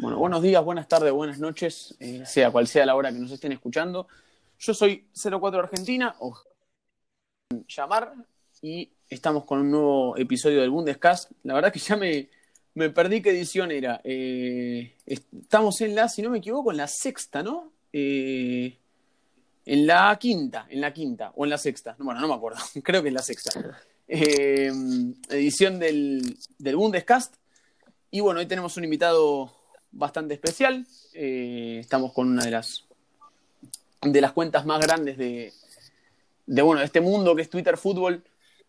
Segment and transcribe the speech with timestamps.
[0.00, 3.32] Bueno, buenos días, buenas tardes, buenas noches, eh, sea cual sea la hora que nos
[3.32, 4.06] estén escuchando.
[4.60, 6.38] Yo soy 04 Argentina, o
[7.66, 8.14] llamar,
[8.62, 11.32] y estamos con un nuevo episodio del Bundescast.
[11.42, 12.28] La verdad que ya me,
[12.74, 14.00] me perdí qué edición era.
[14.04, 17.72] Eh, estamos en la, si no me equivoco, en la sexta, ¿no?
[17.92, 18.78] Eh,
[19.66, 21.96] en la quinta, en la quinta, o en la sexta.
[21.98, 23.80] Bueno, no me acuerdo, creo que es la sexta.
[24.06, 27.34] Edición del, del Bundescast.
[28.12, 29.57] Y bueno, hoy tenemos un invitado
[29.90, 30.86] bastante especial.
[31.14, 32.86] Eh, estamos con una de las,
[34.02, 35.52] de las cuentas más grandes de,
[36.46, 38.22] de, bueno, de este mundo que es Twitter Fútbol.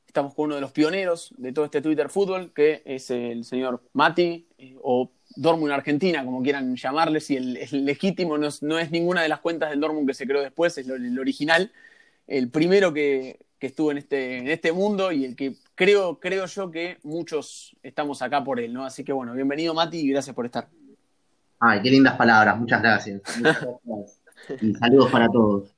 [0.07, 3.83] Estamos con uno de los pioneros de todo este Twitter Fútbol, que es el señor
[3.93, 7.53] Mati, eh, o Dortmund Argentina, como quieran llamarle, si el,
[7.85, 10.77] legítimo no es, no es, ninguna de las cuentas del Dortmund que se creó después,
[10.77, 11.71] es el original,
[12.25, 16.47] el primero que, que, estuvo en este, en este mundo y el que creo, creo
[16.47, 18.85] yo que muchos estamos acá por él, ¿no?
[18.85, 20.67] Así que bueno, bienvenido Mati y gracias por estar.
[21.59, 23.21] Ay, qué lindas palabras, muchas gracias.
[24.61, 25.75] y saludos para todos.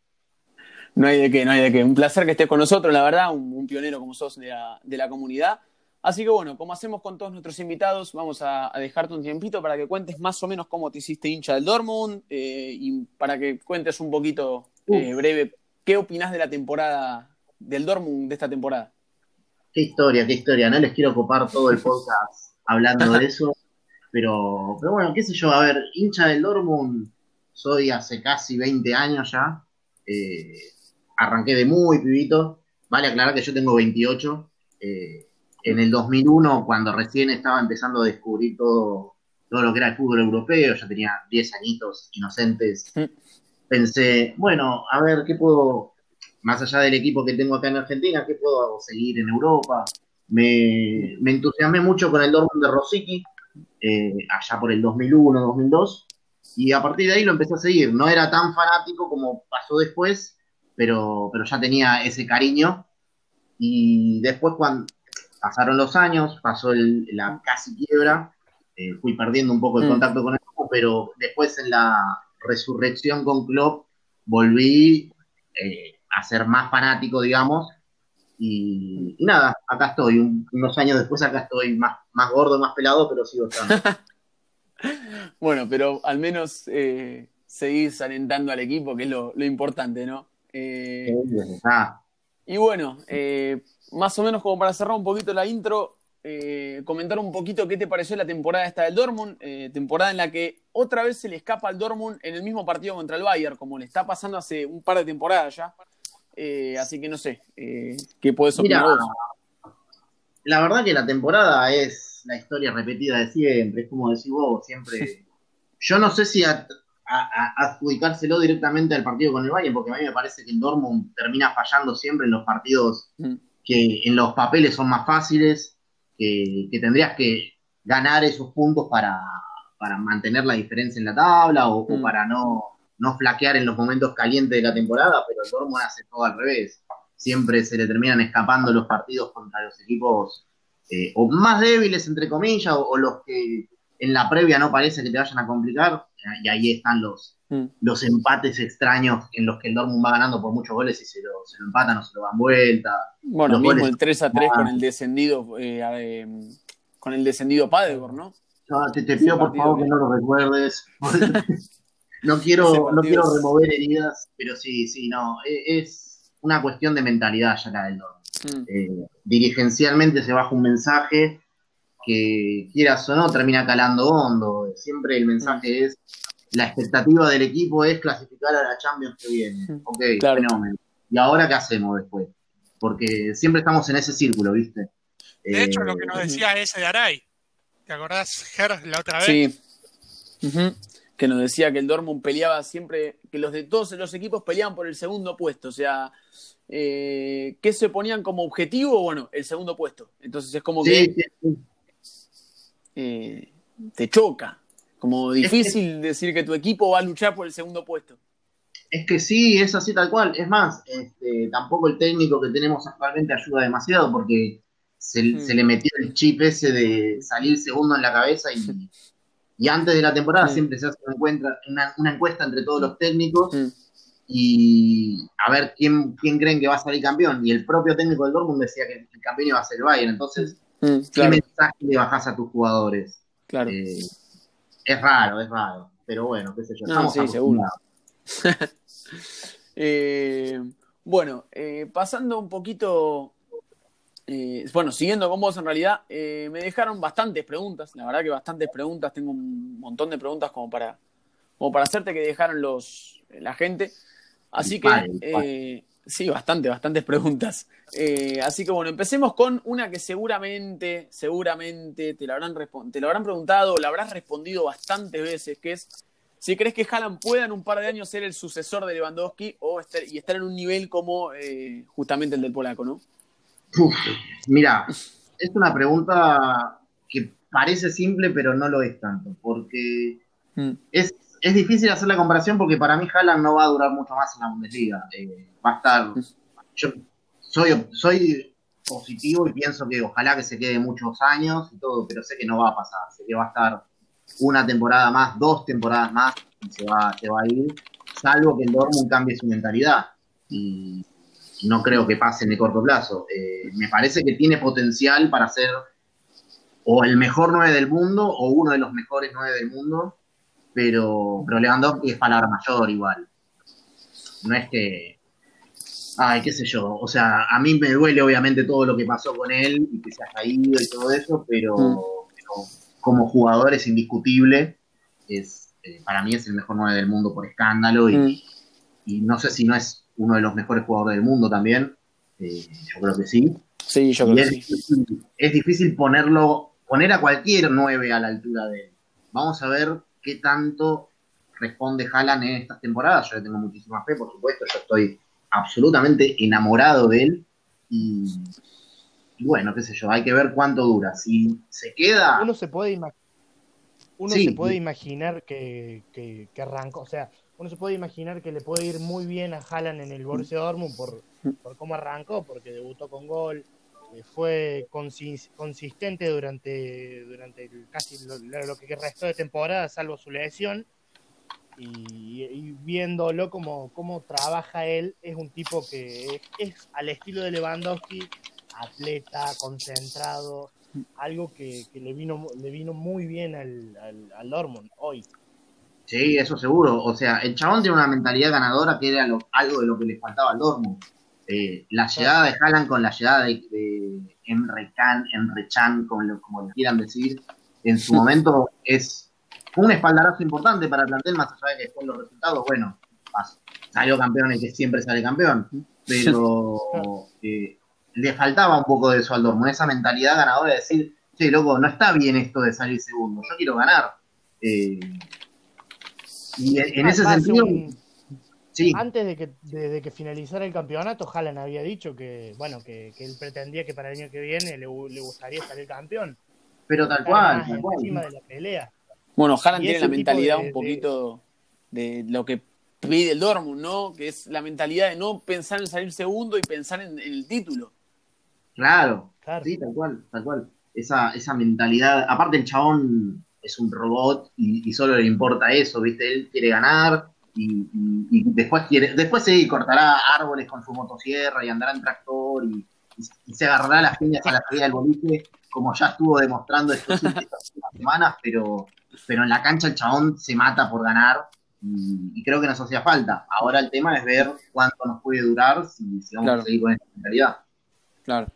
[0.94, 1.84] No hay de qué, no hay de qué.
[1.84, 4.80] Un placer que estés con nosotros, la verdad, un, un pionero como sos de la,
[4.84, 5.60] de la, comunidad.
[6.02, 9.62] Así que bueno, como hacemos con todos nuestros invitados, vamos a, a, dejarte un tiempito
[9.62, 13.38] para que cuentes más o menos cómo te hiciste hincha del Dortmund eh, y para
[13.40, 17.30] que cuentes un poquito eh, breve qué opinás de la temporada
[17.60, 18.92] del Dortmund de esta temporada.
[19.72, 20.70] Qué historia, qué historia.
[20.70, 23.54] No les quiero ocupar todo el podcast hablando de eso.
[24.12, 27.10] Pero, pero bueno, qué sé yo, a ver, hincha del Dortmund
[27.54, 29.64] soy hace casi 20 años ya.
[30.06, 30.58] Eh,
[31.18, 32.64] arranqué de muy pibito.
[32.90, 34.50] Vale aclarar que yo tengo 28.
[34.80, 35.28] Eh,
[35.64, 39.14] en el 2001, cuando recién estaba empezando a descubrir todo,
[39.50, 42.92] todo lo que era el fútbol europeo, ya tenía 10 añitos inocentes.
[43.68, 45.94] Pensé, bueno, a ver, ¿qué puedo,
[46.42, 49.86] más allá del equipo que tengo acá en Argentina, qué puedo seguir en Europa?
[50.28, 53.24] Me, me entusiasmé mucho con el Dortmund de Rosicky,
[53.80, 56.08] eh, allá por el 2001, 2002,
[56.56, 57.94] y a partir de ahí lo empecé a seguir.
[57.94, 60.38] No era tan fanático como pasó después,
[60.76, 62.86] pero, pero ya tenía ese cariño.
[63.58, 64.88] Y después, cuando
[65.42, 68.34] pasaron los años, pasó el, la casi quiebra,
[68.76, 70.24] eh, fui perdiendo un poco el contacto mm.
[70.24, 71.96] con el grupo, pero después en la
[72.40, 73.88] resurrección con Klopp
[74.26, 75.12] volví
[75.62, 77.70] eh, a ser más fanático, digamos,
[78.38, 82.74] y, y, nada, acá estoy, un, unos años después acá estoy más, más gordo, más
[82.76, 83.76] pelado, pero sigo estando.
[85.40, 90.28] bueno, pero al menos eh, seguís alentando al equipo, que es lo, lo importante, ¿no?
[90.52, 91.16] Eh,
[91.64, 92.02] ah.
[92.46, 97.18] Y bueno, eh, más o menos como para cerrar un poquito la intro, eh, comentar
[97.18, 99.38] un poquito qué te pareció la temporada esta del Dortmund,
[99.72, 102.96] temporada en la que otra vez se le escapa al Dortmund en el mismo partido
[102.96, 105.74] contra el Bayern, como le está pasando hace un par de temporadas ya.
[106.36, 109.06] Eh, así que no sé, eh, ¿qué puedes opinar Mira, vos?
[110.44, 114.66] La verdad que la temporada es la historia repetida de siempre, es como decís vos,
[114.66, 115.26] siempre.
[115.80, 116.68] Yo no sé si a,
[117.08, 120.52] a, a adjudicárselo directamente al partido con el Bayern, porque a mí me parece que
[120.52, 123.36] el Dortmund termina fallando siempre en los partidos mm.
[123.64, 125.78] que en los papeles son más fáciles,
[126.18, 127.54] que, que tendrías que
[127.84, 129.20] ganar esos puntos para,
[129.78, 131.94] para, mantener la diferencia en la tabla o, mm.
[131.94, 135.84] o para no no flaquear en los momentos calientes de la temporada, pero el Dortmund
[135.84, 136.81] hace todo al revés.
[137.22, 140.48] Siempre se le terminan escapando los partidos contra los equipos
[140.90, 145.04] eh, o más débiles, entre comillas, o, o, los que en la previa no parece
[145.04, 146.08] que te vayan a complicar,
[146.44, 147.66] y ahí están los, mm.
[147.82, 151.22] los empates extraños en los que el Dortmund va ganando por muchos goles y se
[151.22, 152.92] lo, se lo empatan o se lo dan vuelta.
[153.22, 156.28] Bueno, los mismo el 3 a 3 con el descendido, eh, eh,
[156.98, 158.34] con el descendido Paderborn, ¿no?
[158.70, 160.86] No, te, te pido por favor que no lo recuerdes.
[162.24, 166.11] no quiero, no quiero remover heridas, pero sí, sí, no, e, es
[166.42, 168.22] una cuestión de mentalidad ya la del Dortmund.
[168.44, 168.66] Mm.
[168.68, 171.42] Eh, dirigencialmente se baja un mensaje
[172.06, 174.74] que, quieras o no, termina calando hondo.
[174.76, 175.84] Siempre el mensaje mm.
[175.86, 175.98] es,
[176.54, 179.66] la expectativa del equipo es clasificar a la Champions que viene.
[179.68, 179.82] Mm.
[179.84, 180.42] Ok, claro.
[180.42, 180.76] fenómeno.
[181.10, 182.28] ¿Y ahora qué hacemos después?
[182.80, 184.90] Porque siempre estamos en ese círculo, ¿viste?
[185.44, 187.24] De eh, hecho, lo que nos decía ese de Aray,
[187.86, 189.26] ¿te acordás, Ger, la otra vez?
[189.26, 189.60] Sí.
[190.44, 190.76] Uh -huh
[191.22, 194.74] que nos decía que el Dortmund peleaba siempre, que los de todos los equipos peleaban
[194.74, 196.12] por el segundo puesto, o sea,
[196.68, 199.04] eh, ¿qué se ponían como objetivo?
[199.04, 200.10] Bueno, el segundo puesto.
[200.20, 201.58] Entonces es como sí, que sí.
[202.96, 203.52] Eh,
[203.94, 204.58] te choca,
[204.98, 208.18] como difícil es decir que tu equipo va a luchar por el segundo puesto.
[208.90, 210.34] Es que sí, es así tal cual.
[210.36, 214.64] Es más, este, tampoco el técnico que tenemos actualmente ayuda demasiado porque
[214.98, 215.40] se, mm.
[215.40, 218.58] se le metió el chip ese de salir segundo en la cabeza y
[219.62, 220.56] Y antes de la temporada sí.
[220.56, 223.72] siempre se hace una, encuentra, una, una, encuesta entre todos los técnicos sí.
[224.26, 227.46] y a ver quién, quién creen que va a salir campeón.
[227.46, 230.10] Y el propio técnico del Dortmund decía que el campeón iba a ser el Bayern.
[230.14, 231.04] Entonces, claro.
[231.14, 233.22] ¿qué mensaje le bajás a tus jugadores?
[233.46, 233.70] Claro.
[233.70, 234.00] Eh,
[234.84, 235.92] Es raro, es raro.
[236.08, 236.88] Pero bueno, qué sé yo.
[236.88, 237.62] No, estamos sí, seguro.
[239.76, 240.60] Eh,
[241.04, 243.34] bueno, eh, pasando un poquito,
[244.32, 248.30] eh, bueno, siguiendo con vos en realidad, eh, me dejaron bastantes preguntas, la verdad que
[248.30, 250.98] bastantes preguntas, tengo un montón de preguntas como para,
[251.58, 253.92] como para hacerte que dejaron los, la gente.
[254.52, 257.68] Así que, Vale, eh, sí, bastante, bastantes preguntas.
[257.94, 262.56] Eh, así que bueno, empecemos con una que seguramente, seguramente te la habrán,
[262.92, 265.88] te lo habrán preguntado, la habrás respondido bastantes veces, que es
[266.42, 269.58] si crees que Haaland pueda en un par de años ser el sucesor de Lewandowski
[269.60, 273.00] o estar, y estar en un nivel como eh, justamente el del polaco, ¿no?
[273.78, 273.96] Uf,
[274.48, 280.20] mira, es una pregunta que parece simple, pero no lo es tanto, porque
[280.56, 280.72] Mm.
[280.92, 284.14] es, es difícil hacer la comparación porque para mí Haaland no va a durar mucho
[284.14, 285.04] más en la Bundesliga.
[285.18, 286.14] Eh, va a estar.
[286.76, 286.90] Yo
[287.40, 288.54] soy, soy
[288.86, 292.46] positivo y pienso que ojalá que se quede muchos años y todo, pero sé que
[292.46, 293.00] no va a pasar.
[293.16, 293.84] Sé que va a estar
[294.42, 297.74] una temporada más, dos temporadas más y se va, se va a ir,
[298.22, 300.08] salvo que el Dortmund cambie su mentalidad.
[300.50, 301.06] Y
[301.64, 303.26] no creo que pase en el corto plazo.
[303.36, 305.70] Eh, me parece que tiene potencial para ser
[306.84, 310.18] o el mejor 9 del mundo o uno de los mejores 9 del mundo,
[310.74, 313.28] pero, pero Lewandowski es palabra mayor igual.
[314.44, 315.20] No es que,
[316.18, 319.36] ay, qué sé yo, o sea, a mí me duele obviamente todo lo que pasó
[319.36, 321.98] con él y que se haya ido y todo eso, pero, Mm.
[322.36, 322.68] pero
[323.02, 324.80] como jugador es indiscutible,
[325.28, 328.36] es, eh, para mí es el mejor 9 del mundo por escándalo y, Mm.
[329.06, 331.96] y no sé si no es uno de los mejores jugadores del mundo también,
[332.40, 333.56] eh, yo creo que sí.
[333.86, 334.74] Sí, yo Y creo es, que sí.
[334.74, 338.92] difícil, es difícil ponerlo, poner a cualquier 9 a la altura de él.
[339.32, 341.10] Vamos a ver qué tanto
[341.60, 343.30] responde Haaland en estas temporadas.
[343.30, 345.20] Yo le tengo muchísima fe, por supuesto, yo estoy
[345.52, 347.46] absolutamente enamorado de él.
[347.90, 348.26] Y,
[349.38, 351.16] y bueno, qué sé yo, hay que ver cuánto dura.
[351.16, 353.14] Si se queda, Uno se puede ima-
[354.18, 358.42] uno Sí, se puede imaginar que, que, que arrancó, o sea, uno se puede imaginar
[358.42, 361.24] que le puede ir muy bien a Haaland en el Borussia Dortmund por,
[361.62, 363.64] por cómo arrancó, porque debutó con gol,
[364.16, 368.40] eh, fue consis- consistente durante, durante casi lo,
[368.76, 370.88] que restó de temporada, salvo su lesión.
[371.78, 378.28] Y, viéndolo como, cómo trabaja él, es un tipo que es, al estilo de Lewandowski,
[378.74, 380.72] atleta, concentrado,
[381.16, 385.24] algo que, que le vino le vino muy bien al, al, al Dortmund hoy.
[386.12, 387.02] Sí, eso seguro.
[387.04, 390.06] O sea, el chabón tiene una mentalidad ganadora que era lo- algo de lo que
[390.06, 391.02] le faltaba al Dortmund.
[391.48, 396.22] Eh, la llegada de Haaland con la llegada de, de Emre Can, Emre Can, como,
[396.24, 397.42] lo- como le quieran decir,
[397.84, 399.32] en su momento es
[399.78, 402.98] un espaldarazo importante para el plantel, más allá de que después los resultados, bueno,
[403.90, 405.68] salió campeón el que siempre sale campeón,
[406.06, 407.78] pero eh,
[408.16, 411.80] le faltaba un poco de eso al Dortmund, esa mentalidad ganadora de decir, che, loco,
[411.80, 414.16] no está bien esto de salir segundo, yo quiero ganar.
[414.62, 415.00] Eh,
[416.58, 417.96] y en, ese sentido, un-
[418.72, 422.84] sí, antes de que, de, de que finalizara el campeonato, Haaland había dicho que bueno
[422.84, 426.38] que, que él pretendía que para el año que viene le, le gustaría salir campeón.
[426.88, 427.96] pero tal cual, más tal cual.
[428.00, 428.92] encima de la pelea.
[429.36, 431.42] Bueno, Haaland tiene la mentalidad de- un de- poquito
[431.90, 432.62] de lo que
[433.00, 434.14] pide el Dortmund, ¿no?
[434.14, 437.48] Que es la mentalidad de no pensar en salir segundo y pensar en, en el
[437.48, 437.92] título.
[438.76, 439.66] Claro, Claro.
[439.66, 440.70] sí, tal cual, tal cual.
[440.94, 446.02] Esa, esa mentalidad, aparte el chabón es un robot y, y solo le importa eso,
[446.02, 446.32] ¿viste?
[446.34, 451.64] Él quiere ganar y, y- y después quiere, después sí, cortará árboles con su motosierra
[451.66, 452.86] y andará en tractor y,
[453.54, 457.46] se agarrará las piñas a la salida del boliche, como ya estuvo demostrando estas últimas
[457.94, 458.88] semanas, pero,
[459.28, 461.42] pero en la cancha el chabón se mata por ganar
[461.82, 463.46] y, y creo que nos hacía falta.
[463.50, 466.62] Ahora el tema es ver cuánto nos puede durar si, si vamos Claro.
[466.62, 467.58] a seguir con esta mentalidad.
[468.24, 468.48] Claro.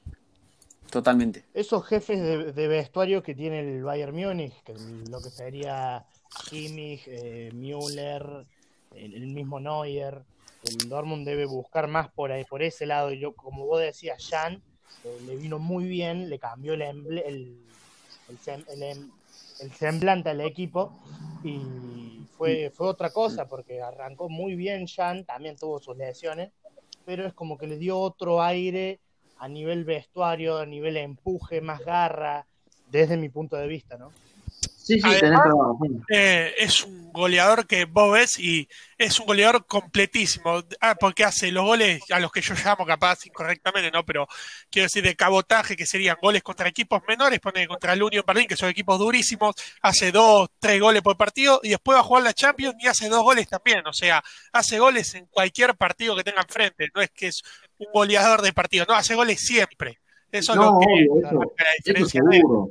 [0.96, 1.44] Totalmente.
[1.54, 4.74] Esos jefes de, de vestuario que tiene el Bayern Múnich, que
[5.10, 6.06] lo que sería
[6.50, 8.48] Kimmich, eh, Müller,
[8.92, 10.24] el, el mismo Neuer,
[10.64, 13.12] el Dortmund debe buscar más por ahí, por ese lado.
[13.12, 14.64] Y yo, como vos decías, Jan
[15.04, 17.78] eh, le vino muy bien, le cambió el, emble- el,
[18.28, 19.12] el, sem- el em-
[19.74, 20.96] semblante al equipo
[21.42, 26.54] y fue, fue otra cosa porque arrancó muy bien Jan, también tuvo sus lesiones,
[27.04, 29.02] pero es como que le dio otro aire
[29.38, 32.46] a nivel vestuario, a nivel empuje, más garra,
[32.89, 34.12] desde mi punto de vista, ¿no?
[34.86, 35.42] Sí, sí, Además-
[35.82, 36.01] tenés.
[36.10, 41.51] Eh, es un goleador que vos ves y es un goleador completísimo, ah, porque hace
[41.51, 44.06] los goles a los que yo llamo capaz incorrectamente, ¿no?
[44.06, 44.27] Pero
[44.70, 48.48] quiero decir de cabotaje, que serían goles contra equipos menores, pone contra el Union Berlin,
[48.48, 52.24] que son equipos durísimos, hace dos, tres goles por partido y después va a jugar
[52.24, 56.24] la Champions y hace dos goles también, o sea, hace goles en cualquier partido que
[56.24, 57.42] tenga enfrente, no es que es
[57.77, 60.00] un goleador de partido, no, hace goles siempre.
[60.32, 62.41] Eso es No, lo que eso, la eso diferencia de él.
[62.41, 62.70] seguro,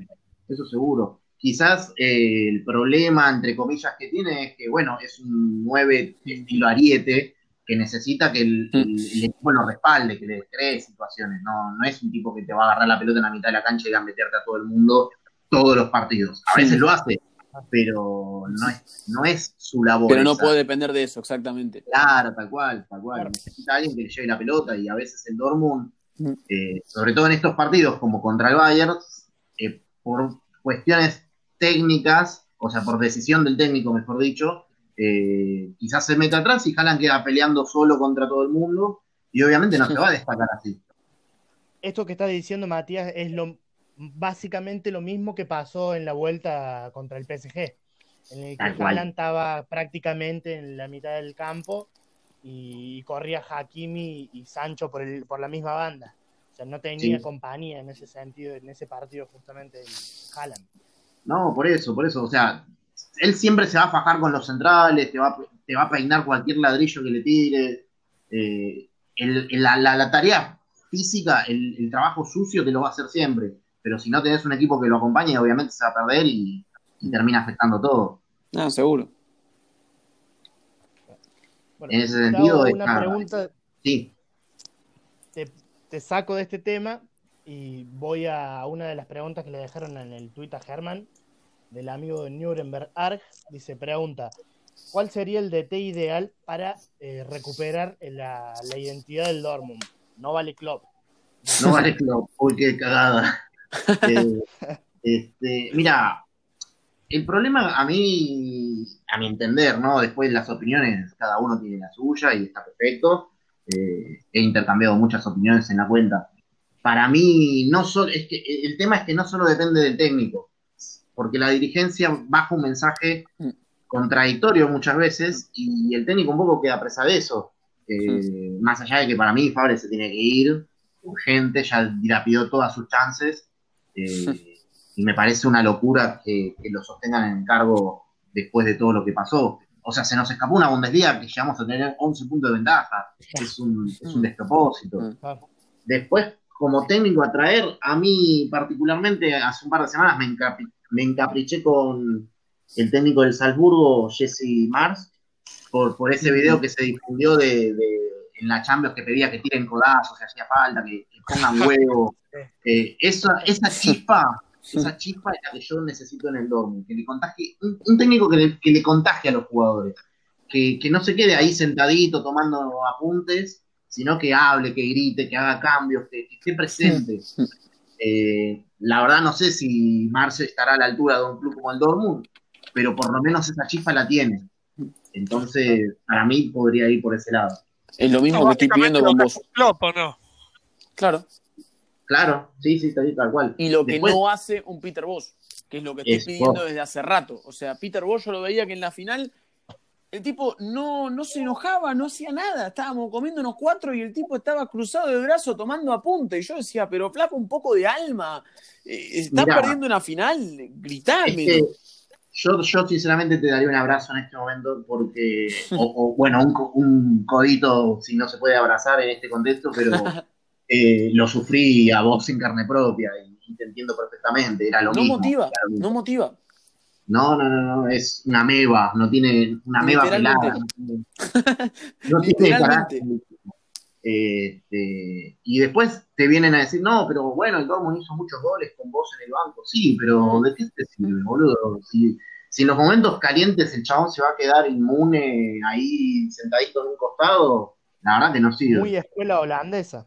[0.49, 1.21] eso seguro.
[1.37, 6.67] quizás eh, el problema, entre comillas, que tiene es que, bueno, es un 9 estilo
[6.69, 7.35] ariete
[7.67, 8.77] que necesita que el, Mm.
[8.77, 11.41] el- el equipo lo respalde, que le cree situaciones.
[11.43, 13.49] No, no es un tipo que te va a agarrar la pelota en la mitad
[13.49, 15.11] de la cancha y va a meterte a todo el mundo
[15.51, 16.43] todos los partidos.
[16.47, 16.63] A Sí.
[16.63, 17.19] veces lo hace,
[17.71, 20.09] pero no es, no es su labor.
[20.09, 20.43] Pero no esa.
[20.43, 21.83] puede depender de eso, exactamente.
[21.83, 23.17] Claro, tal cual, tal cual.
[23.21, 23.31] Claro.
[23.31, 26.33] Necesita alguien que le lleve la pelota y a veces el Dortmund, Mm.
[26.49, 28.93] eh, sobre todo en estos partidos como contra el Bayern,
[29.59, 31.27] eh, por cuestiones
[31.59, 36.75] técnicas, o sea, por decisión del técnico, mejor dicho, eh, quizás se mete atrás y
[36.77, 40.47] Haaland queda peleando solo contra todo el mundo y obviamente no se va a destacar
[40.57, 40.81] así.
[41.83, 43.59] Esto que está diciendo Matías es lo
[43.97, 47.75] básicamente lo mismo que pasó en la vuelta contra el PSG,
[48.31, 48.65] en el que.
[48.65, 51.89] Haaland estaba prácticamente en la mitad del campo
[52.43, 56.15] y, corría Hakimi y Sancho por, el, por la misma banda.
[56.53, 57.23] O sea, no tenía Sí.
[57.23, 59.87] compañía en ese sentido, en ese partido justamente el
[60.37, 60.65] Haaland.
[61.25, 62.65] No, por eso, por eso, o sea,
[63.19, 65.91] él siempre se va a fajar con los centrales, te va, a- te va a
[65.91, 67.81] peinar cualquier ladrillo que le tire.
[68.31, 70.59] eh, el- el- la, la- la tarea
[70.91, 73.53] física, el, el trabajo sucio te lo va a hacer siempre,
[73.85, 76.65] pero si no tenés un equipo que lo acompañe, obviamente se va a perder y,
[77.01, 78.23] y termina afectando todo.
[78.53, 79.11] No, seguro.
[81.79, 83.51] Bueno, En ese sentido, una pregunta,
[83.83, 84.11] Sí,
[85.35, 85.53] te,
[85.91, 87.03] te saco de este tema
[87.45, 91.07] y voy a una de las preguntas que le dejaron en el tuit a Germán,
[91.69, 93.21] del amigo de Nuremberg Arg.
[93.51, 94.31] Dice, pregunta,
[94.93, 99.85] ¿cuál sería el DT ideal para eh, recuperar la, la identidad del Dortmund?
[100.17, 100.81] No vale club.
[101.63, 103.45] no vale Klopp, uy, qué cagada.
[104.09, 104.43] Eh,
[105.03, 106.25] este, mira,
[107.09, 110.01] el problema a mí, a mi entender, ¿no?
[110.01, 113.31] Después las opiniones, cada uno tiene la suya y está perfecto.
[113.67, 116.31] Eh, he intercambiado muchas opiniones en la cuenta.
[116.83, 120.51] Para mí, no solo, es que el tema es que no solo depende del técnico,
[121.15, 123.51] porque la dirigencia baja un mensaje Mm.
[123.87, 127.53] contradictorio muchas veces y el técnico un poco queda presa de eso.
[127.87, 130.67] Eh, Más allá de que para mí Fabre se tiene que ir,
[131.03, 133.49] urgente, ya dilapidó todas sus chances.
[133.95, 134.55] Eh,
[134.97, 138.93] y me parece una locura que, que lo sostengan en el cargo después de todo
[138.93, 139.59] lo que pasó.
[139.83, 143.07] O sea, se nos escapó una Bundesliga que llegamos a tener 11 puntos de ventaja.
[143.43, 145.01] Es un, es un despropósito.
[145.01, 145.17] Mm.
[145.85, 150.71] Después, como técnico a traer, a mí particularmente hace un par de semanas me, encapi-
[150.91, 152.31] me encapriché con
[152.77, 155.13] el técnico del Salzburgo, Jesse Mars,
[155.71, 158.01] por, por ese video que se difundió de, de-
[158.35, 162.17] en la Champions que pedía que tiren codazos, si hacía falta, que, que pongan huevo.
[162.65, 164.25] Eh, esa, esa chispa,
[164.61, 167.97] esa chispa es la que yo necesito en el Dortmund, que le contagie, un, un
[167.97, 169.95] técnico que le, que le contagie a los jugadores,
[170.49, 175.37] que, que no se quede ahí sentadito tomando apuntes, sino que hable, que grite, que
[175.37, 177.21] haga cambios, que, que esté presente.
[178.01, 181.71] Eh, la verdad no sé si Marce estará a la altura de un club como
[181.71, 182.27] el Dortmund,
[182.73, 184.49] pero por lo menos esa chispa la tiene.
[185.13, 187.57] Entonces, para mí podría ir por ese lado.
[187.99, 189.41] Es lo mismo No, que estoy pidiendo con vos.
[189.53, 190.19] Klopp, ¿o no?
[190.95, 191.25] Claro.
[192.07, 193.55] Claro, sí, sí, tal, tal cual.
[193.57, 195.31] Y lo que Después- no hace un Peter Bosch,
[195.69, 196.65] que es lo que estoy Es pidiendo Bosch.
[196.65, 197.41] desde hace rato.
[197.45, 199.33] O sea, Peter Bosch yo lo veía que en la final
[200.11, 202.69] el tipo no, no se enojaba, no hacía nada.
[202.69, 206.39] Estábamos comiendo unos cuatro y el tipo estaba cruzado de brazo tomando apunte.
[206.39, 208.45] Y yo decía, pero flaco, un poco de alma.
[208.85, 209.61] Eh, estás Mirá.
[209.61, 210.39] perdiendo una final,
[210.77, 211.31] gritame.
[211.31, 211.63] Es que
[212.35, 216.53] yo, yo sinceramente te daría un abrazo en este momento porque, o, o, bueno, un,
[216.53, 219.93] co- un codito si no se puede abrazar en este contexto, pero
[220.69, 225.03] eh, lo sufrí a vos en carne propia y, te entiendo perfectamente, era lo no
[225.03, 225.17] mismo.
[225.17, 225.87] motiva, era lo mismo.
[225.89, 226.35] no motiva.
[227.07, 230.57] No, no, no, no, es una meba, no tiene una meba pelada.
[232.09, 233.03] No tiene carácter.
[234.07, 238.73] Este, y después te vienen a decir, no, pero bueno, el Dortmund hizo muchos goles
[238.77, 239.63] con vos en el banco.
[239.65, 241.81] Sí, pero ¿de qué te sirve, boludo?
[241.91, 242.19] Si,
[242.51, 246.89] si en los momentos calientes el chabón se va a quedar inmune ahí sentadito en
[246.89, 248.81] un costado, la verdad que no sirve.
[248.81, 250.07] Muy escuela holandesa.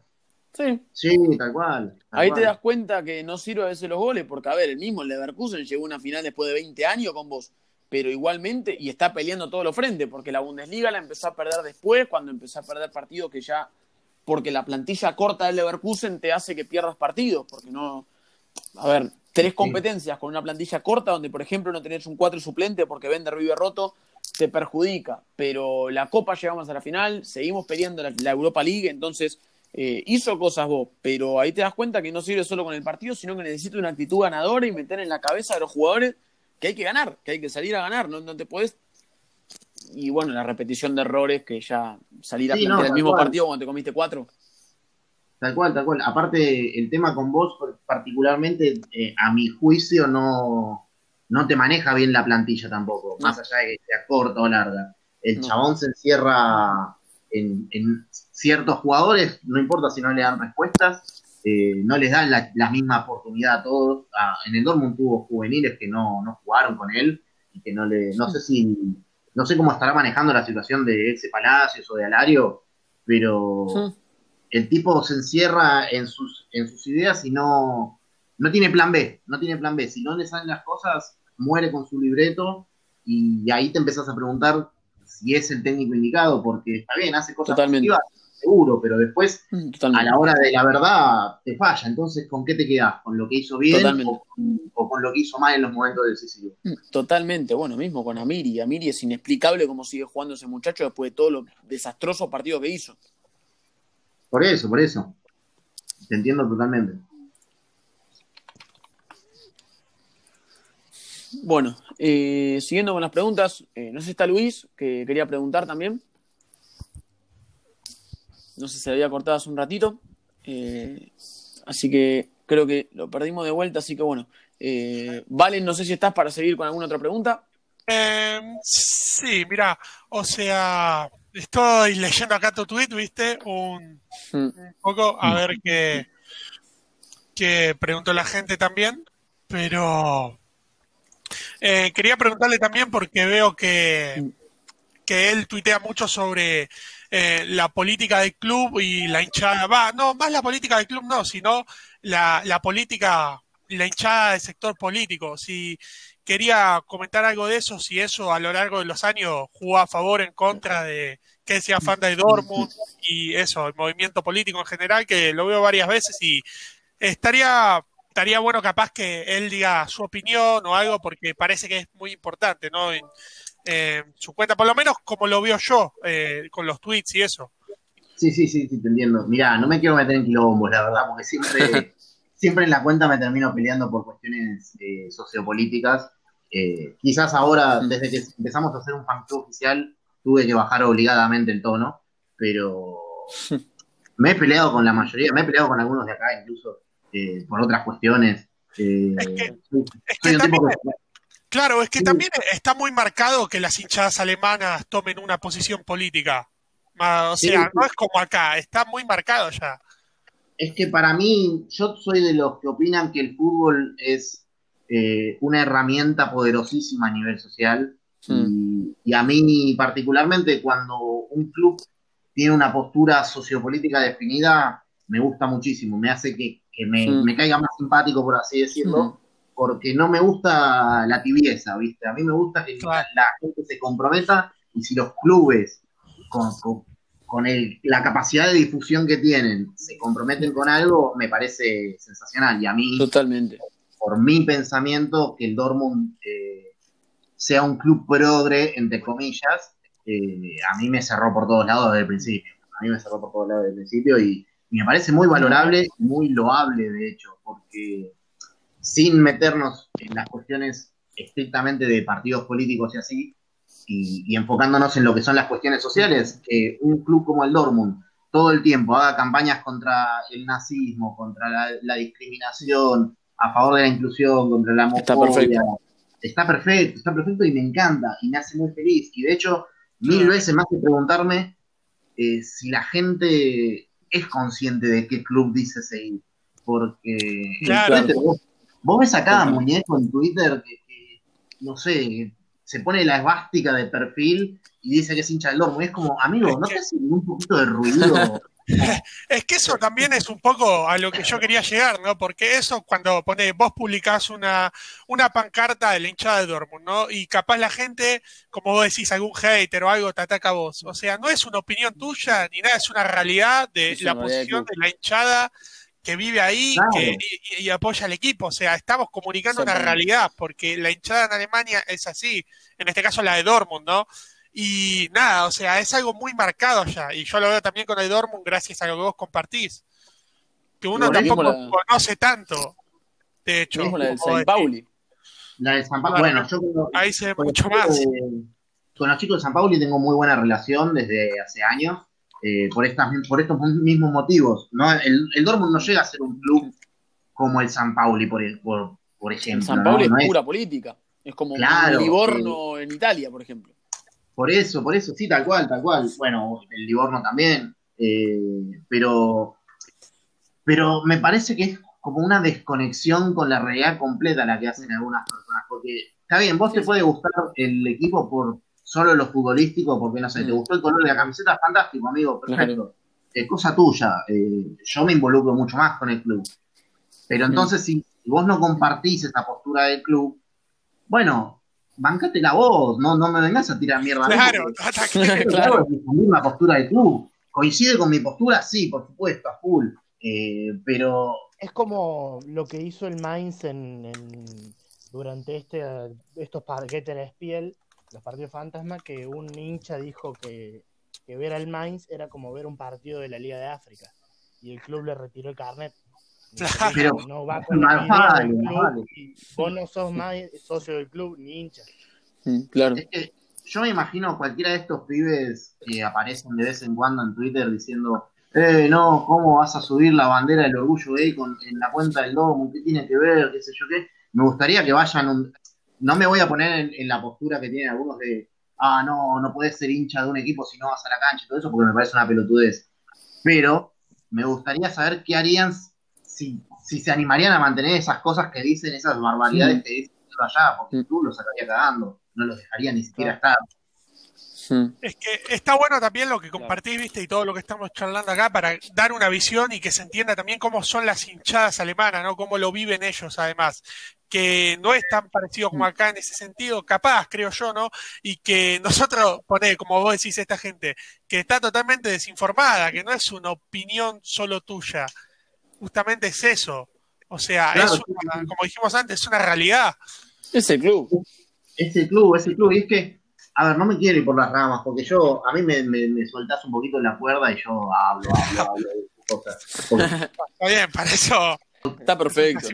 [0.52, 0.80] Sí.
[0.92, 1.98] Sí, tal cual.
[2.08, 2.40] tal Ahí cual.
[2.40, 5.02] te das cuenta que no sirve a veces los goles, porque a ver, el mismo
[5.02, 7.52] Leverkusen llegó a una final después de 20 años con vos,
[7.88, 11.62] pero igualmente, y está peleando todos los frentes, porque la Bundesliga la empezó a perder
[11.64, 13.68] después, cuando empezó a perder partidos que ya,
[14.28, 18.04] porque la plantilla corta del Leverkusen te hace que pierdas partidos, porque no,
[18.74, 22.38] a ver, tres competencias con una plantilla corta, donde por ejemplo no tenés un 4
[22.38, 23.94] suplente porque Bender vive roto,
[24.36, 28.90] te perjudica, pero la Copa llegamos a la final, seguimos peleando la, la Europa League,
[28.90, 29.38] entonces
[29.72, 32.82] eh, hizo cosas vos, pero ahí te das cuenta que no sirve solo con el
[32.82, 36.16] partido, sino que necesita una actitud ganadora y meter en la cabeza de los jugadores
[36.60, 38.76] que hay que ganar, que hay que salir a ganar, no, no te podés.
[39.92, 43.10] Y bueno, la repetición de errores que ya salir a Sí, plantear no, el mismo
[43.10, 43.24] cual.
[43.24, 44.26] partido cuando te comiste cuatro.
[45.38, 46.00] Tal cual, tal cual.
[46.04, 50.88] Aparte, el tema con vos, particularmente, eh, a mi juicio, no,
[51.28, 54.96] no te maneja bien la plantilla tampoco, más allá de que sea corta o larga.
[55.22, 56.96] El chabón se encierra
[57.30, 57.68] en,
[58.10, 63.04] ciertos jugadores, no importa si no le dan respuestas, eh, no les dan la, misma
[63.04, 64.06] oportunidad a todos.
[64.18, 67.84] Ah, en el Dortmund tuvo juveniles que no, no jugaron con él y que no
[67.84, 68.76] le, no sé si,
[69.38, 72.64] no sé cómo estará manejando la situación de ese Palacios o de Alario,
[73.04, 73.94] pero
[74.50, 78.00] el tipo se encierra en sus, en sus ideas y no,
[78.36, 79.86] no tiene plan B, no tiene plan B.
[79.86, 82.66] Si no le salen las cosas, muere con su libreto
[83.04, 84.70] y ahí te empezás a preguntar
[85.04, 88.00] si es el técnico indicado, porque está bien, hace cosas positivas,
[88.38, 91.88] seguro, pero después mm, a la hora de la verdad te falla.
[91.88, 93.02] Entonces, ¿con qué te quedas?
[93.02, 96.56] ¿Con lo que hizo bien o, con lo que hizo mal en los momentos decisivos?
[96.62, 98.60] Mm, totalmente, bueno, mismo con Amiri.
[98.60, 102.68] Amiri es inexplicable cómo sigue jugando ese muchacho después de todos los desastrosos partidos que
[102.68, 102.96] hizo.
[104.30, 105.14] Por eso, por eso.
[106.08, 106.98] Te entiendo totalmente.
[111.42, 115.66] Bueno, eh, siguiendo con las preguntas, eh, no sé si está Luis, que quería preguntar
[115.66, 116.00] también.
[118.58, 120.00] No sé se había cortado hace un ratito.
[120.44, 121.12] Eh,
[121.66, 124.28] así que creo que lo perdimos de vuelta, así que bueno.
[125.28, 127.44] Valen, no sé si estás para seguir con alguna otra pregunta.
[127.90, 129.78] Em, sí, mira,
[130.10, 134.36] o sea, estoy leyendo acá tu tweet, viste, un, mm.
[134.36, 136.06] un poco, a ver qué,
[137.34, 139.04] qué preguntó la gente también,
[139.46, 140.38] pero
[141.60, 144.32] eh, quería preguntarle también porque veo que,
[145.06, 146.68] que él tuitea mucho sobre
[147.10, 149.66] eh, la política del club y la hinchada.
[149.66, 151.64] Va, no, más la política del club no, sino
[152.02, 155.36] la, la política la hinchada del sector político.
[155.36, 155.78] Si
[156.24, 159.86] quería comentar algo de eso, si eso a lo largo de los años jugó a
[159.86, 164.66] favor, en contra de que decía Fanda de Dortmund y eso, el movimiento político en
[164.66, 166.42] general, que lo veo varias veces y
[166.98, 171.86] estaría estaría bueno capaz que él diga su opinión o algo porque parece que es
[171.94, 172.92] muy importante, ¿no?
[172.92, 173.02] En,
[174.14, 177.52] su cuenta, por lo menos como lo veo yo eh, con los tweets y eso.
[178.16, 179.26] Sí, sí, sí, sí, te entiendo.
[179.26, 181.94] Mirá, no me quiero meter en quilombos, la verdad, porque siempre,
[182.34, 186.10] siempre en la cuenta me termino peleando por cuestiones eh, sociopolíticas.
[186.50, 191.52] Eh, quizás ahora, desde que empezamos a hacer un fan oficial, tuve que bajar obligadamente
[191.52, 192.00] el tono,
[192.36, 192.98] pero
[194.16, 196.80] me he peleado con la mayoría, me he peleado con algunos de acá incluso
[197.12, 198.48] eh, por otras cuestiones.
[198.76, 199.14] Eh,
[201.48, 206.48] claro, es que también está muy marcado que las hinchadas alemanas tomen una posición política.
[207.00, 209.80] O sea, no es como acá, está muy marcado ya.
[210.56, 214.44] Es que para mí, yo soy de los que opinan que el fútbol es
[214.88, 217.94] eh, una herramienta poderosísima a nivel social.
[218.26, 218.94] Hmm.
[219.04, 220.98] y, a mí particularmente cuando
[221.30, 221.80] un club
[222.34, 228.22] tiene una postura sociopolítica definida, me gusta muchísimo, me hace que, me, caiga más simpático,
[228.22, 229.20] por así decirlo,
[229.58, 232.06] porque no me gusta la tibieza, ¿viste?
[232.08, 233.04] A mí me gusta que la,
[233.40, 235.82] gente se comprometa y si los clubes
[236.28, 236.52] con,
[237.26, 237.44] con,
[237.82, 242.62] la capacidad de difusión que tienen se comprometen con algo, me parece sensacional.
[242.62, 243.58] Y a mí, Totalmente.
[243.98, 246.76] por mi pensamiento, que el Dortmund eh,
[247.34, 249.74] sea un club progre, entre comillas,
[250.06, 252.52] eh, a mí me cerró por todos lados desde el principio.
[252.78, 255.88] A mí me cerró por todos lados desde el principio y me parece muy valorable,
[255.98, 258.12] muy loable, de hecho, porque
[258.80, 263.36] sin meternos en las cuestiones estrictamente de partidos políticos y así,
[263.86, 268.02] y, enfocándonos en lo que son las cuestiones sociales, que un club como el Dortmund
[268.30, 271.48] todo el tiempo haga campañas contra el nazismo, contra
[271.82, 275.00] la, discriminación, a favor de la inclusión, contra la homofobia.
[275.00, 275.80] Está perfecto.
[276.20, 279.10] Está perfecto, está perfecto y me encanta y me hace muy feliz.
[279.14, 279.66] Y de hecho,
[280.00, 281.56] mil veces más que preguntarme
[282.16, 286.20] eh, si la gente es consciente de qué club dice seguir.
[286.64, 287.16] Porque
[288.14, 288.47] vos,
[288.82, 291.22] ves a cada muñeco en Twitter que,
[291.60, 292.32] no sé,
[292.64, 295.84] se pone la esvástica de perfil y dice que es hincha del Dortmund.
[295.84, 298.40] Es como, amigo, ¿no te hace un poquito de ruido?
[299.28, 302.18] es que eso también es un poco a lo que yo quería llegar, ¿no?
[302.18, 304.70] Porque eso cuando pone, vos publicás una,
[305.06, 307.10] una pancarta de la hinchada de Dortmund, ¿no?
[307.10, 310.84] Y capaz la gente, como vos decís, algún hater o algo te ataca a vos.
[310.84, 314.64] O sea, no es una opinión tuya ni nada, es una realidad de la posición
[314.64, 315.50] de la hinchada
[316.08, 316.74] que vive ahí
[317.58, 318.46] y, apoya al equipo.
[318.46, 322.42] O sea, estamos comunicando una realidad, porque la hinchada en Alemania es así,
[322.78, 324.06] en este caso la de Dortmund, ¿no?
[324.50, 327.12] Y nada, o sea, es algo muy marcado ya.
[327.12, 329.84] Y yo lo veo también con el Dortmund gracias a lo que vos compartís.
[330.80, 332.74] Que uno tampoco conoce tanto,
[333.44, 333.94] de hecho.
[333.98, 334.88] la de San Pauli.
[335.58, 338.00] La de San Pauli, bueno, yo ahí se ve mucho más.
[338.96, 341.98] con los chicos de San Pauli tengo muy buena relación desde hace años.
[342.42, 344.68] Eh, por, estas, por estos mismos motivos.
[344.72, 344.92] ¿no?
[344.92, 346.72] El, el, Dortmund no llega a ser un club
[347.32, 349.66] como el San Pauli, por, por, por ejemplo.
[349.66, 353.72] San Pauli es pura política Es como Claro, un Livorno en Italia, por ejemplo.
[354.34, 356.08] Por eso, por eso, sí, tal cual, tal cual.
[356.16, 357.74] Bueno, el Livorno también.
[357.96, 358.38] eh,
[358.88, 359.56] pero,
[360.62, 364.92] pero me parece que es como una desconexión con la realidad completa la que hacen
[364.92, 365.64] algunas personas.
[365.68, 370.30] Porque está bien, vos te puede gustar el equipo por solo lo futbolístico, porque no
[370.30, 370.56] sé, te Mm.
[370.56, 372.94] gustó el color de la camiseta, fantástico, amigo, perfecto.
[373.34, 374.24] Eh, cosa tuya.
[374.26, 376.42] eh, yo me involucro mucho más con el club.
[377.28, 380.40] Pero entonces, si, si vos no compartís esa postura del club,
[381.06, 381.60] bueno,
[381.98, 384.24] bancate la voz, no, no me vengas a tirar mierda.
[384.24, 385.26] a mí, Claro, ataque.
[385.44, 385.84] yo Claro.
[385.88, 387.30] defender la postura del club.
[387.50, 388.62] ¿Coincide con mi postura?
[388.62, 389.88] Sí, por supuesto, a full.
[390.20, 394.74] Eh, pero Es como lo que hizo el Mainz en, en-
[395.12, 395.82] durante este,
[396.36, 397.76] estos parquetes Spiel,
[398.12, 400.82] los partidos fantasma, que un hincha dijo que,
[401.26, 404.10] que ver al Mainz era como ver un partido de la Liga de África.
[404.62, 405.92] Y el club le retiró el carnet.
[406.56, 406.92] Claro.
[406.94, 409.04] Pero- no va con idea vale, vale.
[409.14, 411.82] y vos no sos más socio del club ni hincha.
[412.70, 412.96] Claro.
[412.96, 417.22] es que yo me imagino cualquiera de estos pibes que aparecen de vez en cuando
[417.22, 421.58] en Twitter diciendo, eh, no, ¿cómo vas a subir la bandera del orgullo gay con,
[421.66, 422.72] en la cuenta del Domo?
[422.72, 423.52] ¿Qué tiene que ver?
[423.52, 424.08] ¿Qué sé yo qué?
[424.32, 425.52] Me gustaría que vayan un...
[426.00, 429.40] No me voy a poner en, en la postura que tienen algunos de, ah, no,
[429.40, 431.58] no puedes ser hincha de un equipo si no vas a la cancha y todo
[431.58, 432.90] eso, porque me parece una pelotudez.
[433.42, 433.94] Pero
[434.30, 435.72] me gustaría saber qué harían
[436.22, 440.76] si, si se animarían a mantener esas cosas que dicen, esas barbaridades que dicen allá,
[440.78, 443.56] porque tú los sacaría cagando, no los dejaría ni siquiera estar.
[444.70, 444.86] Mm.
[445.00, 448.30] Es que está bueno también lo que compartís, viste, y todo lo que estamos charlando
[448.32, 452.22] acá para dar una visión y que se entienda también cómo son las hinchadas alemanas,
[452.22, 452.36] ¿no?
[452.36, 453.82] Cómo lo viven ellos, además.
[454.28, 457.88] Que no es tan parecido como acá en ese sentido, capaz, creo yo, ¿no?
[458.22, 463.12] Y que nosotros, poné, como vos decís, esta gente, que está totalmente desinformada, que no
[463.12, 465.06] es una opinión solo tuya.
[465.80, 466.88] Justamente es eso.
[467.28, 469.94] O sea, Claro, es una- como dijimos antes, es una realidad.
[470.52, 471.24] Es el club.
[471.76, 473.17] Ese club, ese club, y es que,
[473.60, 476.06] a ver, no me quiero ir por las ramas, porque yo, a mí me, me,
[476.08, 479.86] me soltás un poquito en la cuerda y yo hablo, hablo, hablo de cosas.
[479.90, 481.58] Porque Está bien, para eso
[481.98, 482.68] Está perfecto.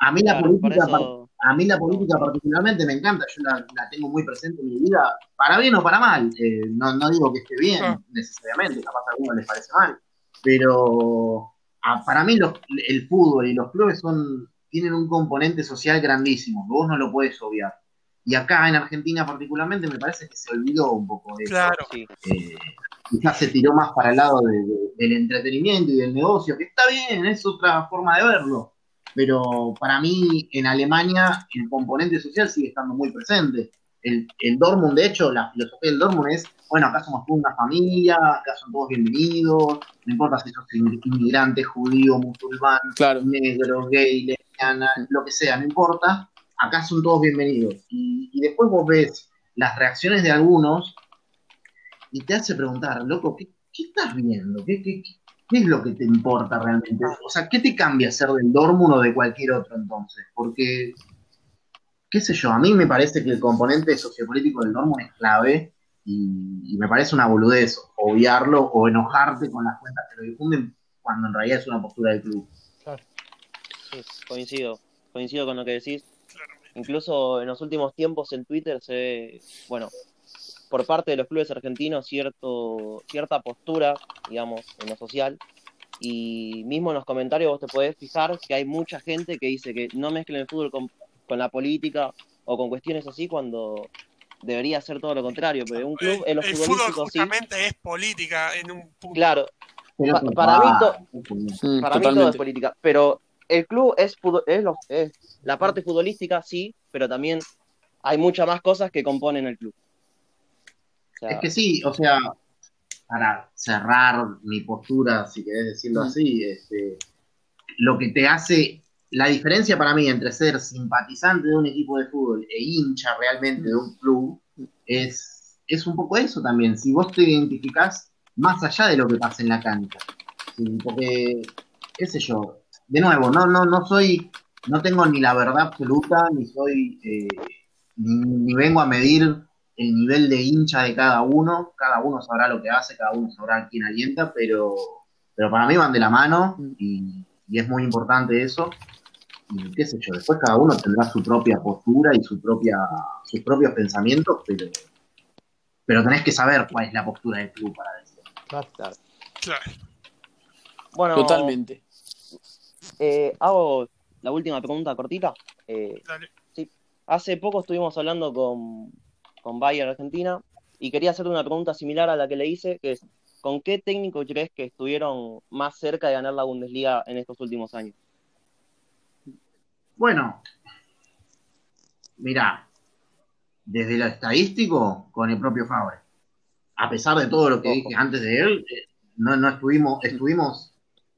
[0.00, 3.64] a mí la Claro, política, eso, a mí la política particularmente me encanta, yo la,
[3.74, 6.30] la tengo muy presente en mi vida, para bien o para mal.
[6.38, 7.98] Eh, no, no digo que esté bien Ah.
[8.10, 9.98] necesariamente, capaz a algunos les parece mal,
[10.42, 11.52] pero
[11.82, 12.54] ah, para mí los-
[12.88, 17.10] el fútbol y los clubes son tienen un componente social grandísimo, que vos no lo
[17.10, 17.74] puedes obviar.
[18.24, 21.52] Y acá en Argentina particularmente me parece que se olvidó un poco de eso.
[21.54, 21.76] Claro.
[21.90, 22.06] sí.
[22.30, 22.54] Eh,
[23.08, 26.64] quizás se tiró más para el lado de- de- del entretenimiento y del negocio, que
[26.64, 28.74] está bien, es otra forma de verlo.
[29.14, 33.70] Pero para mí, en Alemania, el componente social sigue estando muy presente.
[34.02, 37.54] El, el Dortmund, de hecho, la filosofía del Dortmund es, bueno, acá somos toda una
[37.56, 40.64] familia, acá son todos bienvenidos, no importa si sos
[41.04, 43.20] inmigrante, judío, musulmán, Claro.
[43.24, 46.29] negro, gay, lesbiana, lo que sea, no importa,
[46.60, 47.74] acá son todos bienvenidos.
[47.88, 50.94] Y, después vos ves las reacciones de algunos
[52.12, 54.64] y te hace preguntar, loco, ¿qué, estás viendo?
[54.64, 55.20] ¿Qué, qué, qué-
[55.52, 57.04] es lo que te importa realmente?
[57.24, 60.24] O sea, ¿qué te cambia ser del Dortmund o de cualquier otro entonces?
[60.34, 60.92] Porque,
[62.08, 65.72] qué sé yo, a mí me parece que el componente sociopolítico del Dortmund es clave
[66.04, 70.76] y, y me parece una boludez obviarlo o enojarte con las cuentas que lo difunden
[71.02, 72.48] cuando en realidad es una postura del club.
[73.90, 74.78] Sí, coincido,
[75.12, 76.04] coincido con lo que decís.
[76.74, 79.88] Incluso en los últimos tiempos en Twitter se ve, bueno,
[80.68, 83.94] por parte de los clubes argentinos cierto, cierta postura,
[84.28, 85.38] digamos, en lo social.
[85.98, 89.74] Y mismo en los comentarios vos te podés fijar que hay mucha gente que dice
[89.74, 90.90] que no mezclen el fútbol con,
[91.28, 92.12] con la política
[92.44, 93.88] o con cuestiones así cuando
[94.42, 95.64] debería ser todo lo contrario.
[95.68, 99.14] Pero un club en el fútbol sí, justamente es política en un punto.
[99.14, 99.46] claro,
[99.98, 100.94] Pero Pa- pues, para mí to-
[101.82, 106.40] para mí todo es política, pero el club es, es, lo- es la parte futbolística,
[106.42, 107.40] sí, pero también
[108.02, 109.74] hay muchas más cosas que componen el club.
[111.14, 112.18] O sea, Es que sí, o sea,
[113.06, 116.96] para cerrar mi postura, si querés decirlo así, este,
[117.78, 122.06] lo que te hace, la diferencia para mí entre ser simpatizante de un equipo de
[122.06, 124.40] fútbol e hincha realmente de un club
[124.86, 126.78] es, es un poco eso también.
[126.78, 129.98] Si vos te identificás más allá de lo que pasa en la cancha.
[130.56, 131.42] Sí, porque,
[131.98, 132.59] qué sé yo,
[132.90, 134.30] de nuevo, no, no, no soy,
[134.66, 137.28] no tengo ni la verdad absoluta, ni soy, eh,
[137.96, 139.22] ni, ni vengo a medir
[139.76, 143.30] el nivel de hincha de cada uno, cada uno sabrá lo que hace, cada uno
[143.30, 144.74] sabrá a quién alienta, pero,
[145.36, 148.70] pero para mí van de la mano y, y es muy importante eso.
[149.52, 152.76] Y qué sé yo, después cada uno tendrá su propia postura y su propia,
[153.24, 154.66] sus propios pensamientos, pero,
[155.86, 158.24] pero tenés que saber cuál es la postura del club para decirlo.
[159.40, 159.62] Claro.
[160.92, 161.84] Bueno, Totalmente.
[163.00, 163.88] Eh, hago
[164.20, 165.34] la última pregunta cortita.
[165.66, 166.30] Eh, Dale.
[167.06, 168.92] Hace poco estuvimos hablando con,
[169.42, 170.40] con Bayern Argentina
[170.78, 173.04] y quería hacerte una pregunta similar a la que le hice, que es,
[173.40, 177.74] ¿con qué técnico crees que estuvieron más cerca de ganar la Bundesliga en estos últimos
[177.74, 177.96] años?
[179.96, 180.40] Bueno,
[182.18, 182.68] mirá,
[183.64, 185.96] desde lo estadístico, con el propio Fabre.
[186.76, 187.76] A pesar de todo lo que Ojo.
[187.76, 190.72] dije antes de él, eh, no, no estuvimos, estuvimos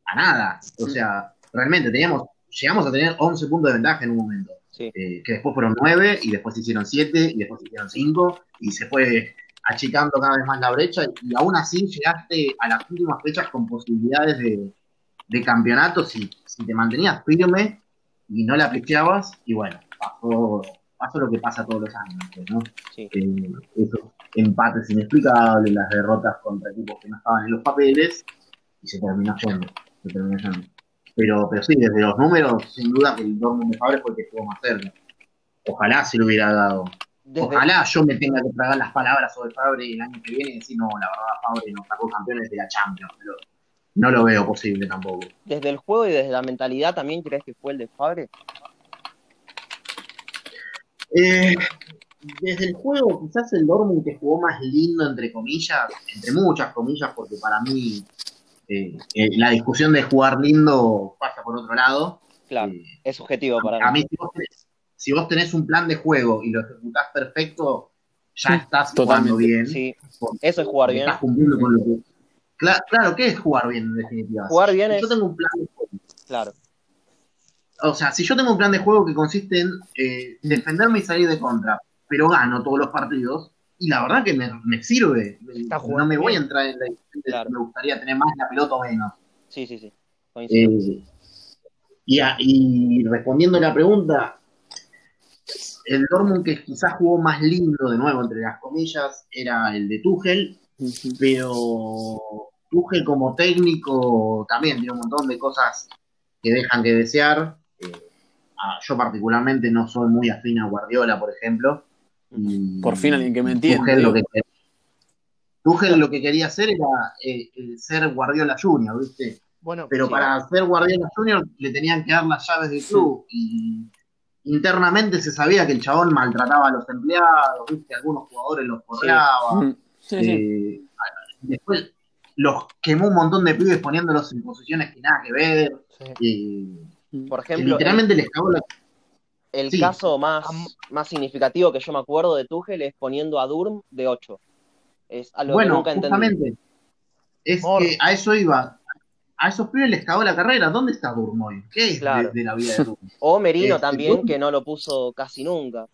[0.07, 0.61] a nada.
[0.79, 4.53] O sea, realmente teníamos, llegamos a tener 11 puntos de ventaja en un momento.
[4.71, 8.73] Sí, eh, que después fueron 9 y después hicieron 7 y después hicieron 5 y
[8.73, 9.35] se fue
[9.65, 13.67] achicando cada vez más la brecha y aún así llegaste a las últimas fechas con
[13.67, 14.73] posibilidades de,
[15.29, 17.83] de campeonato si, si te mantenías firme
[18.29, 20.63] y no la pecheabas y bueno, pasó,
[20.97, 22.61] pasó lo que pasa todos los años, pues, ¿no?
[22.95, 23.09] sí.
[23.13, 24.01] Eh, esos
[24.35, 28.25] empates inexplicables, las derrotas contra equipos que no estaban en los papeles
[28.83, 29.67] y se terminó yendo,
[30.03, 30.67] se terminó yendo.
[31.15, 34.17] Pero, pero sí, desde los números, sin duda que el Dortmund de Fabre fue el
[34.17, 34.93] que estuvo más cerca.
[35.69, 36.85] Ojalá se lo hubiera dado.
[37.25, 40.53] Desde, Ojalá yo me tenga que tragar las palabras sobre Fabre el año que viene
[40.53, 43.35] y decir, no, la verdad, Fabre nos sacó campeones de la Champions, pero
[43.95, 45.27] no lo veo posible tampoco.
[45.45, 48.29] desde el juego y desde la mentalidad también crees que fue el de Fabre.
[51.15, 51.55] Eh,
[52.41, 57.13] desde el juego, quizás el Dortmund que jugó más lindo, entre comillas, entre muchas comillas,
[57.15, 58.03] porque para mí
[58.75, 62.21] eh, eh, la discusión de jugar lindo pasa por otro lado.
[62.49, 64.01] Claro, Eh, es subjetivo para a mí.
[64.01, 67.91] mí, si vos, tenés, si vos tenés un plan de juego y lo ejecutás perfecto,
[68.35, 69.31] ya Sí, estás totalmente.
[69.31, 69.67] jugando bien.
[69.67, 71.01] Sí, porque eso es jugar bien.
[71.07, 71.99] Estás cumpliendo con lo que.
[72.57, 74.47] Claro, claro, ¿qué es jugar bien en definitiva?
[74.49, 75.91] Jugar Si bien yo es- tengo un plan de juego
[76.27, 76.53] Claro,
[77.83, 81.03] o sea, si yo tengo un plan de juego que consiste en eh, defenderme y
[81.03, 83.51] salir de contra, pero gano todos los partidos,
[83.85, 85.39] y la verdad que me, me sirve.
[85.55, 87.49] Está no me voy a entrar en la discusión de Claro.
[87.49, 89.13] si me gustaría tener más la pelota o menos.
[89.49, 89.93] sí, sí, sí.
[90.37, 91.03] Eh,
[92.07, 94.39] y, a- y respondiendo a la pregunta,
[95.85, 99.99] el Dortmund que quizás jugó más lindo, de nuevo, entre las comillas, era el de
[99.99, 100.59] Tuchel,
[101.19, 105.89] pero Tuchel como técnico también tiene un montón de cosas
[106.43, 107.57] que dejan que desear.
[107.79, 107.93] Eh,
[108.59, 111.85] ah, yo particularmente no soy muy afín a Guardiola, por ejemplo.
[112.83, 114.23] Por fin alguien que me entiende, Tuchel lo que,
[115.63, 116.87] Tuchel lo que quería hacer era
[117.25, 119.41] eh, eh, ser Guardiola Junior, ¿viste?
[119.61, 120.11] Bueno, Pero Sí.
[120.11, 123.87] para ser Guardiola Junior le tenían que dar las llaves del club y
[124.45, 127.95] internamente se sabía que el chabón maltrataba a los empleados, ¿viste?
[127.95, 129.55] Algunos jugadores los correaba.
[129.63, 129.77] Mm.
[130.01, 130.31] Sí, sí.
[130.31, 130.81] Eh,
[131.43, 131.93] después
[132.37, 135.73] los quemó un montón de pibes poniéndolos en posiciones que nada que ver.
[136.19, 136.77] sí.
[137.13, 138.61] eh, Por ejemplo, literalmente les cagó la.
[139.53, 139.79] El sí.
[139.81, 140.45] caso más,
[140.91, 144.41] más significativo que yo me acuerdo de Tuchel es poniendo a Durm de 8.
[145.09, 146.09] Es algo que Bueno, nunca entendí.
[146.17, 146.55] justamente.
[147.45, 147.83] Es Mor.
[147.83, 148.79] que a eso iba.
[149.37, 150.71] A esos pibes les cagó la carrera.
[150.71, 151.65] ¿Dónde está Durmoy?
[151.73, 152.31] ¿Qué es de- Claro.
[152.33, 153.11] de, la vida de Durmoy?
[153.21, 155.87] O Merino Este, también, Durm- que no lo puso casi nunca.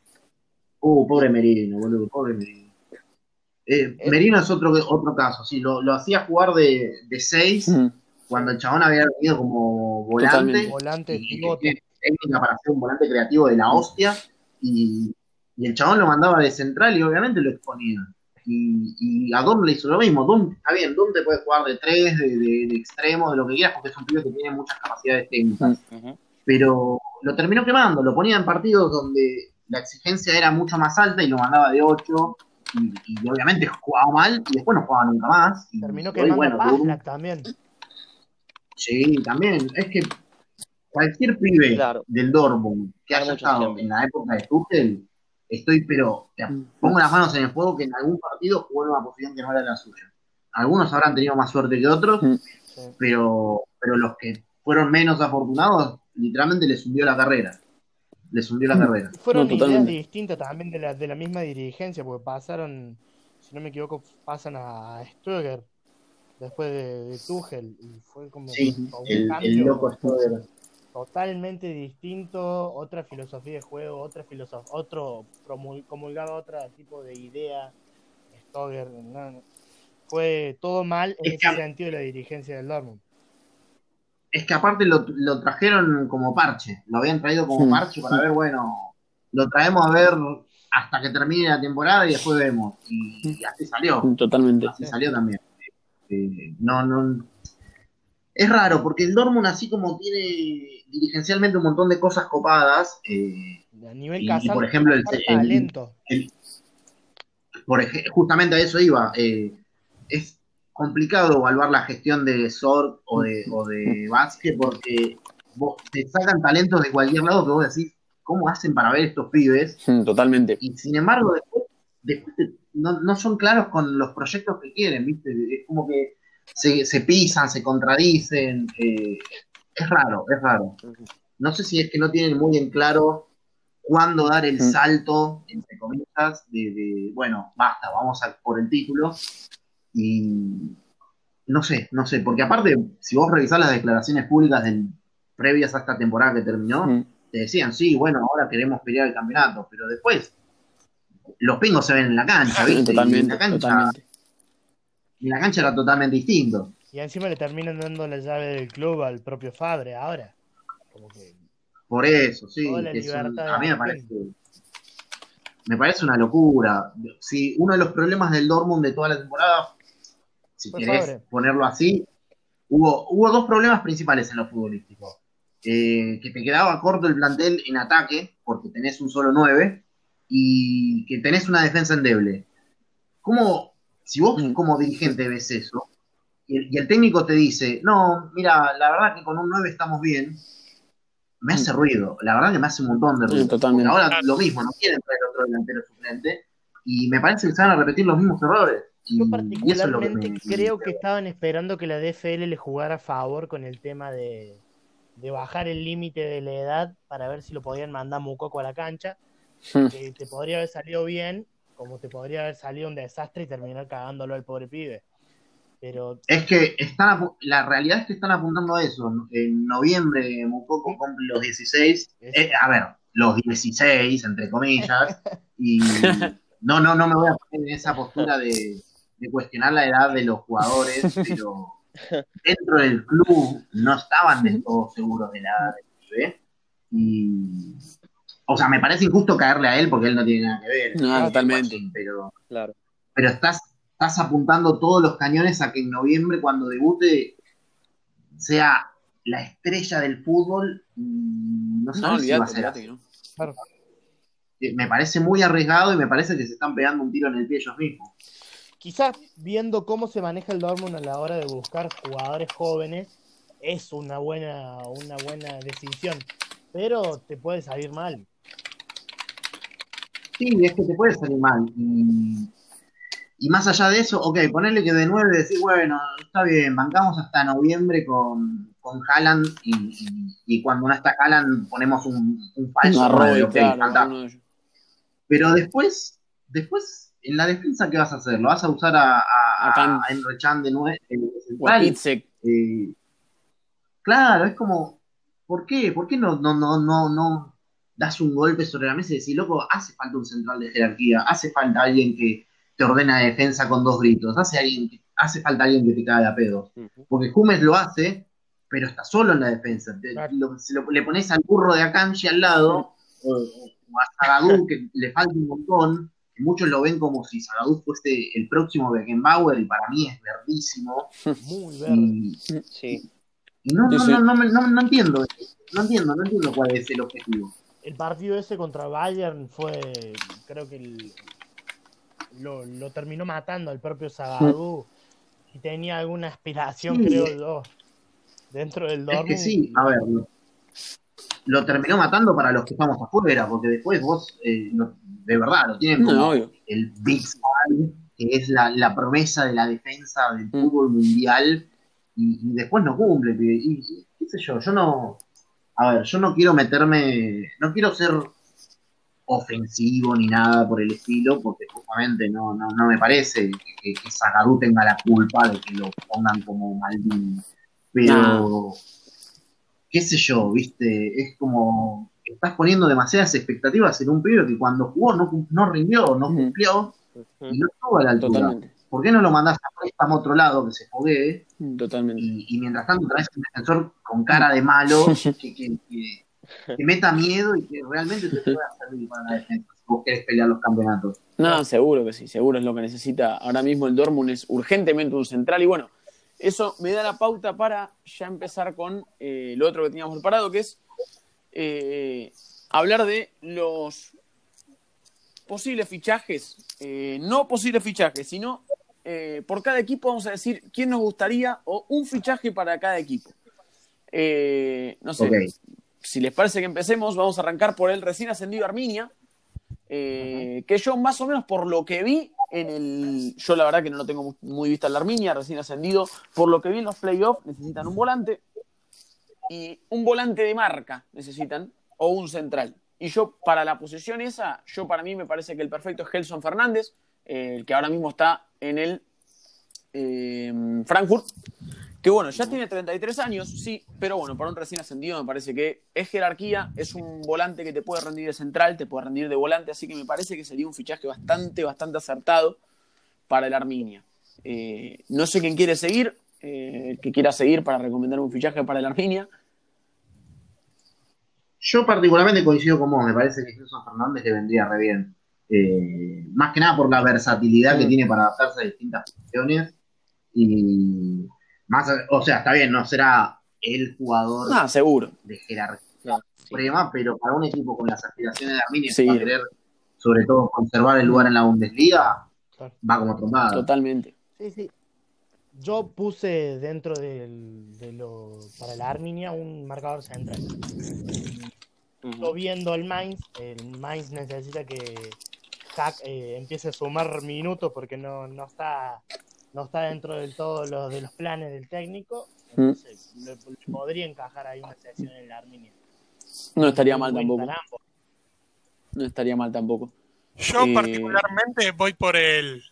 [0.80, 2.68] Uh, pobre Merino, boludo, pobre Merino.
[3.66, 4.10] Eh, Eh.
[4.10, 7.86] Merino es otro, otro caso, sí, lo, lo hacía jugar de 6 Mm.
[8.28, 10.30] cuando el chabón había venido como volante.
[10.36, 10.70] Totalmente.
[10.70, 11.82] Volante, y que pivote.
[12.00, 14.14] Técnica para ser un volante creativo de la hostia.
[14.60, 15.14] Y,
[15.56, 18.00] y el chabón lo mandaba de central y obviamente lo exponía.
[18.46, 18.94] Y,
[19.28, 20.24] y a Dom le hizo lo mismo.
[20.24, 23.46] Dom, está bien, Dom te puede jugar de 3, de, de- de extremo, de lo
[23.46, 25.78] que quieras, porque es un pibe que tiene muchas capacidades técnicas
[26.44, 31.22] pero lo terminó quemando, lo ponía en partidos donde la exigencia era mucho más alta
[31.22, 32.36] y lo mandaba de 8
[32.72, 35.68] y, y obviamente jugaba mal y después no jugaba nunca más.
[35.72, 36.56] Y Terminó quemando bueno,
[37.04, 37.42] también.
[38.76, 40.00] sí, también, es que
[40.90, 42.04] cualquier pibe Claro.
[42.06, 45.08] del Dortmund que Hay haya estado en la época de Tuchel,
[45.48, 46.44] estoy pero te
[46.80, 49.42] pongo las manos en el fuego que en algún partido jugó en una posición que
[49.42, 50.12] no era la suya.
[50.52, 52.34] Algunos habrán tenido más suerte que otros, Mm.
[52.64, 52.82] Sí.
[52.98, 57.58] pero, pero los que fueron menos afortunados, literalmente les hundió la carrera.
[58.30, 58.78] Les hundió la Mm.
[58.80, 59.10] carrera.
[59.20, 62.96] Fueron No, ideas distintas también de la, de la misma dirigencia, porque pasaron,
[63.40, 65.64] si no me equivoco, pasan a Stöger
[66.38, 70.42] después de, de Tuchel y fue como Sí, un el, el cambio loco Stover.
[70.92, 77.72] Totalmente distinto, otra filosofía de juego, otra filosof otro promul- comulgaba otro tipo de idea.
[78.50, 79.42] Stoger, no, no.
[80.08, 83.00] fue todo mal en Es ese que- sentido de la dirigencia del Dortmund.
[84.32, 88.30] Es que aparte lo, lo trajeron como parche, lo habían traído como parche para ver,
[88.32, 88.94] bueno,
[89.32, 90.10] lo traemos a ver
[90.70, 92.74] hasta que termine la temporada y después vemos.
[92.88, 94.68] Y, y así salió, Totalmente.
[94.68, 95.40] así salió también.
[96.10, 97.24] Eh, no, no.
[98.38, 103.64] Es raro, porque el Dortmund, así como tiene dirigencialmente un montón de cosas copadas, eh,
[103.84, 105.92] A nivel Y- por ejemplo, el- el- talento.
[107.66, 109.12] por ej- justamente a eso iba.
[109.16, 109.52] eh,
[110.08, 110.38] es
[110.72, 115.16] complicado evaluar la gestión de Sorg o de, o de Vázquez porque
[115.56, 119.30] vos te sacan talentos de cualquier lado que vos decís, cómo hacen para ver estos
[119.30, 119.76] pibes.
[120.04, 120.56] Totalmente.
[120.60, 121.64] Y sin embargo, después,
[122.02, 125.30] después te- no, no son claros con los proyectos que quieren, ¿viste?
[125.32, 126.17] Es como que
[126.54, 128.66] se, se pisan, se contradicen.
[128.78, 129.18] eh,
[129.74, 130.76] es raro, es raro.
[131.38, 133.28] No sé si es que no tienen muy en claro
[133.80, 139.14] cuándo dar el salto, entre comillas, de, de, bueno, basta, vamos a por el título.
[139.94, 140.76] Y
[141.46, 144.88] no sé, no sé, porque aparte, si vos revisás las declaraciones públicas del,
[145.36, 147.04] previas a esta temporada que terminó, Mm.
[147.30, 150.32] te decían, sí, bueno, ahora queremos pelear el campeonato, pero después
[151.38, 152.80] los pingos se ven en la cancha, ¿viste?
[152.80, 154.04] Y en Totalmente, la cancha, totalmente.
[155.20, 156.72] En la cancha era totalmente distinto.
[156.92, 160.34] Y encima le terminan dando la llave del club al propio Fabre ahora.
[160.92, 161.34] Como que
[161.86, 162.68] Por eso, sí.
[162.92, 164.06] Es un- a mí me parece,
[165.66, 166.92] me parece una locura.
[167.20, 169.74] Si uno de los problemas del Dortmund de toda la temporada,
[170.56, 172.06] si Fue querés ponerlo así,
[172.68, 175.20] hubo, hubo dos problemas principales en lo futbolístico.
[175.64, 179.84] Eh, que te quedaba corto el plantel en ataque, porque tenés un solo 9,
[180.28, 182.46] y que tenés una defensa endeble.
[183.20, 183.72] ¿Cómo,
[184.08, 184.54] si vos Mm.
[184.54, 185.90] como dirigente ves eso,
[186.46, 189.68] y el, y el técnico te dice, no, mira, la verdad que con un 9
[189.68, 190.34] estamos bien,
[191.40, 193.44] me hace ruido, la verdad que me hace un montón de ruido.
[193.44, 193.90] Mm, totalmente.
[193.90, 196.46] Ahora lo mismo, no quieren traer otro delantero suplente,
[196.86, 198.82] y me parece que se van a repetir los mismos errores.
[199.04, 202.94] Y, Yo es que particularmente me- creo que estaban esperando que la DFL le jugara
[202.94, 204.58] a favor con el tema de,
[205.16, 208.62] de bajar el límite de la edad para ver si lo podían mandar Mucoco a
[208.62, 209.18] la cancha.
[209.74, 209.86] Mm.
[209.88, 211.46] Que te podría haber salido bien,
[211.78, 215.04] como te podría haber salido un desastre y terminar cagándolo al pobre pibe.
[215.80, 219.10] Pero Es que están, la realidad es que están apuntando a eso.
[219.30, 222.16] En noviembre Mucoco cumple los 16.
[222.20, 225.22] Eh, a ver, los 16, entre comillas.
[225.60, 225.80] Y
[226.60, 228.80] no, no, no me voy a poner en esa postura de,
[229.16, 231.66] de cuestionar la edad de los jugadores, pero
[232.44, 236.40] dentro del club no estaban del todo seguros de la edad del pibe.
[236.92, 237.76] Y,
[238.50, 241.00] o sea, me parece injusto caerle a él porque él no tiene nada que ver.
[241.00, 241.76] No, Es totalmente.
[241.76, 242.74] así, Pero, Claro.
[243.14, 243.60] pero estás,
[243.92, 247.36] estás apuntando todos los cañones a que en noviembre, cuando debute,
[248.38, 248.86] sea
[249.24, 250.82] la estrella del fútbol.
[250.96, 252.98] mm, No No, sabes si va a ser no.
[254.60, 257.34] Eh, Me parece muy arriesgado y me parece que se están pegando un tiro en
[257.36, 258.10] el pie ellos mismos.
[258.78, 263.08] quizás viendo cómo se maneja el Dortmund a la hora de buscar jugadores jóvenes,
[263.60, 266.16] es una buena, una buena decisión.
[266.72, 268.24] Pero te puede salir mal.
[270.38, 271.64] Sí, es que te puede salir mal.
[271.76, 272.48] Y,
[273.40, 277.18] y más allá de eso, ok, ponerle que de 9 decir, bueno, está bien, bancamos
[277.18, 282.72] hasta noviembre con, con Haaland y, y- y cuando no está Haaland ponemos un, un
[282.72, 283.98] falso Una 9, Roy, ok, claro, fantástico.
[284.00, 284.42] alguno de ellos.
[285.28, 288.40] Pero después, después, en la defensa, ¿qué vas a hacer?
[288.40, 289.22] ¿Lo vas a usar a, a,
[289.60, 291.80] A a Emre Can de nueve, de O a central?
[291.82, 292.26] Pizzek.
[292.44, 292.92] Eh,
[294.02, 295.00] claro, es como,
[295.46, 295.92] ¿por qué?
[295.92, 297.54] ¿Por qué no, no, no, no, no
[297.98, 301.22] das un golpe sobre la mesa y decís, loco, hace falta un central de jerarquía,
[301.22, 305.64] hace falta alguien que te ordena defensa con dos gritos, hace, alguien que- hace falta
[305.64, 306.70] alguien que te caga a pedos?
[307.08, 308.24] Porque Jumes lo hace,
[308.70, 309.98] pero está solo en la defensa.
[310.00, 310.32] Te- Claro.
[310.38, 314.64] lo- si lo- le pones al burro de Akanji al lado, o, o a Zagadou,
[314.66, 318.92] que le falta un montón, que muchos lo ven como si Zagadou fuese el próximo
[318.92, 321.08] Beckenbauer, y para mí es verdísimo.
[321.48, 321.96] Muy verde.
[321.96, 322.34] Y,
[322.64, 323.10] Sí.
[323.64, 325.24] y no, no, no, no, me- no, no entiendo,
[325.72, 327.52] no entiendo, no entiendo cuál es el objetivo.
[327.82, 330.12] El partido ese contra Bayern fue,
[330.46, 331.12] creo que el-
[332.40, 334.86] lo, lo terminó matando al propio Zagadou
[335.54, 337.04] y tenía alguna aspiración, Sí.
[337.04, 337.62] creo yo,
[338.50, 339.28] dentro del Es Dortmund.
[339.28, 340.28] que sí, a ver, lo,
[341.46, 345.68] lo terminó matando para los que estamos afuera, porque después vos, eh, lo- de verdad,
[345.68, 350.34] lo tienen como No, el Big Sky, que es la, la promesa de la defensa
[350.34, 350.50] del Mm.
[350.50, 351.66] fútbol mundial,
[352.16, 353.36] y, y después no cumple.
[353.40, 353.80] y
[354.18, 355.18] qué sé yo, yo no.
[355.78, 357.52] A ver, yo no quiero meterme.
[357.60, 358.10] No quiero ser
[359.26, 364.10] ofensivo ni nada por el estilo, porque justamente no, no, no me parece que, que,
[364.10, 367.40] Zagadou tenga la culpa de que lo pongan como Maldini.
[367.92, 368.72] Pero.
[369.88, 372.10] qué sé yo, viste, es como.
[372.24, 376.94] Estás poniendo demasiadas expectativas en un pibe que cuando jugó no, no rindió, no cumplió
[377.40, 378.40] y no estuvo a la altura.
[378.40, 378.77] Totalmente.
[378.88, 381.46] ¿Por qué no lo mandás a préstamo a otro lado que se foguee?
[381.76, 382.22] Totalmente.
[382.22, 385.06] Y, y mientras tanto traes un defensor con cara de malo
[385.40, 386.24] que, que, que-
[386.76, 390.24] que meta miedo y que realmente te pueda servir para la defensa si vos querés
[390.24, 391.18] pelear los campeonatos.
[391.36, 395.14] No, seguro que sí, seguro es lo que necesita ahora mismo el Dortmund, es urgentemente
[395.14, 395.62] un central.
[395.62, 395.90] Y bueno,
[396.38, 400.50] eso me da la pauta para ya empezar con eh, lo otro que teníamos preparado,
[400.50, 400.78] que es
[401.52, 402.32] eh,
[402.70, 404.12] hablar de los
[405.46, 408.64] posibles fichajes, eh, no posibles fichajes, sino
[409.10, 412.98] eh, por cada equipo vamos a decir quién nos gustaría o un fichaje para cada
[412.98, 413.30] equipo.
[414.12, 415.30] Eh, no sé,
[416.02, 419.10] si les parece que empecemos, vamos a arrancar por el recién ascendido Arminia,
[419.88, 423.34] eh, que yo más o menos por lo que vi en el...
[423.38, 426.50] Yo la verdad que no lo tengo muy vista en la Arminia, recién ascendido, por
[426.50, 428.42] lo que vi en los playoffs necesitan un volante
[429.48, 432.74] y un volante de marca necesitan o un central.
[432.98, 436.10] Y yo para la posición esa, yo para mí me parece que el perfecto es
[436.10, 436.92] Gelson Fernández,
[437.28, 439.02] el que ahora mismo está en el
[439.92, 440.52] eh,
[440.84, 441.26] Frankfurt,
[442.02, 445.54] que bueno, ya tiene 33 años, sí, pero bueno, para un recién ascendido me parece
[445.54, 449.28] que es jerarquía, es un volante que te puede rendir de central, te puede rendir
[449.28, 452.58] de volante, así que me parece que sería un fichaje bastante, bastante acertado
[453.26, 454.02] para el Arminia.
[454.44, 458.78] Eh, no sé quién quiere seguir, eh, que quiera seguir para recomendar un fichaje para
[458.78, 459.28] el Arminia.
[461.60, 465.17] Yo particularmente coincido con vos, me parece que Jesús Fernández le vendría re bien.
[465.50, 469.74] Eh, más que nada por la versatilidad que tiene para adaptarse a distintas posiciones
[470.34, 471.26] y
[471.66, 475.10] más, o sea, está bien, no será el jugador ah, seguro.
[475.24, 475.88] de jerarquía
[476.48, 479.06] suprema, pero para un equipo con las aspiraciones de Arminia sí.
[479.06, 479.42] querer,
[479.98, 482.26] sobre todo, conservar el lugar en la Bundesliga,
[482.60, 483.50] va como trombada.
[483.50, 484.14] Totalmente.
[484.38, 484.70] Sí, sí.
[485.60, 490.40] Yo puse dentro del, de lo, para la Arminia un marcador central.
[492.02, 494.94] Yo viendo el Mainz, el Mainz necesita que
[496.02, 499.02] Eh, empiece a sumar minutos porque no, no está
[499.52, 504.06] no está dentro del todo lo, de los planes del técnico, entonces le, le podría
[504.06, 505.72] encajar ahí una sesión en la Arminia.
[506.54, 507.46] No estaría mal tampoco.
[508.92, 509.92] No estaría mal tampoco.
[510.36, 510.74] Yo eh...
[510.74, 512.62] particularmente voy por el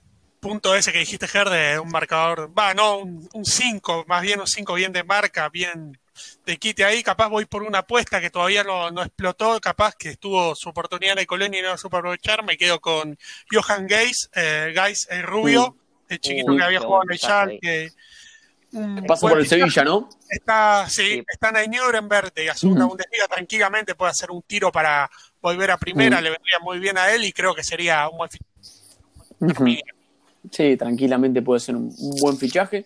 [0.40, 4.46] punto ese que dijiste, Ger, de un marcador, va, no, un 5, más bien un
[4.46, 5.98] 5 bien de marca, bien
[6.44, 10.10] de quite ahí, capaz voy por una apuesta que todavía no, no explotó, capaz que
[10.10, 13.18] estuvo su oportunidad de Colonia y no la supo aprovechar, me quedo con
[13.50, 15.76] Johan Geis, eh, Geis el rubio,
[16.08, 17.92] el chiquito Uy, que había jugado en el Schalke.
[19.06, 20.08] Pasa por el Sevilla, ¿no?
[20.28, 21.24] Está, sí, sí.
[21.26, 22.88] está en el Nuremberg la segunda mm.
[22.88, 25.10] Bundesliga, tranquilamente puede hacer un tiro para
[25.40, 28.30] volver a primera, le vendría muy bien a él y creo que sería un buen
[28.30, 29.82] fichaje.
[30.50, 32.84] Sí, tranquilamente puede ser un, un buen fichaje.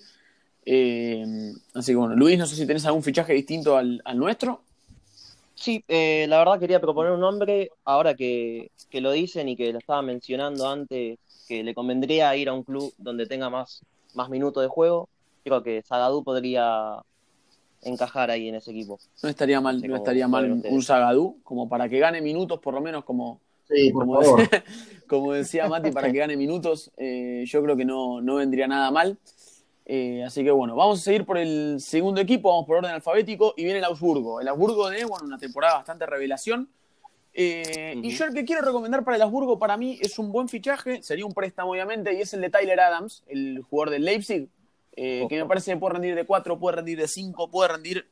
[0.64, 4.62] Eh, así que bueno, Luis, no sé si tenés algún fichaje distinto al, al nuestro.
[5.54, 9.72] Sí, eh, la verdad quería proponer un nombre, ahora que, que, lo dicen y que
[9.72, 13.82] lo estaba mencionando antes, que le convendría ir a un club donde tenga más,
[14.14, 15.08] más minutos de juego.
[15.44, 17.02] Creo que Zagadú podría
[17.82, 18.98] encajar ahí en ese equipo.
[19.22, 22.58] No estaría mal, no, no estaría mal un, un Zagadú, como para que gane minutos,
[22.60, 24.64] por lo menos como, sí, como, decía,
[25.06, 28.90] como, decía, Mati, para que gane minutos, eh, yo creo que no, no vendría nada
[28.90, 29.18] mal.
[29.92, 33.54] Eh, así que bueno, vamos a seguir por el segundo equipo, vamos por orden alfabético
[33.56, 34.40] y viene el Augsburgo.
[34.40, 36.70] El Augsburgo de bueno, una temporada bastante revelación.
[37.34, 38.06] Eh, uh -huh.
[38.06, 41.02] Y yo el que quiero recomendar para el Augsburgo para mí es un buen fichaje,
[41.02, 44.48] sería un préstamo obviamente, y es el de Tyler Adams, el jugador del Leipzig,
[44.94, 48.06] eh, que me parece que puede rendir de 4, puede rendir de 5, puede rendir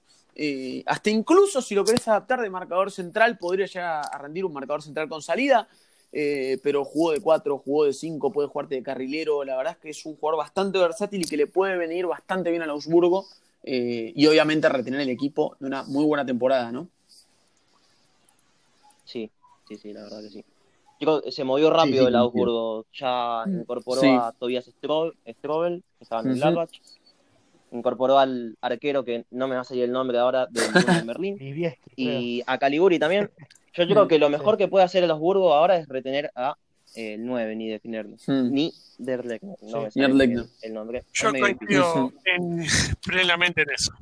[0.86, 4.82] hasta incluso si lo querés adaptar de marcador central, podría llegar a rendir un marcador
[4.82, 5.68] central con salida.
[6.12, 9.44] Eh, pero jugó de 4, jugó de 5, puede jugarte de carrilero.
[9.44, 12.50] La verdad es que es un jugador bastante versátil y que le puede venir bastante
[12.50, 13.26] bien al Augsburgo
[13.64, 16.88] eh, y obviamente retener el equipo de una muy buena temporada, ¿no?
[19.04, 19.30] Sí,
[19.66, 20.44] sí, sí, la verdad que sí.
[21.30, 24.08] Se movió rápido sí, sí, el Augsburgo, ya incorporó sí.
[24.08, 27.78] a Tobias Strobel, que estaba en el Gladbach, uh -huh.
[27.78, 30.60] incorporó al arquero que no me va a salir el nombre ahora de
[31.06, 31.38] Berlín,
[31.94, 33.30] y a Caliburi también.
[33.84, 36.56] Yo creo que lo mejor que puede hacer el Augsburgo ahora es retener a
[36.94, 38.16] eh, el 9, ni definirlo.
[38.26, 38.52] Hmm.
[38.52, 39.56] Ni Derleckner.
[39.62, 41.04] No sí, el, el, nombre.
[41.12, 42.64] Yo coincido en,
[43.06, 43.92] plenamente en eso.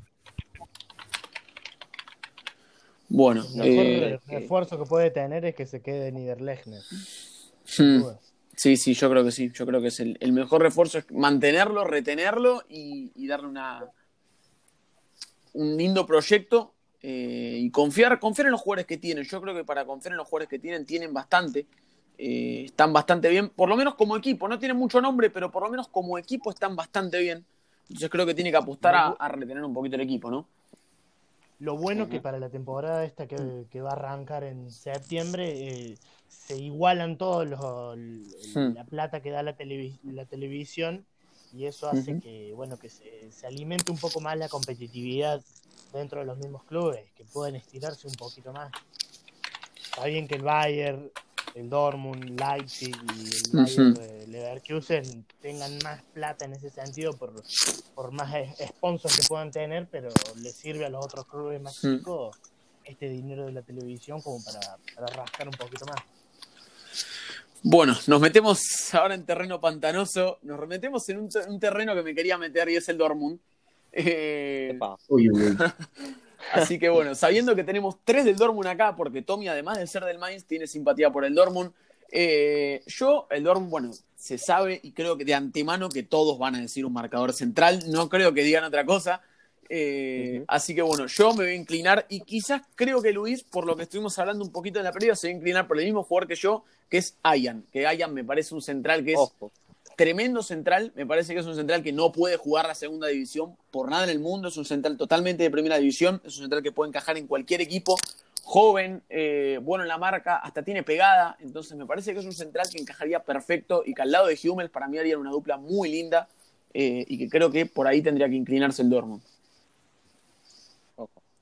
[3.08, 6.82] Bueno, el eh, refuerzo que puede tener es que se quede Niederlechner.
[7.78, 8.02] Hmm.
[8.54, 9.50] Sí, sí, yo creo que sí.
[9.52, 13.84] Yo creo que es el, el mejor refuerzo es mantenerlo, retenerlo y, y darle una
[15.56, 16.74] un lindo proyecto
[17.08, 19.22] eh, y confiar, confiar en los jugadores que tienen.
[19.22, 21.68] Yo creo que para confiar en los jugadores que tienen, tienen bastante.
[22.18, 24.48] Eh, están bastante bien, por lo menos como equipo.
[24.48, 27.46] No tienen mucho nombre, pero por lo menos como equipo están bastante bien.
[27.82, 30.48] Entonces creo que tiene que apostar a, a retener un poquito el equipo, ¿no?
[31.60, 32.08] Lo bueno -huh.
[32.10, 37.18] que para la temporada esta que, que va a arrancar en septiembre eh, se igualan
[37.18, 37.96] todos los
[38.56, 38.74] hmm.
[38.74, 41.06] la plata que da la, televis la televisión
[41.52, 42.22] y eso hace uh -huh.
[42.22, 45.42] que bueno que se, se, alimente un poco más la competitividad
[45.92, 48.70] dentro de los mismos clubes, que pueden estirarse un poquito más.
[49.82, 51.10] Está bien que el Bayern,
[51.54, 57.32] el Dortmund, Leipzig y el Bayern de Leverkusen tengan más plata en ese sentido por,
[57.94, 62.36] por más sponsors que puedan tener, pero le sirve a los otros clubes más chicos
[62.84, 64.60] este dinero de la televisión como para,
[64.94, 66.02] para rascar un poquito más.
[67.68, 72.14] Bueno, nos metemos ahora en terreno pantanoso, nos metemos en un, un terreno que me
[72.14, 73.40] quería meter y es el Dortmund.
[73.90, 75.56] Eh, uy, uy.
[76.52, 80.04] Así que bueno, sabiendo que tenemos tres del Dortmund acá, porque Tommy, además de ser
[80.04, 81.72] del Mainz, tiene simpatía por el Dortmund.
[82.12, 86.54] eh, yo, el Dortmund, bueno, se sabe y creo que de antemano que todos van
[86.54, 87.82] a decir un marcador central.
[87.90, 89.22] No creo que digan otra cosa.
[89.68, 90.44] Eh.
[90.48, 93.76] Así que bueno, yo me voy a inclinar y quizás creo que Luis, por lo
[93.76, 96.02] que estuvimos hablando un poquito en la previa, se va a inclinar por el mismo
[96.02, 97.64] jugador que yo, que es Ayan.
[97.72, 99.50] Que Ayan me parece un central que es Ojo.
[99.96, 100.92] tremendo central.
[100.94, 104.04] Me parece que es un central que no puede jugar la segunda división por nada
[104.04, 104.48] en el mundo.
[104.48, 106.20] Es un central totalmente de primera división.
[106.24, 107.96] Es un central que puede encajar en cualquier equipo.
[108.44, 111.36] Joven, eh, bueno en la marca, hasta tiene pegada.
[111.40, 114.38] Entonces me parece que es un central que encajaría perfecto y que al lado de
[114.44, 116.28] Hummels para mí haría una dupla muy linda.
[116.78, 119.22] eh, y que creo que por ahí tendría que inclinarse el Dortmund.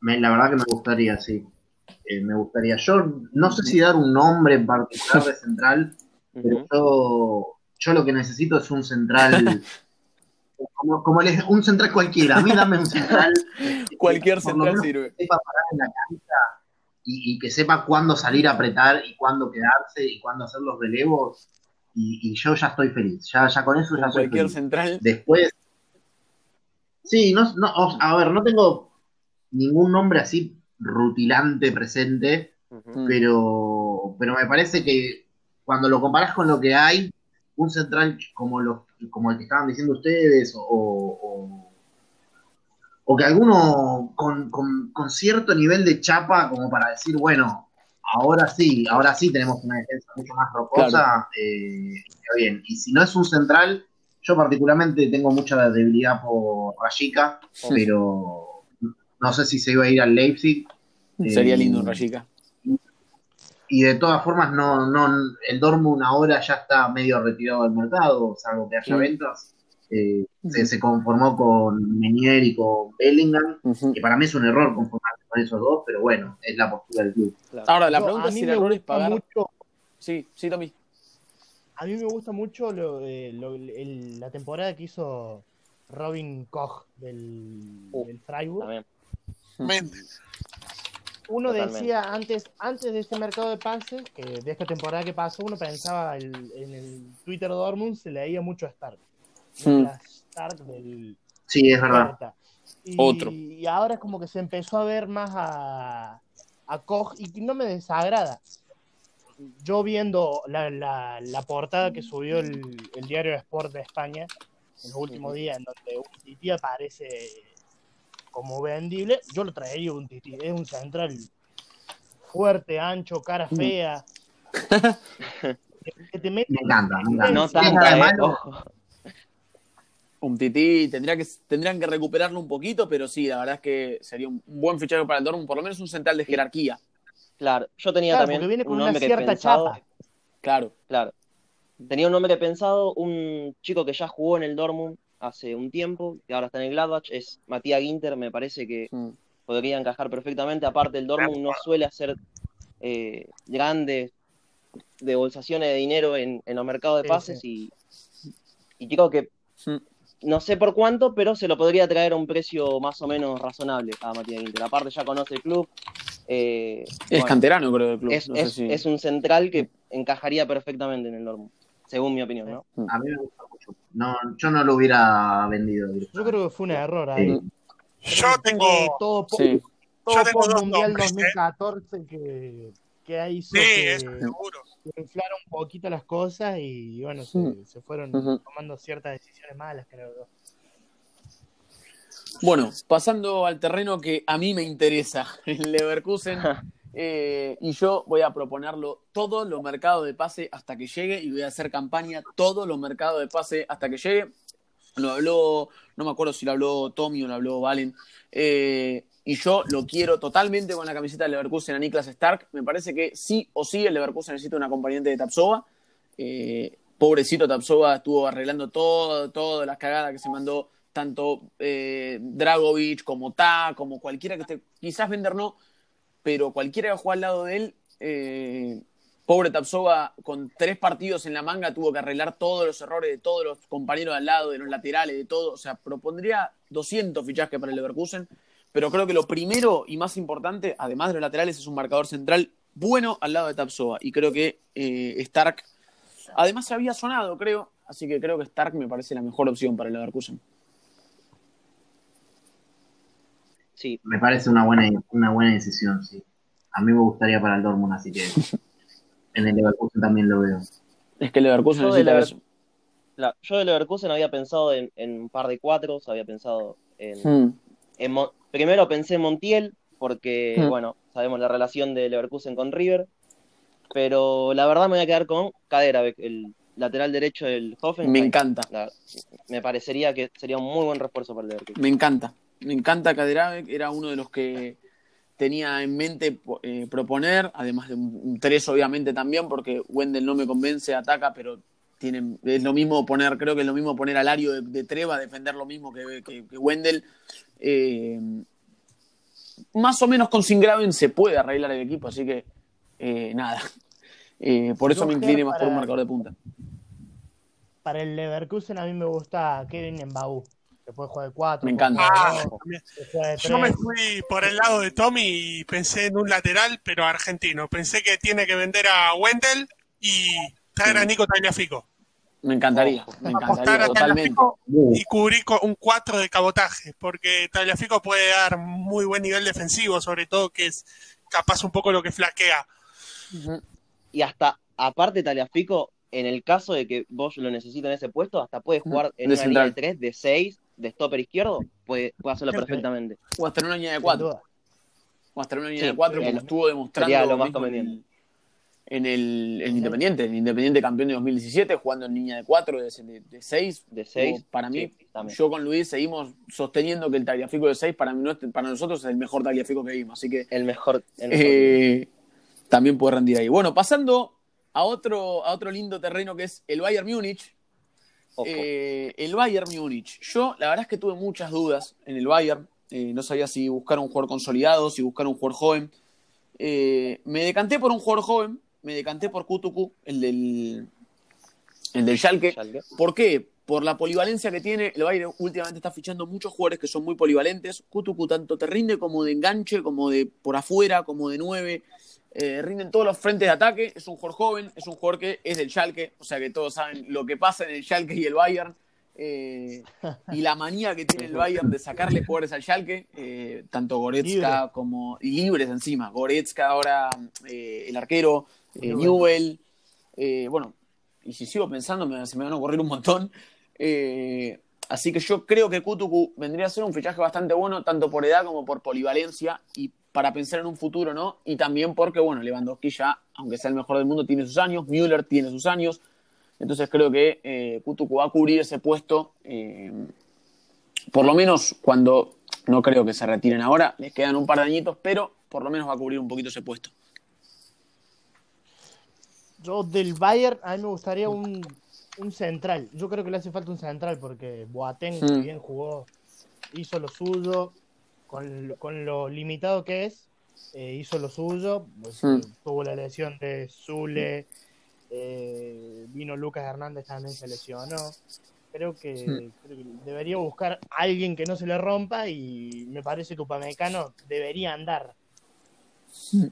[0.05, 1.47] Me- la verdad que me gustaría, sí.
[2.05, 2.77] Eh, me gustaría.
[2.77, 5.97] Yo no sé si dar un nombre en particular de central,
[6.31, 9.63] pero yo, yo lo que necesito es un central.
[10.75, 12.37] Como, como el- un central cualquiera.
[12.37, 13.33] A mí dame un central.
[13.99, 15.13] Cualquier central sirve.
[15.19, 16.35] sepa parar en la cancha
[17.03, 20.79] y, y que sepa cuándo salir a apretar y cuándo quedarse y cuándo hacer los
[20.79, 21.49] relevos.
[21.95, 23.29] Y, y yo ya estoy feliz.
[23.33, 24.99] Ya, ya con eso ya soy Cualquier central.
[25.03, 25.51] Después.
[27.03, 28.94] Sí, no, no, a ver, no tengo
[29.55, 32.51] ningún nombre así rutilante presente.
[32.71, 33.07] Mm.
[33.07, 35.27] pero, pero me parece que
[35.65, 37.09] cuando lo comparás con lo que hay,
[37.57, 38.81] un central como, los,
[39.11, 41.73] como el que estaban diciendo ustedes, o, o,
[43.05, 47.69] o que alguno con, con- con cierto nivel de chapa, como para decir, bueno,
[48.15, 52.61] ahora sí, ahora sí tenemos una defensa mucho más rocosa, eh, está bien.
[52.67, 53.85] Y si no es un central,
[54.23, 57.39] yo particularmente tengo mucha debilidad por Rayica,
[57.69, 58.44] pero
[59.25, 60.67] no sé si se iba a ir al Leipzig.
[61.19, 62.27] Sería Eh, lindo un Rayica.
[63.69, 65.09] Y de todas formas, no, no,
[65.49, 69.55] el Dortmund ahora ya está medio retirado del mercado, salvo que haya ventas.
[69.91, 73.59] Eh, se, se conformó con Menier y con Bellingham,
[73.95, 77.05] que para mí es un error conformarse con esos dos, pero bueno, es la postura
[77.05, 77.35] del club.
[77.51, 77.71] Claro.
[77.71, 79.11] Ahora, la pregunta a es mí si el me error es gusta pagar.
[79.11, 79.51] mucho
[79.99, 80.71] Sí, sí, Tommy.
[81.77, 85.43] A mí me gusta mucho lo, eh, lo- el- la temporada que hizo
[85.89, 88.61] Robin Koch del, Uh, del Freiburg.
[88.61, 88.85] También.
[91.29, 91.79] Uno Totalmente.
[91.79, 95.57] decía antes, antes de este mercado de pases, que de esta temporada que pasó, uno
[95.57, 98.99] pensaba el- en el Twitter de Dortmund se leía mucho a Stark.
[99.65, 99.87] Hmm.
[100.31, 102.35] Stark del Sí, es verdad.
[102.85, 103.31] Y, Otro.
[103.31, 106.21] y ahora es como que se empezó a ver más a,
[106.67, 108.41] a Koch y no me desagrada.
[109.63, 112.61] Yo viendo la, la, la portada que subió el,
[112.95, 114.23] el diario Sport de España
[114.83, 117.09] en los últimos días, en donde un tití aparece
[118.35, 120.37] como vendible, yo lo traería un tití.
[120.43, 121.17] Es un central
[122.33, 124.05] fuerte, ancho, cara fea.
[126.13, 127.31] que te mete Me encanta, me encanta.
[127.31, 127.99] No tanta, eh.
[127.99, 128.27] malo.
[128.27, 128.73] Ojo.
[130.19, 133.99] Un tití tendría que, tendrían que recuperarlo un poquito, pero sí, la verdad es que
[134.03, 136.79] sería un buen fichaje para el Dortmund, por lo menos un central de jerarquía.
[137.37, 139.67] Claro, yo tenía Claro, también porque viene con un una nombre cierta pensado.
[139.75, 139.87] chapa.
[140.41, 140.75] Claro.
[140.89, 141.13] Claro.
[141.89, 146.19] Tenía un nombre pensado, un chico que ya jugó en el Dortmund hace un tiempo,
[146.27, 149.11] que ahora está en el Gladbach, es Matías Ginter, me parece que Mm.
[149.47, 150.67] podría encajar perfectamente.
[150.67, 152.17] Aparte, el Dortmund no suele hacer
[152.81, 154.13] eh, grandes
[155.01, 157.71] debolsaciones de dinero en, en los mercados de Sí, pases y,
[158.79, 159.29] y creo que
[159.67, 159.77] Mm.
[160.23, 163.41] no sé por cuánto, pero se lo podría traer a un precio más o menos
[163.41, 164.63] razonable a Matías Ginter.
[164.63, 165.69] Aparte, ya conoce el club.
[166.27, 168.13] eh, Es bueno, canterano, creo, del club.
[168.13, 171.51] es, no sé es- si- es un central que encajaría perfectamente en el Dortmund,
[171.87, 172.65] según mi opinión, ¿no?
[172.89, 173.75] A mí me gusta mucho.
[173.93, 175.89] No, yo no lo hubiera vendido.
[176.13, 177.39] Yo creo que fue un error ahí.
[178.03, 178.97] Yo tengo.
[178.99, 179.61] Todo po- Sí.
[180.05, 181.15] todo Yo tengo por dos Mundial nombres, ¿eh?
[181.15, 182.73] 2014 que,
[183.05, 184.61] que hizo Sí, que eso seguro.
[184.83, 188.39] que inflaron un poquito las cosas y bueno, se, Ujú.
[188.41, 190.27] tomando ciertas decisiones malas, creo yo.
[192.43, 196.39] Bueno, pasando al terreno que a mí me interesa, el Leverkusen.
[196.97, 201.31] eh, y yo voy a proponerlo todos los mercados de pase hasta que llegue y
[201.31, 204.29] voy a hacer campaña todos los mercados de pase hasta que llegue.
[204.97, 207.95] Lo habló, no me acuerdo si lo habló Tommy o lo habló Valen.
[208.31, 212.49] eh, y yo lo quiero totalmente con la camiseta del Leverkusen a Niklas Stark.
[212.53, 215.65] Me parece que sí o sí el Leverkusen necesita un acompañante de Tapsova.
[216.19, 223.33] Eh, pobrecito Tapsova estuvo arreglando todo, todas las cagadas que se mandó tanto Dragovic como
[223.33, 225.57] Ta, como cualquiera que esté, quizás Bender no,
[226.25, 228.81] pero cualquiera que juega al lado de él, eh,
[229.27, 233.19] pobre Tapsova con tres partidos en la manga tuvo que arreglar todos los errores de
[233.19, 237.25] todos los compañeros de al lado, de los laterales, de todo, o sea, propondría 200
[237.25, 238.27] fichajes para el Leverkusen,
[238.73, 242.07] pero creo que lo primero y más importante, además de los laterales, es un marcador
[242.07, 245.63] central bueno al lado de Tapsova, y creo que eh, Stark,
[246.37, 249.77] además se había sonado, creo, así que creo que Stark me parece la mejor opción
[249.77, 250.41] para el Leverkusen.
[253.75, 256.23] Sí, Me parece una buena, una buena decisión, sí.
[256.73, 258.21] A mí me gustaría para el Dortmund, así que
[259.35, 260.61] en el Leverkusen también lo veo.
[261.19, 262.41] Es que el Leverkusen Yo de necesita Lever- eso.
[263.17, 267.19] la- yo de Leverkusen había pensado en, en un par de cuatros, había pensado en,
[267.47, 267.53] Mm,
[267.99, 270.69] en Mon- primero pensé en Montiel, porque, Mm.
[270.69, 273.07] bueno, sabemos la relación de Leverkusen con River,
[273.93, 278.13] pero la verdad me voy a quedar con Kaderabek, el lateral derecho del Hoffenheim.
[278.13, 278.63] me encanta.
[278.71, 278.91] La-
[279.49, 281.81] me parecería que sería un muy buen refuerzo para el Leverkusen.
[281.83, 282.33] Me encanta.
[282.65, 283.69] Me encanta Kaderabek.
[283.69, 284.79] Era uno de los que
[285.37, 290.35] tenía en mente eh, proponer, además de un, un tres obviamente también, porque Wendell no
[290.35, 291.61] me convence, ataca, pero
[291.99, 294.85] tiene, es lo mismo poner, creo que es lo mismo poner al Lario de, de
[294.85, 297.03] Treva, defender lo mismo que, que, que Wendell.
[297.59, 298.21] Eh,
[299.75, 302.45] más o menos con Singraven se puede arreglar el equipo, así que
[302.99, 303.61] eh, nada.
[304.41, 306.35] Eh, por eso Yo, me incliné más por un marcador de punta.
[307.83, 310.45] Para el Leverkusen a mí me gusta Kevin Mbau.
[310.85, 311.65] Que puede jugar de 4.
[311.67, 312.09] Me encanta.
[312.15, 313.81] Ah, de Yo me 3.
[313.83, 317.69] fui por el lado de Tommy y pensé en un lateral, pero argentino.
[317.69, 319.67] Pensé que tiene que vender a Wendell
[319.99, 320.37] y
[320.75, 321.89] traer a Nico Tagliafico.
[322.43, 324.35] Me encantaría, me Apostar encantaría a totalmente.
[324.35, 324.59] Tagliafico
[324.93, 329.99] y cubrir con un 4 de cabotaje, porque Tagliafico puede dar muy buen nivel defensivo,
[330.03, 330.85] sobre todo que es
[331.31, 332.67] capaz un poco lo que flaquea.
[334.13, 338.43] Y hasta, aparte Taliafico, en el caso de que vos lo necesites en ese puesto,
[338.43, 339.75] hasta puede jugar en De una línea de central.
[339.75, 343.19] 3, de 6, de stopper izquierdo, puede, puede hacerlo perfectamente.
[343.39, 344.41] O hasta en una línea de cuatro.
[345.35, 347.67] O hasta en una línea Sí, de cuatro, como estuvo demostrando sería lo más mismo
[347.67, 348.09] en el, conveniente.
[348.87, 350.25] en el, en Independiente.
[350.25, 353.85] En Independiente campeón de 2017, jugando en línea de cuatro, de, de, de seis.
[353.91, 355.07] De 6, Para mí, sí,
[355.37, 359.07] yo con Luis seguimos sosteniendo que el Tagliafico de seis para, mí para nosotros es
[359.11, 360.19] el mejor Tagliafico que vimos.
[360.19, 361.03] Así que El mejor.
[361.19, 361.45] el mejor.
[361.47, 362.09] eh,
[362.69, 363.49] también puede rendir ahí.
[363.49, 364.33] Bueno, pasando
[364.73, 367.55] a otro, a otro lindo terreno que es el Bayern Múnich.
[368.45, 370.21] Eh, el Bayern Múnich.
[370.21, 372.69] Yo, la verdad es que tuve muchas dudas en el Bayern.
[372.91, 375.91] Eh, no sabía si buscar un jugador consolidado, si buscar un jugador joven.
[376.59, 378.61] Eh, me decanté por un jugador joven.
[378.83, 380.89] Me decanté por Kutuku, el del,
[381.95, 382.53] el del Schalke.
[382.53, 382.81] Schalke.
[382.99, 383.49] ¿Por qué?
[383.65, 384.93] Por la polivalencia que tiene.
[384.95, 387.83] El Bayern últimamente está fichando muchos jugadores que son muy polivalentes.
[387.89, 391.83] Kutuku tanto te rinde como de enganche, como de por afuera, como de nueve.
[392.35, 393.93] Eh, rinden todos los frentes de ataque.
[393.95, 396.15] Es un jugador joven, es un jugador que es del Schalke.
[396.19, 398.75] O sea que todos saben lo que pasa en el Schalke y el Bayern.
[399.17, 399.85] Eh,
[400.33, 404.29] y la manía que tiene el Bayern de sacarle jugadores al Schalke, eh, tanto Goretzka
[404.63, 404.73] Libre.
[404.73, 405.19] como.
[405.21, 406.11] y libres encima.
[406.11, 407.09] Goretzka ahora,
[407.49, 409.61] eh, el arquero, Newell.
[410.51, 410.75] Bueno,
[411.23, 413.31] y si sigo pensando, me- se me van a ocurrir un montón.
[414.89, 418.25] Así que yo creo que Kutuku vendría a ser un fichaje bastante bueno, tanto por
[418.27, 421.39] edad como por polivalencia y para pensar en un futuro, ¿no?
[421.45, 424.87] Y también porque, bueno, Lewandowski ya, aunque sea el mejor del mundo, tiene sus años,
[424.87, 426.01] Müller tiene sus años.
[426.61, 429.91] Entonces creo que eh, Kutuku va a cubrir ese puesto, eh,
[431.11, 432.37] por lo menos cuando,
[432.69, 435.71] no creo que se retiren ahora, les quedan un par de añitos, pero por lo
[435.71, 436.91] menos va a cubrir un poquito ese puesto.
[439.65, 441.61] Yo del Bayern, a mí me gustaría un,
[442.19, 442.89] un central.
[442.93, 445.43] Yo creo que le hace falta un central porque Boateng, Mm.
[445.43, 446.07] bien jugó,
[446.75, 447.73] hizo lo suyo,
[448.35, 450.29] con, lo- con lo limitado que es,
[450.73, 451.87] eh, hizo lo suyo.
[452.03, 452.37] Pues, Mm.
[452.39, 454.47] eh, Tuvo la lesión de Zule,
[455.11, 458.11] eh, vino Lucas Hernández también se lesionó.
[458.73, 459.53] Creo que, Mm.
[459.63, 463.43] creo que debería buscar a alguien que no se le rompa y me parece que
[463.43, 465.15] Upamecano debería andar.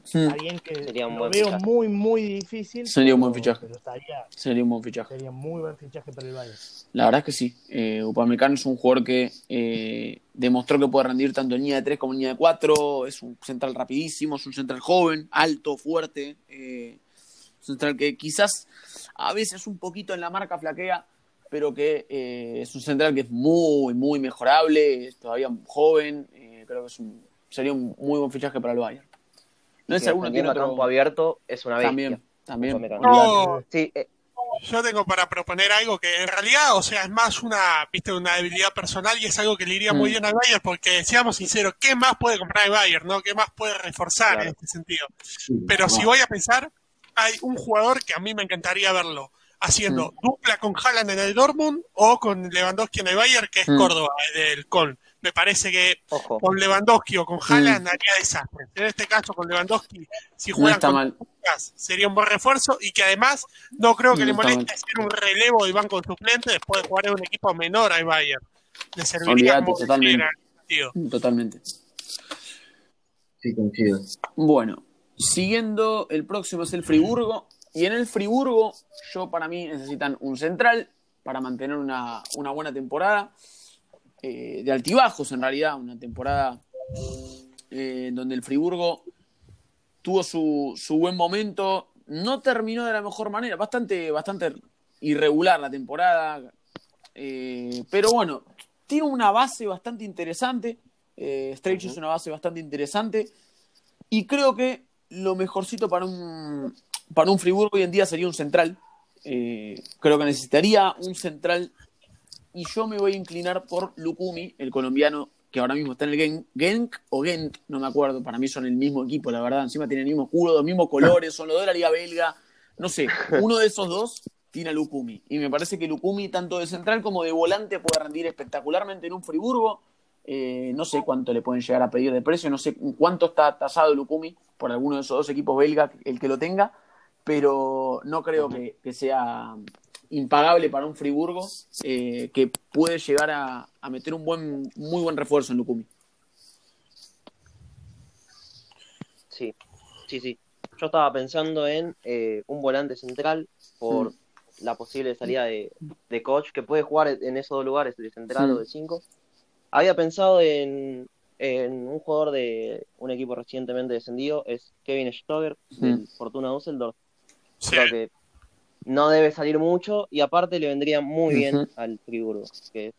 [0.05, 1.65] Está bien que Sería un lo buen veo fichaje.
[1.65, 2.87] muy, muy difícil.
[2.87, 3.61] Sería un buen pero- fichaje.
[3.67, 5.15] Pero estaría, Sería un buen fichaje.
[5.15, 6.57] sería muy buen fichaje para el Bayern.
[6.93, 7.55] La verdad es que sí.
[7.69, 11.83] Eh, Upamecano es un jugador que eh, demostró que puede rendir tanto en línea de
[11.83, 13.07] 3 como en línea de 4.
[13.07, 16.37] Es un central rapidísimo, es un central joven, alto, fuerte.
[16.49, 16.99] Eh,
[17.61, 18.67] un central que quizás
[19.15, 21.07] a veces un poquito en la marca flaquea,
[21.49, 26.27] pero que eh, es un central que es muy, muy mejorable, es todavía joven.
[26.35, 29.07] eh, creo que es un- sería un muy buen fichaje para el Bayern.
[29.93, 30.67] No si alguno tiene otro.
[30.69, 31.89] campo abierto es una bestia.
[31.91, 32.81] También, también.
[33.01, 34.09] No, Sí, eh,
[34.65, 38.37] Yo tengo para proponer algo que en realidad, o sea, es más una, viste, una
[38.37, 40.13] debilidad personal y es algo que le iría muy Mm.
[40.13, 43.23] bien al Bayern porque, seamos sinceros, ¿qué más puede comprar el Bayern, no?
[43.23, 44.43] ¿Qué más puede reforzar Claro.
[44.43, 45.07] en este sentido?
[45.23, 45.89] sí, Pero no.
[45.89, 46.71] si voy a pensar,
[47.15, 51.35] hay un jugador que a mí me encantaría verlo haciendo dupla con Haaland en el
[51.35, 53.79] Dortmund o con Lewandowski en el Bayern, que es Mm.
[53.79, 54.97] Córdoba, del Colm.
[55.23, 56.39] Me parece que ojo.
[56.41, 58.67] con Lewandowski o con Haaland haría desastre.
[58.75, 60.07] En este caso, con Lewandowski,
[60.37, 61.09] si No juegan está con.
[61.19, 63.47] Lucas, sería un buen refuerzo y que además
[63.79, 64.75] no creo que No le moleste mal.
[64.75, 68.45] hacer un relevo del banco suplente después de jugar en un equipo menor al Bayern.
[68.97, 70.25] Le serviría Olvídate, muy totalmente.
[70.59, 70.93] sentido.
[71.11, 71.61] Totalmente.
[73.39, 74.01] Sí, coincido.
[74.37, 74.85] Bueno,
[75.17, 77.49] siguiendo, el próximo es el Friburgo.
[77.75, 78.75] Y en el Friburgo,
[79.15, 80.91] yo para mí necesitan un central
[81.23, 83.35] para mantener una, una buena temporada.
[84.23, 86.61] Eh, de altibajos, en realidad, una temporada
[87.75, 89.03] eh, donde el Friburgo
[90.03, 94.53] tuvo su, su, buen momento, no terminó de la mejor manera, bastante, bastante
[95.01, 96.53] irregular la temporada,
[97.15, 98.43] eh, pero bueno,
[98.87, 100.79] tiene una base bastante interesante,
[101.17, 103.31] eh, Stretch es una base bastante interesante,
[104.11, 106.75] y creo que lo mejorcito para un,
[107.15, 108.77] para un Friburgo hoy en día sería un central.
[109.23, 111.73] Creo que necesitaría un central
[112.55, 116.11] y yo me voy a inclinar por Lukumi, el colombiano que ahora mismo está en
[116.13, 119.63] el Genk, o Gent, no me acuerdo, para mí son el mismo equipo, la verdad,
[119.63, 122.35] encima tienen el mismo culo, los mismos colores, son los de la liga belga,
[122.79, 123.07] no sé,
[123.41, 127.03] uno de esos dos tiene a Lukumi, y me parece que Lukumi, tanto de central
[127.03, 129.83] como de volante, puede rendir espectacularmente en un Friburgo,
[130.25, 133.59] eh, no sé cuánto le pueden llegar a pedir de precio, no sé cuánto está
[133.59, 136.73] tasado Lukumi por alguno de esos dos equipos belgas, el que lo tenga,
[137.25, 139.57] pero no creo que sea
[140.13, 141.49] impagable para un Friburgo
[141.83, 145.87] eh, que puede llegar a, a, meter un buen, muy buen refuerzo en Lukumi.
[149.29, 149.55] Sí,
[150.07, 150.39] sí, sí.
[150.79, 153.49] Yo estaba pensando en eh, un volante central
[153.79, 154.15] por mm.
[154.61, 155.73] la posible salida de,
[156.11, 158.53] de, coach que puede jugar en esos dos lugares, de central mm.
[158.53, 159.03] o de cinco.
[159.71, 161.09] Había pensado en,
[161.39, 165.81] en, un jugador de un equipo recientemente descendido, es Kevin Stoger, mm.
[165.81, 166.97] del Fortuna Düsseldorf.
[167.59, 167.71] Sí.
[167.71, 168.22] Creo que
[168.85, 171.71] no debe salir mucho y aparte le vendría muy bien uh -huh.
[171.77, 172.45] al Friburgo.
[172.73, 172.93] Que...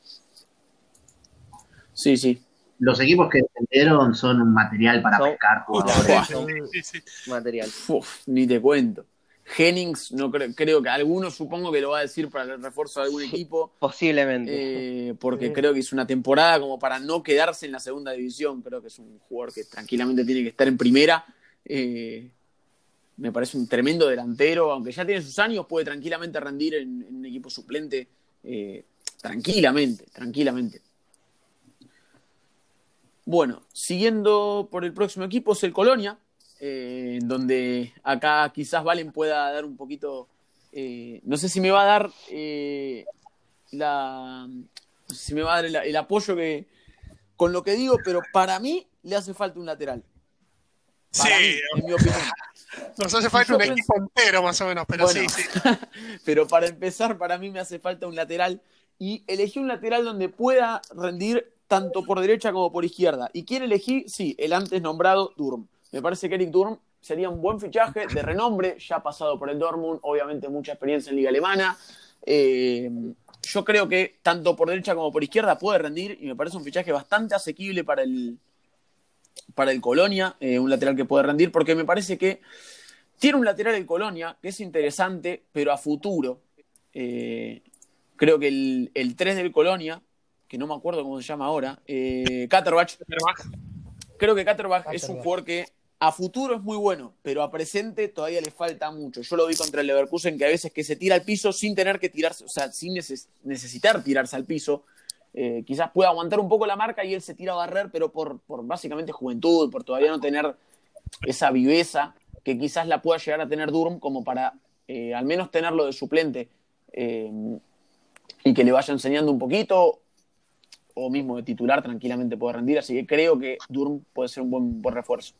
[1.94, 2.42] Sí, sí.
[2.80, 6.28] Los equipos que defendieron son un material para son, pescar jugadores.
[6.72, 7.30] Sí, sí, sí.
[7.30, 7.70] Material.
[7.88, 9.06] Uf, ni te cuento.
[9.46, 13.02] Jennings, no creo, creo que alguno supongo que lo va a decir para el refuerzo
[13.02, 13.74] de algún equipo.
[13.80, 15.10] Posiblemente.
[15.10, 18.62] Eh, porque creo que es una temporada como para no quedarse en la segunda división.
[18.62, 21.26] Creo que es un jugador que tranquilamente tiene que estar en primera.
[21.66, 22.32] Eh,
[23.18, 27.16] me parece un tremendo delantero, aunque ya tiene sus años, puede tranquilamente rendir en, en
[27.18, 28.08] un equipo suplente,
[28.44, 28.86] eh,
[29.22, 30.82] tranquilamente, tranquilamente.
[33.26, 36.18] Bueno, siguiendo por el próximo equipo es el Colonia,
[36.60, 40.28] eh, donde acá quizás Valen pueda dar un poquito,
[40.72, 43.06] eh, no sé si me va a dar eh,
[43.72, 46.68] la, no sé si me va a dar el, el apoyo que
[47.36, 50.04] con lo que digo, pero para mí le hace falta un lateral.
[51.18, 52.16] Para sí, mí, en mi opinión.
[52.98, 55.60] Nos hace falta un equipo entero, más o menos, pero bueno, sí, sí.
[56.26, 58.62] pero para empezar, para mí me hace falta un lateral.
[59.00, 63.30] Y elegí un lateral donde pueda rendir tanto por derecha como por izquierda.
[63.34, 64.06] ¿Y quién elegí?
[64.08, 65.68] Sí, el antes nombrado Durm.
[65.92, 69.50] Me parece que Eric Durm sería un buen fichaje de renombre, ya ha pasado por
[69.50, 71.78] el Dortmund, obviamente mucha experiencia en Liga Alemana.
[72.26, 72.90] Eh,
[73.42, 76.64] yo creo que tanto por derecha como por izquierda puede rendir y me parece un
[76.64, 78.40] fichaje bastante asequible para el,
[79.56, 82.42] para el Colonia, eh, un lateral que puede rendir, porque me parece que
[83.20, 86.42] tiene un lateral el Colonia que es interesante, pero a futuro.
[86.94, 87.62] Eh,
[88.16, 90.02] creo que el, el, 3 del Colonia,
[90.48, 92.48] que no me acuerdo cómo se llama ahora, eh.
[94.18, 95.66] Creo que Katterbach es un jugador que
[96.00, 99.22] a futuro es muy bueno, pero a presente todavía le falta mucho.
[99.22, 101.76] Yo lo vi contra el Leverkusen que a veces que se tira al piso sin
[101.76, 104.84] tener que tirarse, o sea, sin neces necesitar tirarse al piso.
[105.34, 108.12] Eh, quizás pueda aguantar un poco la marca y él se tira a barrer, pero
[108.12, 110.56] por, por básicamente juventud, por todavía no tener
[111.26, 114.54] esa viveza que quizás la pueda llegar a tener Durm como para
[114.88, 116.50] eh, al menos tenerlo de suplente
[116.92, 117.32] eh,
[118.44, 120.00] y que le vaya enseñando un poquito
[120.96, 124.52] o mismo de titular tranquilamente puede rendir, así que creo que Durm puede ser un
[124.52, 125.34] buen, buen refuerzo.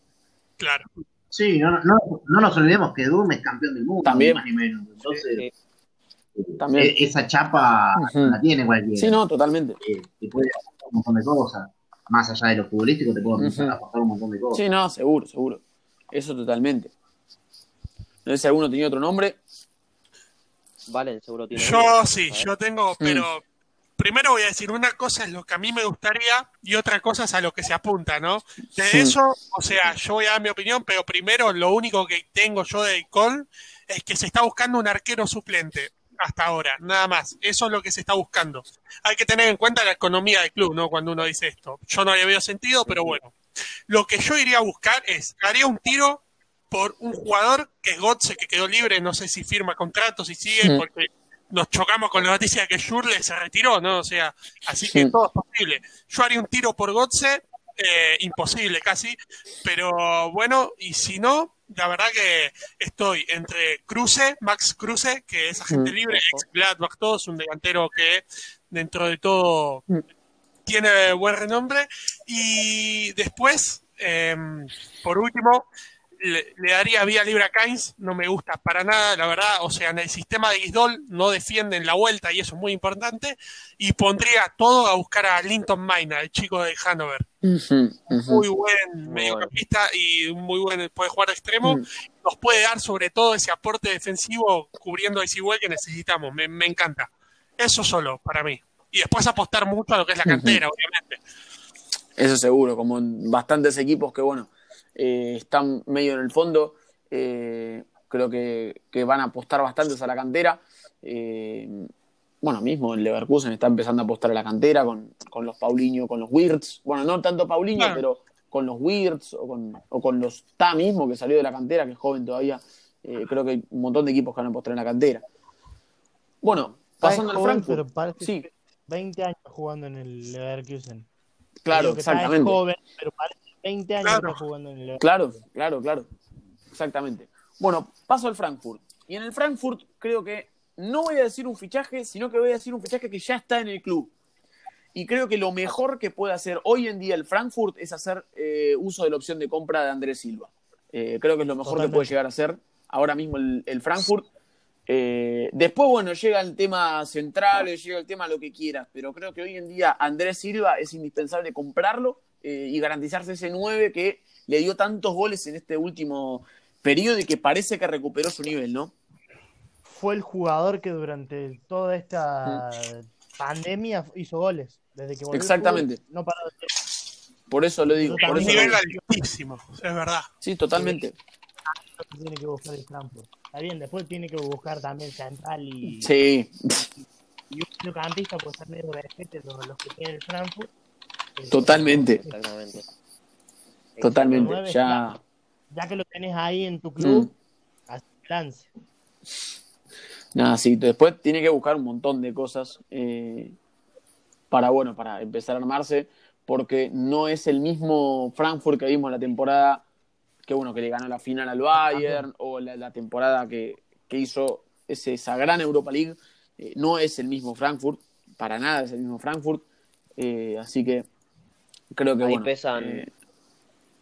[0.58, 0.86] Claro.
[1.30, 4.32] Sí, no, no, no, nos olvidemos que Durm es campeón del mundo, También.
[4.32, 4.88] ni más ni menos.
[4.92, 5.52] Entonces, sí.
[6.58, 6.88] También.
[6.88, 8.32] Eh, esa chapa uh -huh.
[8.32, 9.00] la tiene cualquiera.
[9.00, 9.74] Sí, no, totalmente.
[9.88, 11.70] Eh, te puede aportar un montón de cosas.
[12.10, 13.74] Más allá de lo futbolístico, te puede uh -huh.
[13.74, 14.58] aportar un montón de cosas.
[14.58, 15.62] Sí, no, seguro, seguro.
[16.12, 16.92] Eso totalmente.
[18.26, 19.38] No sé si alguno tenía otro nombre.
[20.88, 21.64] Valen, seguro tiene.
[21.64, 22.06] Yo uno.
[22.06, 23.96] sí, yo tengo, pero mm.
[23.96, 27.00] primero voy a decir una cosa es lo que a mí me gustaría y otra
[27.00, 28.44] cosa es a lo que se apunta, ¿no?
[28.76, 29.00] De sí.
[29.00, 32.64] eso, o sea, yo voy a dar mi opinión, pero primero lo único que tengo
[32.64, 33.48] yo de Col
[33.88, 35.92] es que se está buscando un arquero suplente
[36.24, 37.38] hasta ahora, nada más.
[37.42, 38.64] Eso es lo que se está buscando.
[39.04, 40.90] Hay que tener en cuenta la economía del club, ¿no?
[40.90, 41.80] Cuando uno dice esto.
[41.86, 43.34] Yo no veo sentido, pero bueno.
[43.88, 46.24] Lo que yo iría a buscar es, haría un tiro
[46.70, 50.36] por un jugador que es Gotze, que quedó libre, no sé si firma contratos, si
[50.36, 50.76] sigue, sí.
[50.78, 51.08] porque
[51.50, 54.00] nos chocamos con la noticia de que Schurle se retiró, ¿no?
[54.00, 54.34] O sea,
[54.66, 55.82] así que todo es posible.
[56.08, 57.44] Yo haría un tiro por Gotze,
[57.76, 59.16] eh, imposible casi,
[59.64, 65.62] pero bueno, y si no, la verdad que estoy entre Cruce, Max Cruce, que es
[65.62, 65.96] agente mm.
[65.96, 68.26] libre, ex Gladbach, todo, es un delantero que
[68.70, 70.00] dentro de todo mm.
[70.66, 71.88] tiene buen renombre.
[72.26, 74.36] Y después, eh,
[75.04, 75.66] por último,
[76.24, 79.58] le, le daría vía libre a Kainz, no me gusta para nada, la verdad.
[79.62, 82.72] O sea, en el sistema de Gisdol no defienden la vuelta y eso es muy
[82.72, 83.38] importante.
[83.78, 87.26] Y pondría todo a buscar a Linton Maina, el chico de Hanover.
[87.42, 91.76] Muy buen mediocampista y muy buen, puede jugar de extremo.
[91.76, 91.86] Mm.
[92.24, 96.34] Nos puede dar sobre todo ese aporte defensivo cubriendo ese igual que necesitamos.
[96.34, 97.12] Me, me encanta.
[97.58, 98.60] Eso solo para mí.
[98.92, 101.20] Y después apostar mucho a lo que es la cantera, obviamente.
[102.16, 104.50] Eso seguro, como en bastantes equipos que, bueno,
[104.96, 106.76] eh, están medio en el fondo,
[107.12, 110.60] eh, creo que, que van a apostar bastantes a la cantera.
[111.02, 111.68] Eh,
[112.42, 116.08] bueno, mismo el Leverkusen está empezando a apostar a la cantera con, con los Paulinho,
[116.08, 116.82] con los Wirtz.
[116.84, 118.20] Bueno, no tanto Paulinho, pero
[118.50, 121.86] con los Wirtz o con, o con los Ta mismo, que salió de la cantera,
[121.86, 122.60] que es joven todavía.
[123.04, 125.22] Eh, creo que hay un montón de equipos que van a apostar en la cantera.
[126.42, 127.68] Bueno, pasando al Frankfurt.
[127.68, 128.54] pero parece Sí, que
[128.88, 131.06] 20 años jugando en el Leverkusen.
[131.64, 132.44] claro, exactamente.
[132.44, 134.30] joven, pero parece 20 años Claro.
[134.30, 135.00] está jugando en el.
[135.00, 136.06] Claro, claro, claro.
[136.70, 137.28] Exactamente.
[137.60, 138.82] Bueno, paso al Frankfurt.
[139.08, 142.50] Y en el Frankfurt creo que no voy a decir un fichaje, sino que voy
[142.50, 144.12] a decir un fichaje que ya está en el club.
[144.96, 148.26] Y creo que lo mejor que puede hacer hoy en día el Frankfurt es hacer
[148.36, 150.50] eh, uso de la opción de compra de Andrés Silva.
[150.92, 151.92] Eh, creo que es lo mejor Totalmente.
[151.92, 152.58] que puede llegar a hacer
[152.90, 154.26] ahora mismo el, el Frankfurt.
[154.86, 159.34] Eh, después, bueno, llega el tema central, llega el tema lo que quieras, pero creo
[159.34, 164.22] que hoy en día Andrés Silva es indispensable comprarlo eh, y garantizarse ese 9 que
[164.48, 166.46] le dio tantos goles en este último
[166.82, 168.94] periodo y que parece que recuperó su nivel, ¿no?
[169.82, 173.38] Fue el jugador que durante toda esta Mm.
[173.38, 174.80] pandemia hizo goles.
[174.94, 175.96] Desde que volvió Exactamente.
[175.98, 177.34] fútbol, no paró de hacer.
[177.50, 178.16] Por eso lo digo.
[178.20, 178.70] Por Un eso también.
[178.72, 179.02] lo nivel digo.
[179.10, 180.22] altísimo, es verdad.
[180.40, 181.14] Sí, totalmente.
[181.98, 183.30] lo que tiene que buscar el Frankfurt.
[183.46, 186.50] Está bien, después tiene que buscar también central y, Sí,
[187.50, 190.70] y un mediocampista puede ser medio de los, los que tiene el Frankfurt.
[191.50, 192.82] Totalmente, Exactamente.
[194.02, 194.72] totalmente.
[194.72, 195.20] Ya.
[195.76, 197.26] Ya que lo tenés ahí en tu club,
[197.88, 197.92] Mm.
[197.92, 198.68] haz lance.
[200.34, 200.76] nada, sí.
[200.76, 203.52] Después tiene que buscar un montón de cosas eh,
[204.50, 206.08] para, bueno, para empezar a armarse,
[206.46, 209.84] porque no es el mismo Frankfurt que vimos la temporada
[210.46, 213.76] que, bueno, que le ganó la final al Bayern, o la, la temporada que,
[214.10, 216.16] que hizo ese, esa gran Europa League.
[216.58, 218.00] Eh, no es el mismo Frankfurt,
[218.38, 219.64] para nada es el mismo Frankfurt.
[220.18, 221.06] Eh, así que
[221.96, 222.46] creo que, Ahí bueno.
[222.46, 223.08] pesan eh,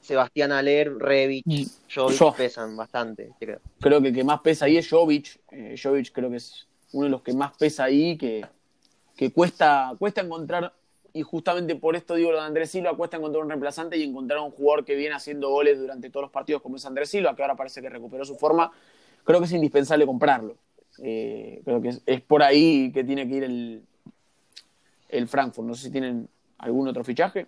[0.02, 1.46] Sebastián Aler, Revich,
[1.94, 2.34] Jovic Yo.
[2.36, 3.60] pesan bastante, creo.
[3.80, 5.40] creo que el que más pesa ahí es Jovic.
[5.52, 8.46] Eh, Jovic creo que es uno de los que más pesa ahí, que,
[9.16, 10.74] que cuesta, cuesta encontrar,
[11.14, 14.40] y justamente por esto digo lo de Andrés Silva, cuesta encontrar un reemplazante y encontrar
[14.40, 17.42] un jugador que viene haciendo goles durante todos los partidos como es Andrés Silva, que
[17.42, 18.72] ahora parece que recuperó su forma.
[19.24, 20.56] Creo que es indispensable comprarlo.
[21.04, 23.84] Eh, creo que es, es por ahí que tiene que ir el,
[25.10, 25.68] el Frankfurt.
[25.68, 26.28] No sé si tienen
[26.58, 27.48] algún otro fichaje.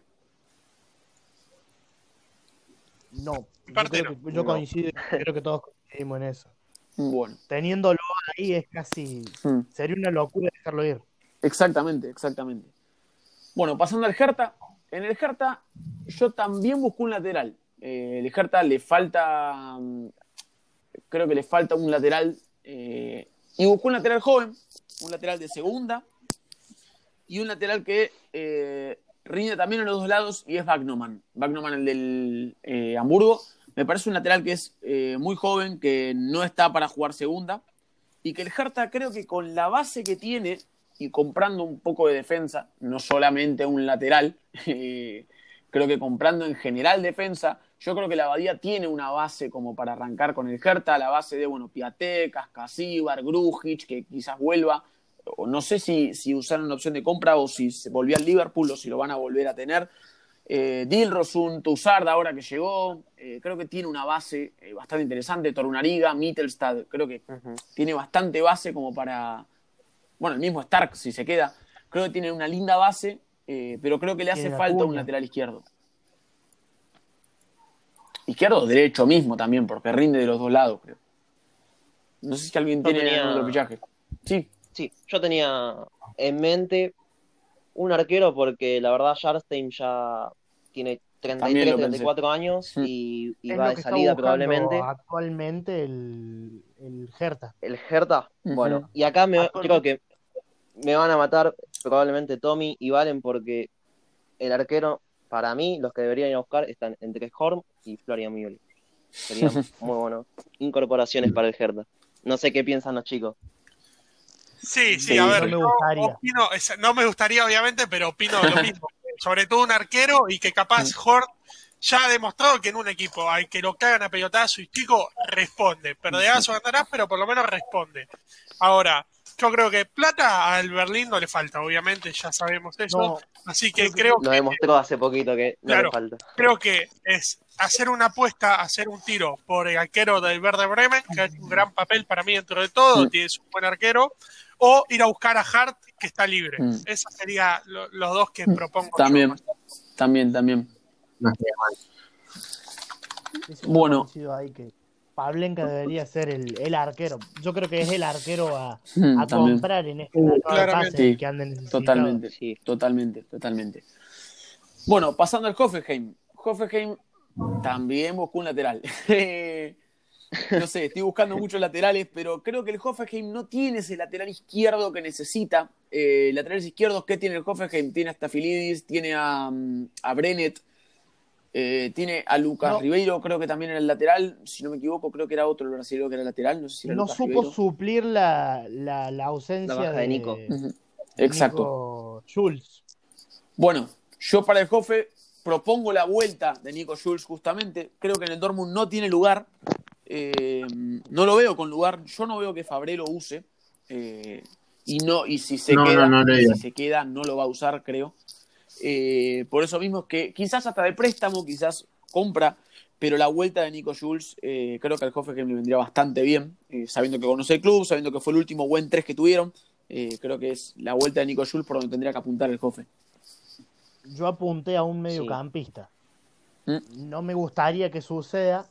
[3.13, 4.25] No, yo, Parte creo no.
[4.25, 4.45] que- yo No.
[4.45, 6.49] coincido, creo que todos coincidimos en eso.
[6.95, 7.97] Bueno, Teniéndolo
[8.37, 9.61] ahí es casi, hmm.
[9.71, 11.01] sería una locura dejarlo ir.
[11.41, 12.69] Exactamente, exactamente.
[13.55, 14.55] Bueno, pasando al Hertha.
[14.91, 15.61] En el Hertha
[16.05, 17.57] yo también busco un lateral.
[17.81, 20.07] Eh, el Hertha le falta, mm,
[21.09, 22.37] creo que le falta un lateral.
[22.63, 24.55] eh, y buscó un lateral joven,
[25.01, 26.03] un lateral de segunda.
[27.27, 31.21] Y un lateral que eh, rinde también a los dos lados y es Bagnoman.
[31.33, 33.41] Bagnoman, el del eh, Hamburgo.
[33.75, 37.61] Me parece un lateral que es eh, muy joven, que no está para jugar segunda.
[38.21, 40.59] Y que el Hertha creo que con la base que tiene
[40.99, 45.25] y comprando un poco de defensa, no solamente un lateral, eh,
[45.69, 49.75] creo que comprando en general defensa, yo creo que la Abadía tiene una base como
[49.75, 54.85] para arrancar con el Hertha, la base de, bueno, Piatek, Cascasíbar, Grujic, que quizás vuelva,
[55.47, 58.69] no sé si, si usaron la opción de compra o si se volvió al Liverpool
[58.71, 59.89] o si lo van a volver a tener.
[60.45, 65.53] Eh, Dilrosun, Tuzard ahora que llegó, eh, creo que tiene una base eh, bastante interesante,
[65.53, 67.21] Torunariga, Mittelstad, creo que
[67.73, 69.45] tiene bastante base como para.
[70.19, 71.55] Bueno, el mismo Stark, si se queda,
[71.89, 75.23] creo que tiene una linda base, eh, pero creo que le hace falta un lateral
[75.23, 75.63] izquierdo.
[78.25, 80.95] Izquierdo o derecho mismo también, porque rinde de los dos lados, creo.
[82.21, 83.79] No sé si alguien tiene tenía- otro fichaje.
[84.25, 85.75] Sí, Sí, yo tenía
[86.17, 86.93] en mente
[87.75, 90.31] un arquero porque la verdad Jarstein ya
[90.71, 91.89] tiene También 33, lo pensé.
[91.89, 94.79] 34 años y, y va de salida probablemente.
[94.83, 97.55] Actualmente el, el Hertha.
[97.61, 100.01] El Hertha, bueno, y acá me, creo que
[100.83, 103.69] me van a matar probablemente Tommy y Valen porque
[104.39, 108.33] el arquero, para mí, los que deberían ir a buscar están entre Horm y Florian
[108.33, 108.59] Mioli.
[109.09, 110.25] Serían muy buenas
[110.59, 111.85] incorporaciones para el Hertha.
[112.23, 113.35] No sé qué piensan los chicos.
[114.63, 116.03] Sí, sí, Sí, a no ver, me yo gustaría.
[116.03, 118.43] opino- es- no me gustaría obviamente, pero opino lo
[118.81, 118.87] mismo.
[119.19, 121.27] Sobre todo un arquero y que capaz Hort
[121.81, 125.09] ya ha demostrado que en un equipo hay que lo cagan a pelotazo y chico
[125.27, 125.95] responde.
[125.95, 128.07] Perderás o ganarás, pero por lo menos responde.
[128.59, 129.05] Ahora,
[129.37, 132.97] yo creo que plata al Berlín no le falta, obviamente, ya sabemos eso.
[132.97, 135.89] No, Así que creo Lo que, demostró hace poquito que no Claro.
[135.89, 136.17] le falta.
[136.37, 141.03] creo que es hacer una apuesta, hacer un tiro por el arquero del Verde Bremen,
[141.13, 143.09] que ha hecho un gran papel para mí dentro de todo, Mm.
[143.09, 144.13] tiene un buen arquero,
[144.65, 146.57] o ir a buscar a Hart, que está libre.
[146.57, 146.75] Mm.
[146.85, 148.55] Esos serían lo- los dos que Mm.
[148.55, 148.91] propongo.
[148.91, 149.03] yo.
[149.03, 149.35] También,
[149.97, 150.69] también, también.
[153.67, 154.05] Bueno.
[154.37, 154.71] ahí que
[155.15, 157.19] Pavlenka debería ser el, el arquero.
[157.41, 160.71] Yo creo que es el arquero a, Mm, a comprar en este Claramente.
[160.71, 161.69] pases Sí, que anden.
[161.69, 162.57] Totalmente, Sí.
[162.63, 163.83] totalmente, totalmente.
[164.87, 166.15] Bueno, pasando al Hoffenheim.
[166.35, 166.95] Hoffenheim
[167.61, 168.81] también buscó un lateral.
[170.51, 174.29] no sé, estoy buscando muchos laterales, pero creo que el Hoffenheim no tiene ese lateral
[174.29, 175.69] izquierdo que necesita.
[175.91, 177.93] Eh, laterales izquierdos, ¿qué tiene el Hoffenheim?
[177.93, 180.59] Tiene a Stafilidis, tiene a, mm, a Brennet,
[181.53, 182.79] eh, tiene a Lucas No.
[182.79, 184.39] Ribeiro, creo que también era el lateral.
[184.43, 186.61] Si no me equivoco, creo que era otro el brasileño que era lateral.
[186.61, 187.51] No sé si era No Lucas supo Ribeiro.
[187.51, 190.37] suplir la, la, la ausencia La baja de Nico.
[191.17, 191.57] Exacto.
[191.61, 192.83] Nico Schulz.
[193.55, 193.87] Bueno,
[194.19, 195.09] yo para el Jofe
[195.43, 197.91] propongo la vuelta de Nico Schulz justamente.
[197.99, 199.45] Creo que en el Dortmund no tiene lugar.
[200.15, 200.63] Eh,
[201.09, 202.03] no lo veo con lugar.
[202.05, 203.43] Yo no veo que Fabré lo use.
[203.89, 204.43] Eh,
[204.85, 207.47] y no, y si se No, queda, no, si se queda, no lo va a
[207.47, 208.13] usar, creo.
[208.81, 212.55] Eh, por eso mismo es que quizás hasta de préstamo, quizás compra,
[212.99, 216.57] pero la vuelta de Nico Schulz eh, creo que al Hoffenheim le vendría bastante bien,
[216.69, 219.51] eh, sabiendo que conoce el club, sabiendo que fue el último buen 3 que tuvieron.
[219.89, 222.57] eh, creo que es la vuelta de Nico Schulz por donde tendría que apuntar el
[222.61, 222.89] Hoffenheim.
[224.15, 225.89] Yo apunté a un mediocampista.
[226.65, 227.09] Mm.
[227.09, 228.65] No me gustaría que suceda,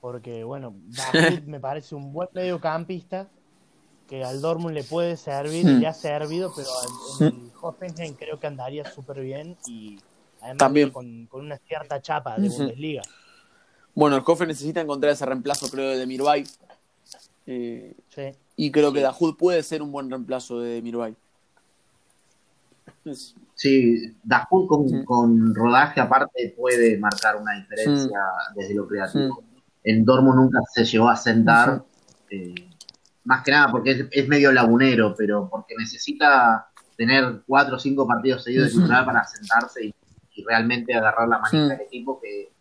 [0.00, 0.74] porque, bueno,
[1.12, 3.28] David me parece un buen mediocampista
[4.08, 8.14] que al Dortmund le puede servir y le ha servido, pero al- en el Hoffenheim
[8.14, 9.98] creo que andaría súper bien y
[10.40, 10.90] además También.
[10.90, 12.56] Con, con una cierta chapa de Ujú.
[12.58, 13.02] Bundesliga.
[13.94, 16.44] Bueno, el Hoffenheim necesita encontrar ese reemplazo, creo, de Demirbay.
[17.46, 18.22] Eh, Sí.
[18.56, 19.02] y creo que Sí.
[19.04, 21.14] Dahoud puede ser un buen reemplazo de Demirbay.
[23.04, 25.04] Es- Sí, Dahoud con, Mm.
[25.04, 28.18] con rodaje aparte puede marcar una diferencia
[28.54, 29.42] desde lo creativo.
[29.90, 31.82] El Dormo nunca se llegó a sentar,
[32.30, 32.54] eh,
[33.24, 36.66] más que nada porque es, es medio lagunero, pero porque necesita
[36.96, 39.94] tener cuatro o cinco partidos seguidos de titular para sentarse y,
[40.34, 41.68] y realmente agarrar la manija Mm.
[41.68, 42.52] del equipo que,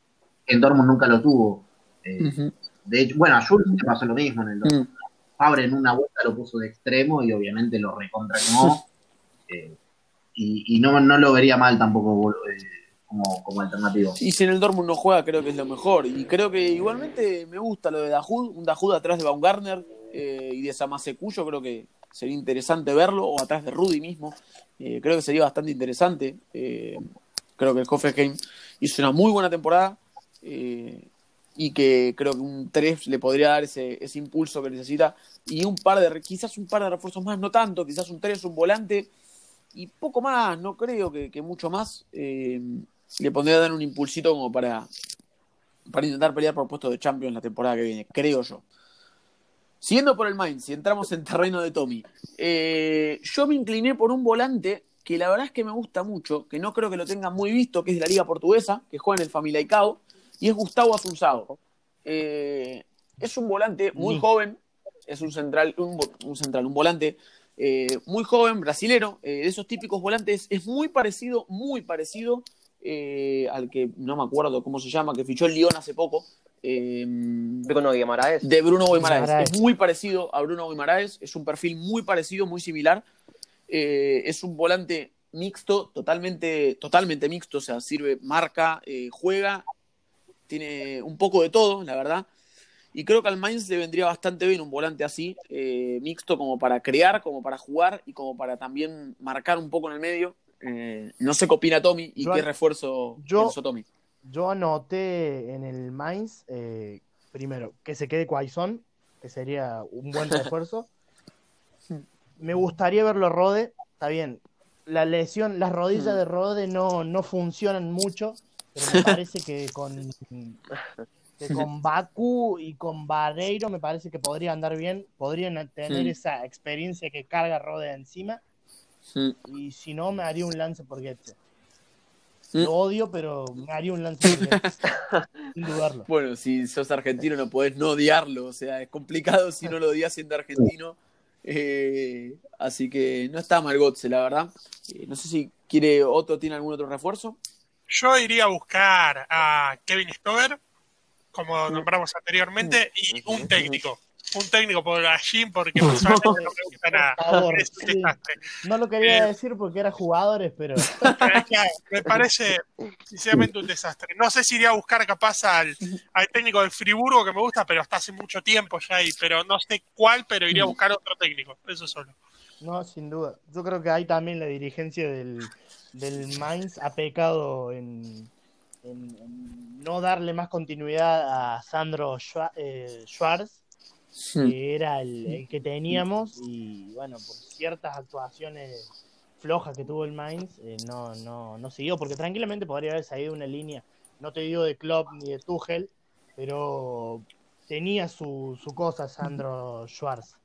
[0.45, 1.65] que el Dortmund nunca lo tuvo.
[2.03, 2.51] Eh.
[2.85, 4.87] De hecho, bueno, a Schultz le pasó lo mismo en el Dortmund.
[5.37, 8.75] Fabre en una vuelta lo puso de extremo y obviamente lo recontrañó.
[9.49, 9.75] eh,
[10.33, 12.57] y y no, no lo vería mal tampoco eh,
[13.07, 14.13] como, como alternativo.
[14.19, 16.05] Y si en el Dortmund no juega, creo que es lo mejor.
[16.05, 20.51] Y creo que igualmente me gusta lo de Dahoud, un Dahoud atrás de Baumgartner eh,
[20.53, 24.33] y de Samaseku, yo creo que sería interesante verlo, o atrás de Rudy mismo.
[24.79, 26.35] Eh, creo que sería bastante interesante.
[26.53, 26.97] Eh,
[27.55, 28.35] creo que el Hoffenheim
[28.79, 29.97] hizo una muy buena temporada
[30.41, 31.07] eh,
[31.55, 35.15] y que creo que un 3 le podría dar ese, ese impulso que necesita.
[35.45, 38.43] Y un par de, quizás un par de refuerzos más, no tanto, quizás un 3,
[38.45, 39.09] un volante
[39.73, 42.05] y poco más, no creo que, mucho más.
[43.19, 44.87] Le pondría a dar un impulsito como para,
[45.91, 48.61] para intentar pelear por puesto de Champions la temporada que viene, creo yo.
[49.79, 52.03] Siguiendo por el Mainz, si entramos en terreno de Tommy,
[52.37, 56.47] eh, yo me incliné por un volante que la verdad es que me gusta mucho,
[56.49, 58.97] que no creo que lo tengan muy visto, que es de la Liga Portuguesa, que
[58.97, 59.99] juega en el Famalicão,
[60.39, 61.57] y es Gustavo Asunzado.
[62.03, 62.83] Eh,
[63.19, 64.21] es un volante muy Sí.
[64.21, 64.57] joven,
[65.05, 67.17] es un central, un, un central, un volante
[67.55, 72.43] eh, muy joven, brasilero, eh, de esos típicos volantes, es muy parecido, muy parecido
[72.89, 76.25] eh, al que no me acuerdo cómo se llama, que fichó el Lyon hace poco.
[76.63, 78.47] eh, Bruno Guimaraes.
[78.47, 79.23] de Bruno Guimaraes.
[79.23, 79.51] Guimaraes.
[79.51, 83.03] Es muy parecido a Bruno Guimaraes, es un perfil muy parecido, muy similar.
[83.67, 89.65] Eh, es un volante mixto, totalmente, totalmente mixto, o sea, sirve, marca, eh, juega,
[90.47, 92.25] tiene un poco de todo, la verdad.
[92.93, 96.57] Y creo que al Mainz le vendría bastante bien un volante así, eh, mixto, como
[96.57, 100.35] para crear, como para jugar y como para también marcar un poco en el medio.
[100.61, 103.85] Eh, no sé qué opina Tommy y Yo- qué refuerzo yo- pensó Tommy.
[104.29, 107.01] Yo anoté en el Mainz, eh,
[107.31, 108.81] primero, que se quede Quaison,
[109.21, 110.87] que sería un buen refuerzo.
[112.39, 114.39] Me gustaría verlo Rode, está bien.
[114.85, 116.17] La lesión, las rodillas Mm.
[116.17, 118.33] de Rode no, no funcionan mucho,
[118.73, 120.11] pero me parece que con,
[121.39, 126.07] que con Baku y con Barreiro me parece que podría andar bien, podrían tener Mm.
[126.07, 128.41] esa experiencia que carga Rode encima,
[129.15, 129.57] Mm.
[129.57, 131.35] y si no, me haría un lance por Goetze.
[132.53, 132.63] Mm.
[132.63, 134.77] Lo odio, pero me haría un lance por Goetze,
[135.53, 136.05] sin dudarlo.
[136.07, 139.89] Bueno, si sos argentino no podés no odiarlo, o sea, es complicado si no lo
[139.89, 140.95] odias siendo argentino.
[141.49, 144.49] Eh, así que no está mal Gotze, la verdad.
[144.93, 147.37] Eh, no sé si quiere otro, tiene algún otro refuerzo.
[147.87, 150.59] Yo iría a buscar a Kevin Stover,
[151.31, 153.97] como nombramos anteriormente, y un técnico.
[154.35, 157.15] Un técnico por Jim, porque no me gusta nada.
[157.15, 157.93] Por favor, Es un sí.
[157.95, 158.35] desastre.
[158.65, 159.27] No lo quería Eh.
[159.27, 160.75] decir porque eran jugadores, pero
[161.91, 162.57] me parece
[163.05, 164.15] sinceramente un desastre.
[164.17, 165.75] No sé si iría a buscar capaz al,
[166.13, 169.43] al técnico del Friburgo que me gusta, pero hasta hace mucho tiempo ya ahí, pero
[169.45, 172.13] no sé cuál, pero iría a buscar otro técnico, eso solo.
[172.59, 173.35] no, sin duda.
[173.53, 175.39] Yo creo que ahí también la dirigencia del,
[175.93, 178.29] del Mainz ha pecado en,
[178.83, 183.61] en- en no darle más continuidad a Sandro Schwa- eh, Schwarz.
[184.33, 188.89] Que era el, el que teníamos, y bueno, por ciertas actuaciones
[189.39, 193.33] flojas que tuvo el Mainz, eh, no, no, no siguió, porque tranquilamente podría haber salido
[193.33, 193.83] una línea,
[194.19, 195.89] no te digo de Klopp ni de Tuchel,
[196.35, 197.21] pero
[197.67, 200.35] tenía su, su cosa Sandro Schwarz.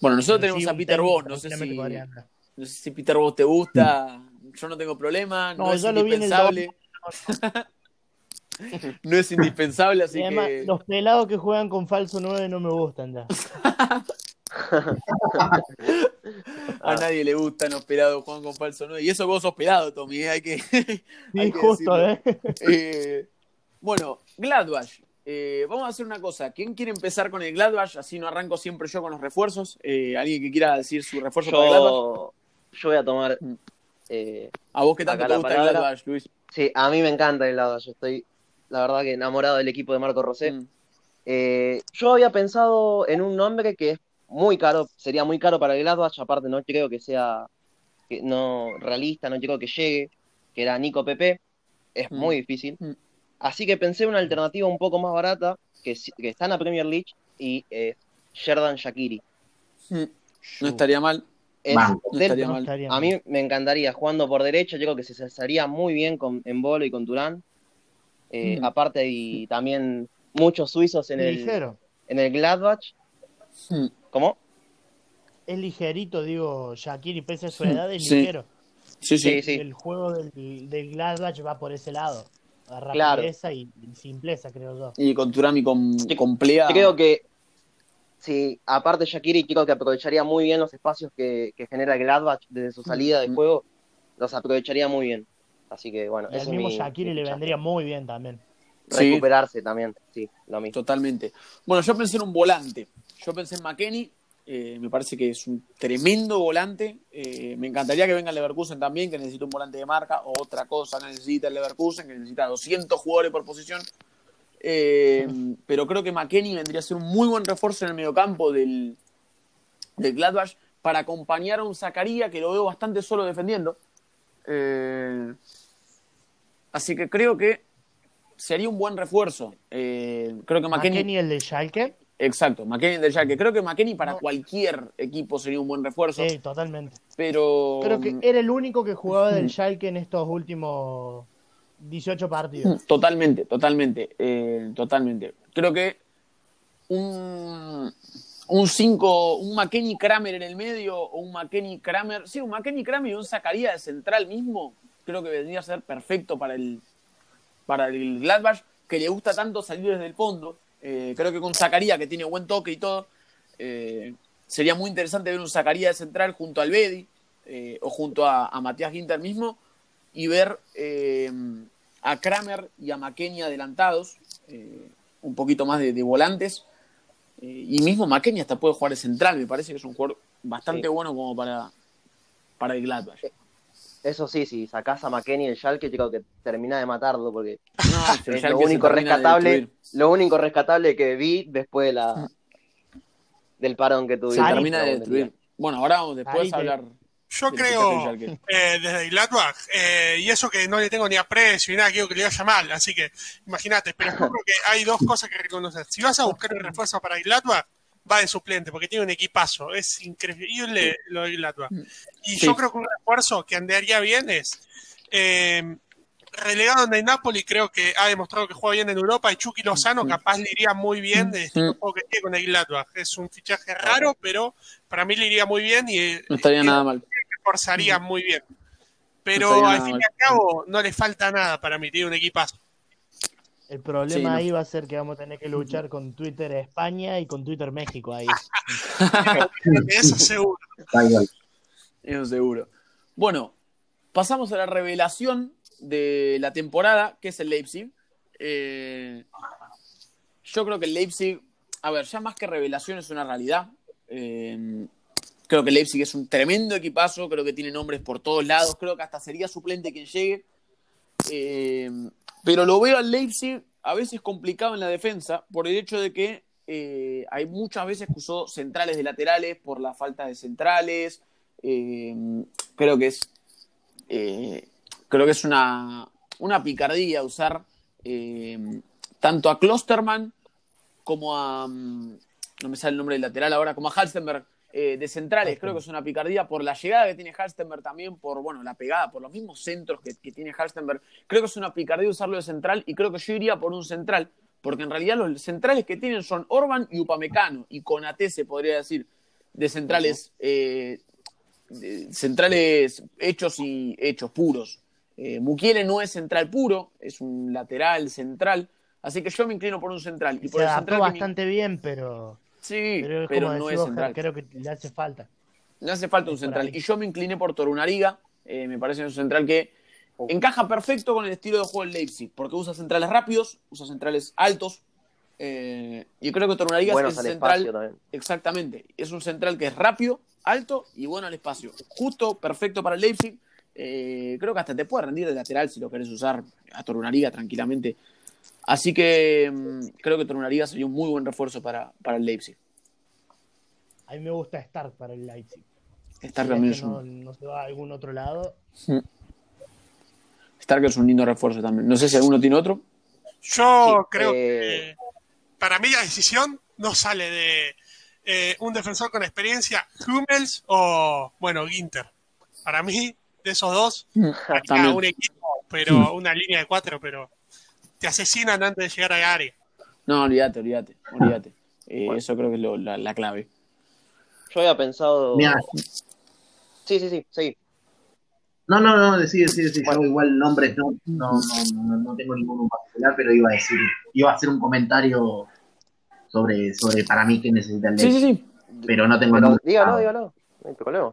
[0.00, 3.16] Bueno, nosotros Pero tenemos sí, a Peter Voss, no sé si, no sé si Peter
[3.16, 4.20] Voss te gusta,
[4.52, 6.76] yo no tengo problema, no, No, es yo lo vi en el indispensable.
[9.02, 12.60] No es indispensable, así Y además, que los pelados que juegan con falso 9 no
[12.60, 13.26] me gustan ya.
[16.82, 19.02] a nadie le gustan los pelados Juan con falso 9.
[19.02, 20.28] Y eso vos sos pelado, Tommy, ¿eh?
[20.30, 21.04] hay que, Sí,
[21.38, 22.32] hay que justo, decirlo.
[22.44, 22.54] ¿eh?
[22.68, 23.28] Eh,
[23.80, 24.90] bueno, Gladbach.
[25.24, 26.50] Eh, vamos a hacer una cosa.
[26.50, 27.96] ¿Quién quiere empezar con el Gladbach?
[27.96, 29.78] Así no arranco siempre yo con los refuerzos.
[29.82, 31.92] Eh, ¿Alguien que quiera decir su refuerzo para Gladbach?
[31.92, 32.32] Yo,
[32.72, 33.38] yo voy a tomar.
[34.72, 35.70] ¿A vos qué tanto te gusta el.
[35.70, 36.28] Gladbach, Luis?
[36.52, 37.56] sí, a mí me encanta el.
[37.56, 38.24] Yo estoy,
[38.72, 40.52] la verdad, que enamorado del equipo de Marco Rosé.
[40.52, 40.66] Mm.
[41.26, 43.98] Eh, yo había pensado en un nombre que es
[44.28, 46.18] muy caro, sería muy caro para el Gladbach.
[46.18, 47.46] Aparte, no creo que sea
[48.08, 50.10] que no realista, no creo que llegue.
[50.54, 51.40] Que era Nico Pepe.
[51.94, 52.16] Es Mm.
[52.16, 52.76] muy difícil.
[52.80, 52.92] Mm.
[53.40, 56.86] Así que pensé una alternativa un poco más barata que, que está en la Premier
[56.86, 57.06] League
[57.38, 57.94] y eh,
[58.32, 59.20] Sherdan Shakiri.
[59.90, 60.02] Mm.
[60.62, 61.24] No estaría mal.
[61.62, 62.08] Es Banco.
[62.12, 62.62] No del- estaría No mal.
[62.62, 66.16] estaría a mí me encantaría jugando por derecha, yo creo que se cesaría muy bien
[66.16, 67.42] con, en Bolo y con Turán.
[68.32, 68.64] Eh, Mm.
[68.64, 71.46] Aparte, y también muchos suizos en el,
[72.08, 72.80] en el Gladbach.
[73.70, 73.86] Mm.
[74.10, 74.38] ¿Cómo?
[75.46, 78.16] Es ligerito, digo, Shakiri, pese a su edad, es Sí.
[78.20, 78.44] ligero.
[79.00, 79.42] Sí, sí.
[79.42, 79.52] Sí.
[79.54, 82.24] El juego del, del Gladbach va por ese lado.
[82.68, 83.16] A Claro.
[83.20, 84.92] rapideza y, simpleza, creo yo.
[84.96, 86.68] Y con Turami con, con Plea.
[86.68, 87.22] Creo que,
[88.18, 92.40] sí, aparte Shakiri, creo que aprovecharía muy bien los espacios que, que genera el Gladbach
[92.48, 93.34] desde su salida de Mm.
[93.34, 93.64] juego.
[94.16, 95.26] Los aprovecharía muy bien.
[95.72, 97.34] Así que, bueno, Y al mismo mi- Shakiri mi le fichaje.
[97.38, 98.40] vendría muy bien también.
[98.90, 99.08] Sí.
[99.10, 100.72] Recuperarse también, sí, lo mismo.
[100.74, 101.32] Totalmente.
[101.64, 102.88] Bueno, yo pensé en un volante.
[103.24, 104.10] Yo pensé en McKenny.
[104.44, 106.98] eh, me parece que es un tremendo volante.
[107.12, 110.22] Eh, me encantaría que venga el Leverkusen también, que necesita un volante de marca.
[110.24, 113.80] Otra cosa necesita el Leverkusen, que necesita 200 jugadores por posición.
[114.60, 115.26] Eh,
[115.64, 118.96] pero creo que McKenny vendría a ser un muy buen refuerzo en el mediocampo del,
[119.96, 123.78] del Gladbach para acompañar a un Zacaría que lo veo bastante solo defendiendo.
[124.46, 125.34] Eh,
[126.72, 127.62] así que creo que
[128.36, 129.54] sería un buen refuerzo.
[129.70, 133.36] Eh, creo que McKenny, McKenny, el de Schalke, exacto, McKenny del Schalke.
[133.36, 134.18] Creo que McKenny para No.
[134.18, 136.96] cualquier equipo sería un buen refuerzo, sí, totalmente.
[137.16, 141.26] pero Creo que era el único que jugaba del Schalke en estos últimos
[141.78, 142.84] 18 partidos.
[142.86, 145.34] totalmente, totalmente, eh, totalmente.
[145.54, 145.98] Creo que
[146.88, 147.92] un
[148.48, 152.82] un 5, un McKenny Kramer en el medio o un McKenny Kramer, sí, un McKenny
[152.84, 154.74] Kramer y un Zacarías de central mismo,
[155.04, 156.80] creo que vendría a ser perfecto para el
[157.66, 160.58] para el Gladbach, que le gusta tanto salir desde el fondo.
[160.80, 163.06] Eh, creo que con Zacarías, que tiene buen toque y todo,
[163.58, 164.14] eh,
[164.46, 167.06] sería muy interesante ver un Zacarías de central junto al Bedi
[167.46, 169.56] eh, o junto a, a Matías Ginter mismo
[170.12, 170.58] y ver
[172.02, 174.16] a Kramer y a McKenny adelantados,
[175.22, 176.64] un poquito más de, de volantes.
[177.40, 180.88] Y mismo McKenny hasta puede jugar de central, me parece que es un jugador bastante
[180.88, 180.88] Sí.
[180.88, 181.70] bueno como para,
[182.58, 183.20] para el Gladbach.
[184.02, 187.60] Eso sí, si sacás a McKenny el Schalke, yo creo que termina de matarlo porque
[187.92, 192.28] No, el es lo único rescatable, lo único rescatable que vi después de la
[193.58, 194.48] del parón que tuvimos.
[194.48, 195.32] Termina de destruir.
[195.56, 196.82] Bueno, ahora vamos después a hablar.
[197.34, 201.78] Yo creo, eh, desde Gladbach, eh, y eso que no le tengo ni aprecio ni
[201.78, 203.10] nada, quiero que le vaya mal, así que
[203.46, 205.86] imagínate, pero creo que hay dos cosas que reconocer.
[205.88, 207.64] Si vas a buscar un refuerzo para Gladbach,
[208.10, 211.70] va de suplente, porque tiene un equipazo, es increíble lo de Gladbach.
[212.24, 212.46] Y Sí.
[212.46, 214.60] yo creo que un refuerzo que andaría bien es
[215.14, 215.76] eh,
[216.32, 219.62] relegado en el Napoli, creo que ha demostrado que juega bien en Europa, y Chucky
[219.62, 221.74] Lozano capaz le iría muy bien de este Mm.
[221.78, 222.88] juego que tiene con el Gladbach.
[222.94, 224.54] Es un fichaje raro, pero
[224.88, 227.04] para mí le iría muy bien y No estaría y- nada mal.
[227.38, 228.42] reforzaría muy bien.
[229.22, 232.14] Pero estaría al fin y al cabo no le falta nada para mí, tiene un
[232.14, 232.56] equipazo.
[233.72, 234.30] El problema Sí, no.
[234.30, 237.42] ahí va a ser que vamos a tener que luchar con Twitter España y con
[237.42, 238.26] Twitter México ahí.
[239.88, 240.58] Eso seguro.
[242.02, 242.68] Eso seguro.
[243.16, 243.54] Bueno,
[244.12, 247.90] pasamos a la revelación de la temporada, que es el Leipzig.
[248.38, 249.24] Eh,
[250.44, 251.40] yo creo que el Leipzig,
[251.80, 253.68] a ver, ya más que revelación es una realidad.
[254.08, 254.86] Eh,
[255.46, 258.76] creo que el Leipzig es un tremendo equipazo, creo que tiene nombres por todos lados,
[258.78, 260.44] creo que hasta sería suplente quien llegue.
[261.30, 261.90] Eh,
[262.44, 266.12] pero lo veo al Leipzig a veces complicado en la defensa por el hecho de
[266.12, 271.22] que eh, hay muchas veces que usó centrales de laterales por la falta de centrales.
[271.62, 272.44] Eh,
[272.76, 273.20] creo que es
[274.08, 274.68] eh,
[275.08, 276.08] creo que es una,
[276.38, 277.64] una picardía usar
[279.20, 280.32] tanto a Klosterman
[281.04, 282.18] como a mm,
[282.62, 285.58] no me sale el nombre del lateral ahora, como a Halstenberg eh, de centrales.
[285.58, 288.74] Creo que es una picardía por la llegada que tiene Halstenberg también, por bueno, la
[288.74, 291.00] pegada, por los mismos centros que, que tiene Halstenberg.
[291.26, 293.84] Creo que es una picardía usarlo de central y creo que yo iría por un
[293.84, 294.30] central,
[294.60, 298.76] porque en realidad los centrales que tienen son Orban y Upamecano, y Conate se podría
[298.76, 299.06] decir,
[299.52, 301.00] de centrales, eh,
[301.68, 304.80] de centrales hechos y hechos puros.
[305.16, 308.68] Eh, Mukiele no es central puro, es un lateral central,
[309.02, 310.36] así que yo me inclino por un central.
[310.42, 313.80] Y por Se el adaptó central que me- bastante bien, pero, Sí, pero no es
[313.80, 314.14] central.
[314.14, 315.28] creo que le hace falta.
[315.80, 316.74] Le hace falta un central.
[316.74, 318.18] Y yo me incliné por Torunariga.
[318.44, 319.70] eh, me parece un central que
[320.18, 320.26] Oh.
[320.28, 324.32] encaja perfecto con el estilo de juego del Leipzig, porque usa centrales rápidos, usa centrales
[324.36, 324.82] altos.
[325.38, 327.96] eh, y creo que Torunariga es el central.
[328.12, 328.84] Exactamente.
[328.96, 331.72] Es un central que es rápido, alto y bueno al espacio.
[331.88, 333.38] Justo, perfecto para el Leipzig.
[333.74, 337.30] Eh, creo que hasta te puede rendir de lateral si lo querés usar a Torunariga
[337.30, 337.96] tranquilamente.
[338.66, 342.56] Así que mm, creo que Torunariga sería un muy buen refuerzo para, para el Leipzig.
[344.06, 345.60] A mí me gusta Stark para el Leipzig.
[346.20, 348.54] Stark Si también es es que no, un, no se va a algún otro lado.
[350.60, 351.88] Stark es un lindo refuerzo también.
[351.88, 352.80] No sé si alguno tiene otro.
[353.42, 354.96] Yo Sí, creo eh, que
[355.58, 357.76] para mí la decisión no sale de
[358.24, 362.06] eh, un defensor con experiencia, Hummels o, bueno, Ginter.
[362.62, 364.06] Para mí, de esos dos,
[364.68, 364.94] También.
[364.94, 367.30] un equipo, pero una línea de cuatro, pero
[368.02, 369.52] te asesinan antes de llegar al área.
[370.06, 371.52] No, olvídate, olvídate, olvídate.
[371.86, 373.46] Eh, Eso creo que es lo- la, la clave.
[374.52, 375.36] Yo había pensado.
[375.36, 375.54] Mira,
[376.84, 377.56] Sí, sí, sí, sí.
[378.66, 379.84] no, no, no, decide, decide, decide.
[379.86, 380.02] Bueno.
[380.02, 383.78] Yo igual nombres no, no, no, no, no tengo ninguno particular, pero iba a decir,
[384.14, 385.46] iba a hacer un comentario
[386.28, 388.44] sobre, sobre para mí que necesita el Sí, sí, sí.
[388.84, 390.34] pero no tengo Pero dígalo, dígalo.
[390.64, 391.12] No hay problema.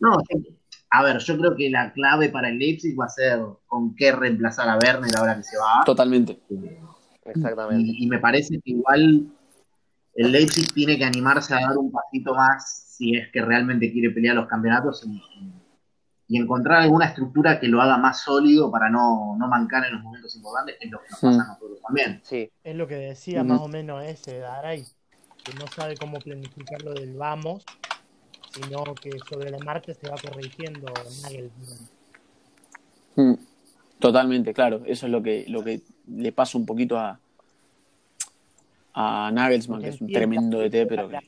[0.00, 0.56] No, sí.
[0.94, 4.12] A ver, yo creo que la clave para el Leipzig va a ser con qué
[4.12, 5.82] reemplazar a Werner ahora que se va.
[5.86, 6.38] Totalmente.
[7.24, 7.92] Exactamente.
[7.96, 9.26] Y, y me parece que igual
[10.14, 14.10] el Leipzig tiene que animarse a dar un pasito más si es que realmente quiere
[14.10, 15.22] pelear los campeonatos y,
[16.28, 20.02] y encontrar alguna estructura que lo haga más sólido para no, no mancar en los
[20.02, 22.20] momentos importantes, que es lo que nos pasa a nosotros también.
[22.22, 24.84] Sí, Es lo que decía más o menos ese Daray,
[25.42, 27.64] que no sabe cómo planificar lo del vamos,
[28.52, 30.86] sino que sobre la marcha se va corrigiendo
[31.22, 31.88] Nagelsmann.
[33.16, 33.34] Mm,
[33.98, 34.82] Totalmente, claro.
[34.84, 37.18] Eso es lo que, lo que le pasa un poquito a,
[38.94, 41.18] a Nagelsmann, que es un tremendo DT, pero que.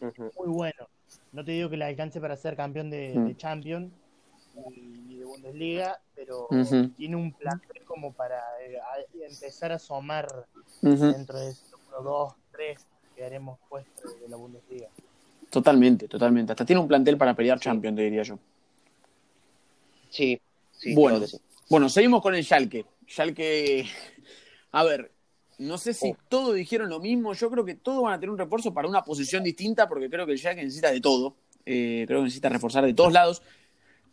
[0.00, 0.86] ujú, Muy bueno.
[1.32, 3.26] No te digo que le alcance para ser campeón de, Mm.
[3.26, 3.92] de Champions
[5.06, 6.48] ni de Bundesliga, pero
[6.96, 10.26] tiene un plantel como para eh, a- empezar a asomar
[10.82, 11.54] dentro de
[11.88, 12.84] 1, 2, 3
[13.16, 14.88] que haremos puestos de la Bundesliga.
[15.50, 16.52] Totalmente, totalmente.
[16.52, 18.38] Hasta tiene un plantel para pelear Champions, te diría yo.
[20.10, 20.40] sí,
[20.72, 21.26] sí, Bueno.
[21.26, 21.38] sí.
[21.68, 22.84] Bueno, seguimos con el Schalke.
[23.08, 23.86] Schalke,
[24.72, 25.12] a ver,
[25.58, 26.16] no sé si Oh.
[26.28, 27.32] todos dijeron lo mismo.
[27.34, 30.26] Yo creo que todos van a tener un refuerzo para una posición distinta, porque creo
[30.26, 31.36] que el Schalke necesita de todo.
[31.66, 33.42] Eh, creo que necesita reforzar de todos lados.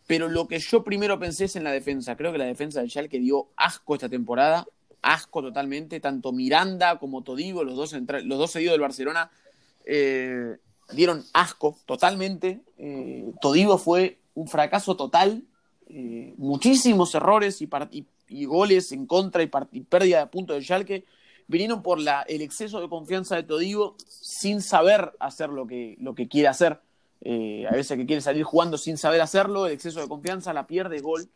[0.06, 2.16] Pero lo que yo primero pensé es en la defensa.
[2.16, 4.66] Creo que la defensa del Schalke dio asco esta temporada.
[5.02, 5.98] Asco totalmente.
[6.00, 9.30] Tanto Miranda como Todigo, los dos, los dos seguidos del Barcelona,
[9.84, 10.56] eh,
[10.92, 12.60] dieron asco totalmente.
[12.78, 15.42] Eh, Todigo fue un fracaso total.
[15.88, 20.62] Eh, muchísimos errores y, y- y goles en contra y, y pérdida de puntos del
[20.64, 21.04] Schalke
[21.46, 26.14] vinieron por la, el exceso de confianza de Todigo sin saber hacer lo que, lo
[26.14, 26.78] que quiere hacer.
[27.22, 30.66] Eh, a veces que quiere salir jugando sin saber hacerlo, el exceso de confianza la
[30.66, 31.28] pierde gol.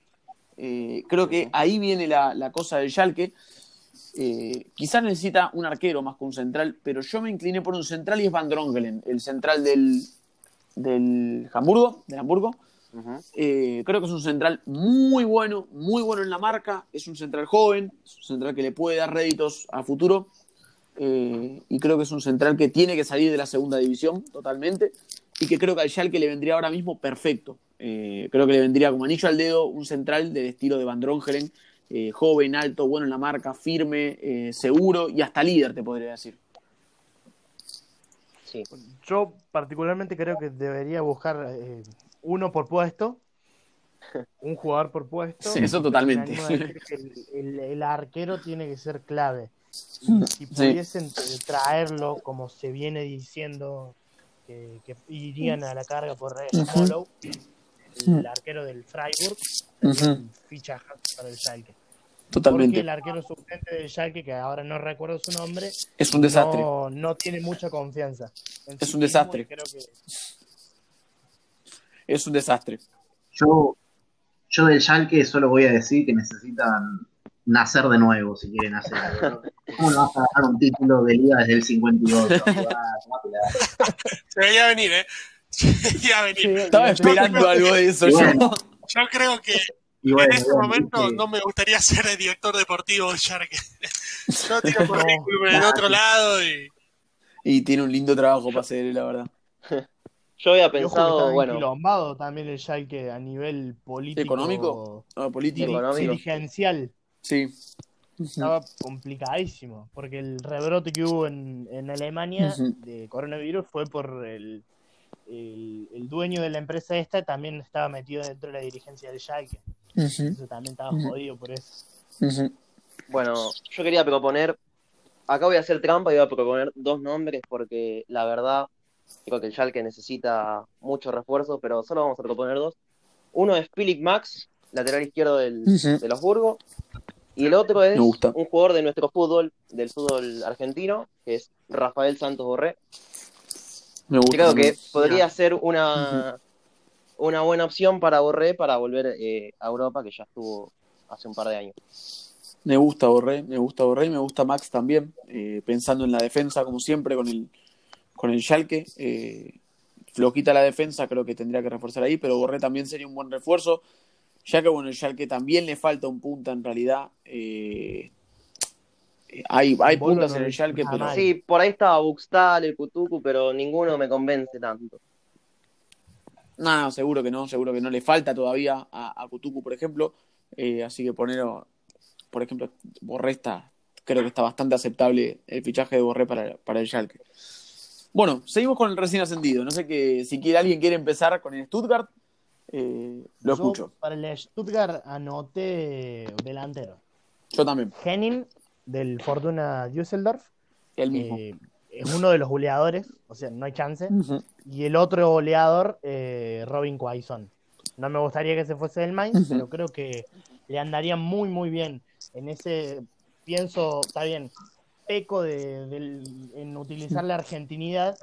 [0.59, 3.33] Eh, creo que ahí viene la, la cosa del Schalke.
[4.15, 7.85] Eh, quizás necesita un arquero más que un central, pero yo me incliné por un
[7.85, 10.03] central y es Van Drongelen, el central del,
[10.77, 12.55] del Hamburgo, del Hamburgo.
[13.35, 16.85] Eh, creo que es un central muy bueno, muy bueno en la marca.
[16.93, 20.29] Es un central joven, es un central que le puede dar réditos a futuro.
[20.97, 24.23] Eh, y creo que es un central que tiene que salir de la segunda división
[24.25, 24.93] totalmente.
[25.41, 27.57] Y que creo que al Schalke le vendría ahora mismo perfecto.
[27.79, 31.51] Creo que le vendría como anillo al dedo un central del estilo de Van Drongelen.
[31.93, 36.13] Eh, joven, alto, bueno en la marca, firme, eh, seguro y hasta líder, te podría
[36.13, 36.39] decir.
[38.47, 38.65] Sí,
[39.07, 41.83] Yo particularmente creo que debería buscar eh,
[42.23, 43.19] uno por puesto
[44.41, 45.51] un jugador por puesto.
[45.51, 46.35] Sí, eso totalmente.
[46.91, 49.49] el, el- el arquero tiene que ser clave.
[50.01, 53.95] Y si pudiesen tra- traerlo, como se viene diciendo,
[54.47, 56.81] que, que irían a la carga por Ujú.
[56.81, 57.07] Hollow,
[57.97, 59.37] el arquero del Freiburg,
[59.81, 60.85] sería un fichaje
[61.17, 61.75] para el Schalke.
[62.33, 62.81] Porque Totalmente.
[62.81, 66.61] el arquero suplente del Schalke, que ahora no recuerdo su nombre, Es un desastre.
[66.61, 68.33] no, no tiene mucha confianza.
[68.67, 69.43] en Es sí un desastre.
[69.43, 69.79] y Creo que
[72.07, 72.79] Es un desastre.
[73.33, 73.77] Yo,
[74.49, 77.07] yo del Schalke solo voy a decir que necesitan
[77.45, 79.43] nacer de nuevo si quieren hacer algo.
[79.77, 82.45] ¿Cómo no vas a ganar un título de liga desde el 58?
[82.47, 83.39] Ah, tomátela.
[84.29, 85.07] Se veía venir, ¿eh?
[85.51, 85.67] Se
[85.99, 86.37] veía venir.
[86.43, 88.17] Sí, Estaba esperando algo de eso yo.
[88.17, 88.55] bueno,
[88.89, 89.55] Yo creo que
[90.03, 93.51] y bueno, en este bueno, momento no me gustaría ser el director deportivo de Shark.
[94.49, 95.69] Yo tiro currículum en No.
[95.71, 96.69] otro lado y
[97.45, 99.27] Y tiene un lindo trabajo para hacer, la verdad.
[100.39, 104.23] Yo había que pensado, estaba bueno, también el Schalke a nivel político.
[104.23, 105.05] ¿Económico?
[105.15, 105.71] Ah, político.
[105.71, 106.01] Económico.
[106.13, 106.91] dirigencial.
[107.21, 107.49] Sí.
[108.19, 109.89] Estaba complicadísimo.
[109.95, 114.65] Porque el rebrote que hubo en, en Alemania de coronavirus fue por el,
[115.29, 119.21] el, el dueño de la empresa esta también estaba metido dentro de la dirigencia del
[119.21, 119.61] Schalke.
[119.95, 121.85] Entonces también estaba jodido por eso.
[123.09, 124.59] bueno, yo quería proponer,
[125.27, 128.67] acá voy a hacer trampa y voy a proponer dos nombres porque la verdad
[129.25, 132.75] creo que el Schalke necesita mucho refuerzo, pero solo vamos a proponer dos.
[133.33, 135.99] Uno es Philip Max, lateral izquierdo del, Ujú.
[135.99, 136.59] de los Burgos,
[137.35, 142.19] y el otro es un jugador de nuestro fútbol, del fútbol argentino, que es Rafael
[142.19, 142.77] Santos Borré.
[144.09, 144.37] Me gusta.
[144.37, 146.39] Yo creo que podría ser una,
[147.23, 150.73] una buena opción para Borré para volver eh, a Europa, que ya estuvo
[151.09, 151.75] hace un par de años.
[152.65, 155.15] Me gusta Borré, me gusta Borré y me gusta Max también.
[155.29, 157.49] eh, pensando en la defensa, como siempre, con el,
[158.15, 158.87] con el Schalke.
[158.97, 159.55] eh,
[160.13, 163.31] flojita la defensa, creo que tendría que reforzar ahí, pero Borré también sería un buen
[163.31, 163.83] refuerzo.
[164.45, 167.09] Ya que, bueno, el Schalke también le falta un punta en realidad.
[167.25, 168.11] eh,
[169.49, 171.09] hay hay puntas no en el Schalke, pero.
[171.15, 174.99] Sí, por ahí estaba Buxtal, el Kutuku, pero ninguno me convence tanto.
[176.59, 177.91] No, seguro que no, seguro que no.
[177.91, 180.15] Le falta todavía a, a Kutuku, por ejemplo.
[180.57, 181.43] Eh, así que poner,
[182.31, 182.71] por ejemplo,
[183.01, 183.71] Borré está,
[184.05, 187.21] creo que está bastante aceptable el fichaje de Borré para, para el Schalke.
[188.13, 189.65] Bueno, seguimos con el recién ascendido.
[189.65, 192.11] No sé que si quiere alguien quiere empezar con el Stuttgart,
[192.71, 193.93] eh, lo Yo escucho.
[193.99, 196.99] para el Stuttgart anoté delantero.
[197.51, 198.47] Yo también, Henning
[198.87, 200.43] del Fortuna Düsseldorf.
[200.97, 201.37] el mismo.
[201.39, 201.55] eh,
[201.93, 204.09] es uno de los goleadores, o sea, no hay chance.
[204.71, 207.51] Y el otro goleador, eh, Robin Quaison.
[207.97, 210.25] No me gustaría que se fuese del Mainz, pero creo que
[210.69, 212.01] le andaría muy, muy bien.
[212.33, 213.03] En ese,
[213.45, 214.51] pienso, está bien,
[215.07, 215.83] peco de,
[216.55, 218.17] en utilizar la argentinidad,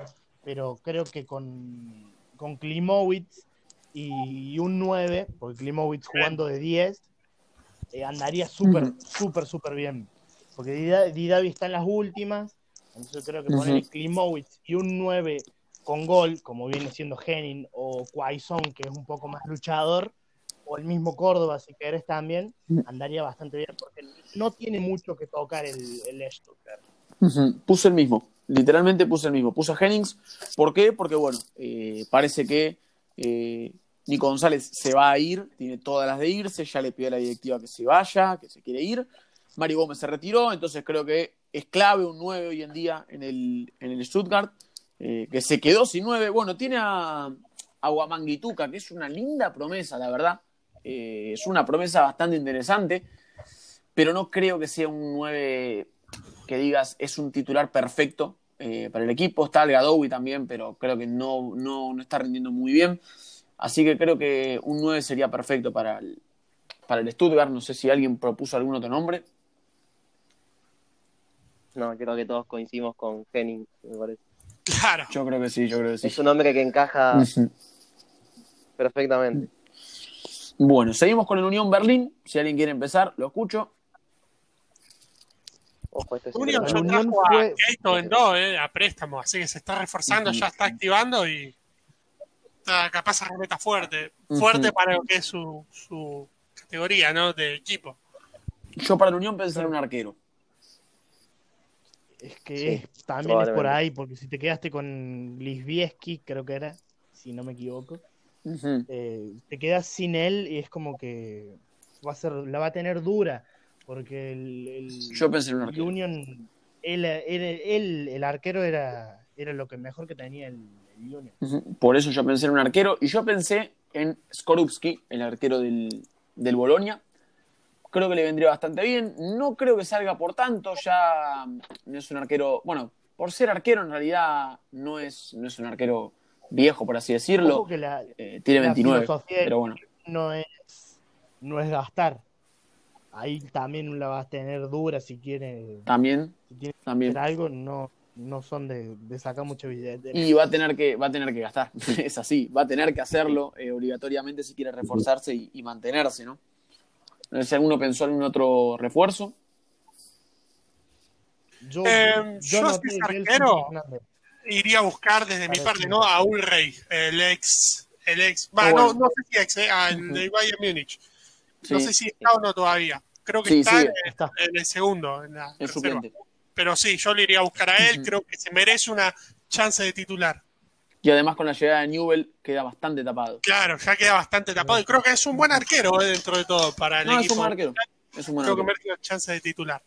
[0.43, 3.45] pero creo que con, con Klimowicz
[3.93, 7.01] y, un 9, porque Klimowicz jugando de 10,
[7.91, 10.07] eh, andaría súper, súper, súper bien.
[10.55, 12.55] Porque Dida- Didavi está en las últimas,
[12.99, 15.38] entonces creo que poner Klimowicz y un 9
[15.84, 20.11] con gol, como viene siendo Henning o Quaison, que es un poco más luchador,
[20.65, 22.53] o el mismo Córdoba, si querés también,
[22.85, 24.05] andaría bastante bien, porque
[24.35, 25.76] no tiene mucho que tocar el,
[26.07, 26.81] el Stuttgart.
[27.19, 27.59] Ujú.
[27.65, 29.51] Puse el mismo, literalmente puse el mismo.
[29.51, 30.17] Puse a Jennings.
[30.55, 30.93] ¿Por qué?
[30.93, 32.77] Porque, bueno, eh, parece que
[33.17, 33.71] eh,
[34.05, 37.11] Nico González se va a ir, tiene todas las de irse, ya le pidió a
[37.11, 39.07] la directiva que se vaya, que se quiere ir.
[39.55, 43.23] Mario Gómez se retiró, entonces creo que es clave un 9 hoy en día en
[43.23, 44.53] el, en el Stuttgart,
[44.99, 46.30] eh, que se quedó sin 9.
[46.30, 47.30] Bueno, tiene a,
[47.81, 50.41] a Guamanguituca, que es una linda promesa, la verdad.
[50.84, 53.03] Eh, es una promesa bastante interesante,
[53.93, 55.88] pero no creo que sea un 9
[56.47, 59.45] que digas es un titular perfecto eh, para el equipo.
[59.45, 62.99] Está el también, pero creo que no, no, no está rindiendo muy bien.
[63.57, 66.21] Así que creo que un 9 sería perfecto para el,
[66.88, 67.51] para el Stuttgart.
[67.51, 69.23] No sé si alguien propuso algún otro nombre.
[71.75, 74.21] No, creo que todos coincidimos con Henning, me parece.
[74.63, 75.05] Claro.
[75.11, 76.07] Yo creo que sí, yo creo que sí.
[76.07, 77.17] Es un hombre que encaja
[78.77, 79.47] perfectamente.
[80.57, 82.13] Bueno, seguimos con el Unión Berlín.
[82.25, 83.73] Si alguien quiere empezar, lo escucho.
[85.91, 89.19] Ojo, este es Unión ya Unión trajo a fue- Keito en dos, eh, a préstamo,
[89.19, 91.55] así que se está reforzando, ya está activando y
[92.59, 94.11] está capaz de remeta fuerte.
[94.27, 97.33] Fuerte para lo que es su, su categoría, ¿no?
[97.33, 97.97] De equipo.
[98.75, 100.15] Yo para el Unión pensé en un arquero.
[102.21, 106.45] Es que Sí, es- también es por ahí, porque si te quedaste con Lisbieski, creo
[106.45, 106.75] que era,
[107.13, 107.99] si no me equivoco,
[108.87, 111.45] eh, te quedas sin él y es como que
[112.05, 113.43] va a ser, la va a tener dura,
[113.85, 115.85] porque el, el- Yo pensé en un arquero.
[115.85, 116.49] Union,
[116.81, 120.59] él, él- él- el arquero era, era lo que mejor que tenía el,
[120.97, 121.31] el Union.
[121.79, 122.97] Por eso yo pensé en un arquero.
[123.01, 126.03] Y yo pensé en Skorupski, el arquero del,
[126.35, 127.01] del Bolonia.
[127.90, 129.16] Creo que le vendría bastante bien.
[129.18, 130.74] No creo que salga por tanto.
[130.84, 131.45] Ya
[131.86, 132.61] no es un arquero.
[132.64, 136.14] Bueno, por ser arquero, en realidad no es, no es un arquero
[136.49, 137.56] viejo, por así decirlo.
[137.57, 139.02] Ojo que la, Eh, tiene la 29.
[139.02, 139.76] filosofía Pero bueno,
[140.06, 140.99] no es,
[141.41, 142.22] no es gastar.
[143.11, 147.18] Ahí también la vas a tener dura si quiere, también, si que también.
[147.18, 150.11] hacer algo, no, no son de, de sacar mucho billete.
[150.14, 151.72] Y va a tener que, va a tener que gastar.
[151.98, 156.24] es así, va a tener que hacerlo eh, obligatoriamente si quiere reforzarse y, y mantenerse,
[156.24, 156.38] ¿no?
[157.31, 159.34] No sé si alguno pensó en un otro refuerzo.
[161.69, 163.68] Yo, Eh, yo noté si es arquero.
[164.45, 166.03] Iría a buscar desde mi parte, ¿no?
[166.03, 167.88] A Ulrey, el ex.
[168.06, 168.49] El ex.
[168.56, 168.93] Ah, no, bueno.
[169.01, 170.99] no sé si ex, eh, al de Bayern Múnich.
[171.69, 173.01] No Sí, sé si está o no todavía.
[173.23, 173.88] Creo que Sí, está, sí.
[173.88, 174.31] en, Está.
[174.38, 176.11] en el segundo, en la suplente.
[176.53, 178.01] Pero sí, yo le iría a buscar a él.
[178.01, 179.14] Creo que se merece una
[179.49, 180.41] chance de titular.
[181.01, 183.39] Y además con la llegada de Newell queda bastante tapado.
[183.41, 184.80] Claro, ya queda bastante tapado.
[184.80, 187.19] Y creo que es un buen arquero eh, dentro de todo para el No, es
[187.19, 187.34] equipo.
[187.35, 187.73] un buen arquero.
[188.17, 189.81] Es un buen Creo que merece una chance de titular.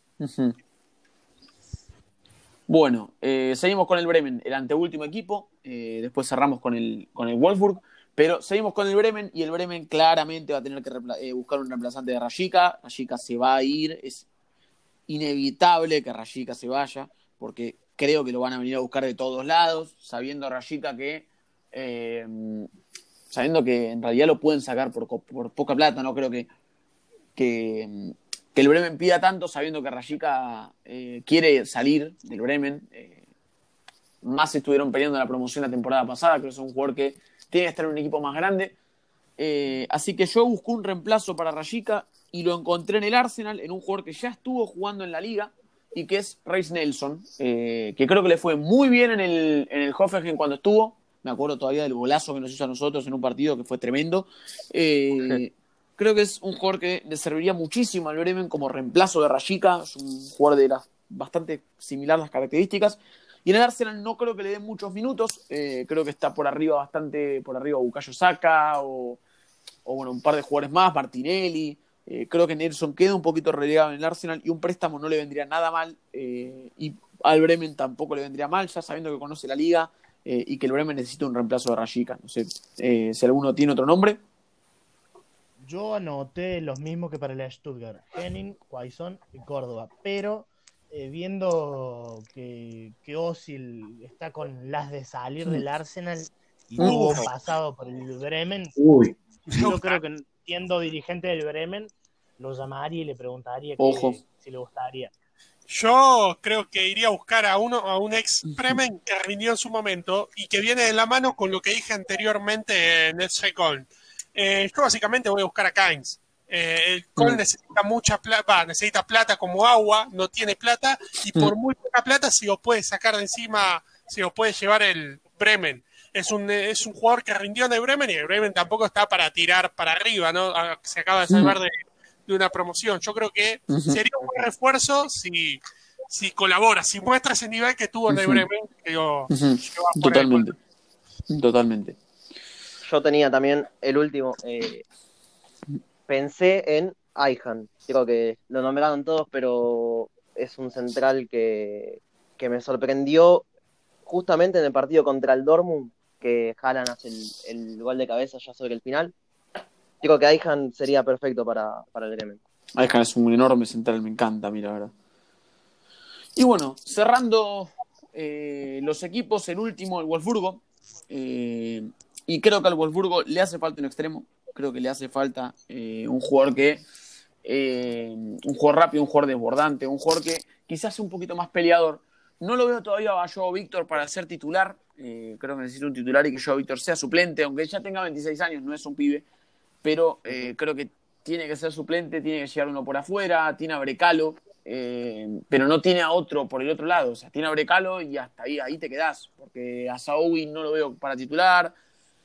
[2.67, 5.51] Bueno, eh, seguimos con el Bremen, el anteúltimo equipo.
[5.65, 7.81] eh, después cerramos con el, con el Wolfsburg.
[8.15, 10.91] Pero seguimos con el Bremen y el Bremen claramente va a tener que
[11.21, 12.79] eh, buscar un reemplazante de Rayika.
[12.83, 13.99] Rayika se va a ir.
[14.03, 14.27] Es
[15.07, 17.09] inevitable que Rayika se vaya
[17.39, 21.27] porque creo que lo van a venir a buscar de todos lados, sabiendo Rayika que.
[21.73, 22.27] eh,
[23.33, 26.49] sabiendo que en realidad lo pueden sacar por, por poca plata, no creo que,
[27.35, 28.13] que,
[28.55, 32.87] el Bremen pida tanto sabiendo que Rayika eh, quiere salir del Bremen.
[32.93, 33.25] eh,
[34.21, 37.17] más estuvieron peleando la promoción la temporada pasada, creo que es un jugador que
[37.49, 38.77] tiene que estar en un equipo más grande.
[39.39, 43.61] Eh, así que yo busqué un reemplazo para Rayika y lo encontré en el Arsenal,
[43.61, 45.51] en un jugador que ya estuvo jugando en la liga
[45.95, 49.69] y que es Reis Nelson, eh, que creo que le fue muy bien en el,
[49.71, 50.97] en el Hoffenheim cuando estuvo.
[51.23, 53.79] Me acuerdo todavía del golazo que nos hizo a nosotros en un partido que fue
[53.79, 54.27] tremendo.
[54.73, 55.53] Eh,
[55.95, 59.83] creo que es un jugador que le serviría muchísimo al Bremen como reemplazo de Rayika.
[59.85, 62.99] Es un jugador de las bastante similar las características.
[63.45, 65.43] Y en el Arsenal no creo que le den muchos minutos.
[65.49, 69.19] eh, creo que está por arriba, bastante por arriba Bukayo Saka o,
[69.85, 71.77] o, bueno, un par de jugadores más, Martinelli.
[72.07, 75.09] Eh, creo que Nelson queda un poquito relegado en el Arsenal y un préstamo no
[75.09, 75.97] le vendría nada mal.
[76.13, 79.91] eh, y al Bremen tampoco le vendría mal, ya sabiendo que conoce la liga
[80.25, 82.19] eh, y que el Bremen necesita un reemplazo de Rayika.
[82.23, 82.47] No sé
[82.79, 84.19] eh, si alguno tiene otro nombre.
[85.67, 90.47] Yo anoté los mismos que para el Stuttgart, Henning, Quaison y Córdoba, pero
[90.91, 96.19] eh, viendo que, que Osil está con las de salir del Arsenal
[96.69, 99.17] y tuvo pasado por el Bremen, Uy,
[99.47, 101.87] yo creo que siendo dirigente del Bremen,
[102.39, 104.15] lo llamaría y le preguntaría que- Ojo.
[104.41, 105.11] si le gustaría.
[105.69, 109.57] Yo creo que iría a buscar a uno a un ex Bremen que rindió en
[109.57, 113.31] su momento y que viene de la mano con lo que dije anteriormente en el
[113.55, 113.87] Coln.
[114.35, 116.19] Eh, yo básicamente voy a buscar a Kainz.
[116.49, 117.39] Eh, el Coln Mm.
[117.39, 122.31] necesita mucha plata, necesita plata como agua, no tiene plata y por muy poca plata
[122.31, 125.83] se lo puede sacar de encima, se lo puede llevar el Bremen.
[126.13, 129.09] Es un, es un jugador que rindió en el Bremen y el Bremen tampoco está
[129.09, 130.53] para tirar para arriba, ¿no?
[130.55, 131.71] Ah, Se acaba de salvar de,
[132.27, 133.01] de una promoción.
[133.01, 135.59] Yo creo que sería un buen refuerzo si,
[136.09, 138.27] si colabora, si muestra ese nivel que tuvo en el.
[138.27, 139.57] Bremen, que Ujú.
[139.57, 140.53] que Totalmente.
[141.41, 141.97] Totalmente.
[142.91, 144.35] Yo tenía también el último.
[144.45, 144.83] eh,
[146.07, 147.69] pensé en Aihan.
[147.87, 152.01] Creo que lo nombraron todos, pero es un central que,
[152.37, 153.45] que me sorprendió
[154.05, 155.91] justamente en el partido contra el Dortmund,
[156.23, 159.13] que Haaland hace el, el gol de cabeza ya sobre el final.
[160.01, 162.41] Digo que Aihan sería perfecto para, para el Bremen.
[162.75, 164.91] Aiján es un enorme central, me encanta, mira, verdad.
[166.35, 167.69] Y bueno, cerrando
[168.13, 170.61] eh, los equipos, el último, el Wolfsburgo.
[171.09, 171.89] eh,
[172.27, 174.25] y creo que al Wolfsburgo le hace falta un extremo.
[174.55, 176.81] Creo que le hace falta eh, un jugador que.
[178.45, 182.01] un jugador rápido, un jugador desbordante, un jugador que quizás sea un poquito más peleador.
[182.41, 184.77] No lo veo todavía a Víctor para ser titular.
[185.05, 188.03] Eh, creo que necesita un titular y que Joao Víctor sea suplente, aunque ya tenga
[188.03, 189.25] 26 años, no es un pibe.
[189.83, 190.91] Pero eh, creo que
[191.25, 195.67] tiene que ser suplente, tiene que llegar uno por afuera, tiene a Brecalo, eh, pero
[195.67, 197.13] no tiene a otro por el otro lado.
[197.13, 200.63] O sea, tiene a Brecalo y hasta ahí, ahí te quedás, porque a Saoui no
[200.63, 201.75] lo veo para titular,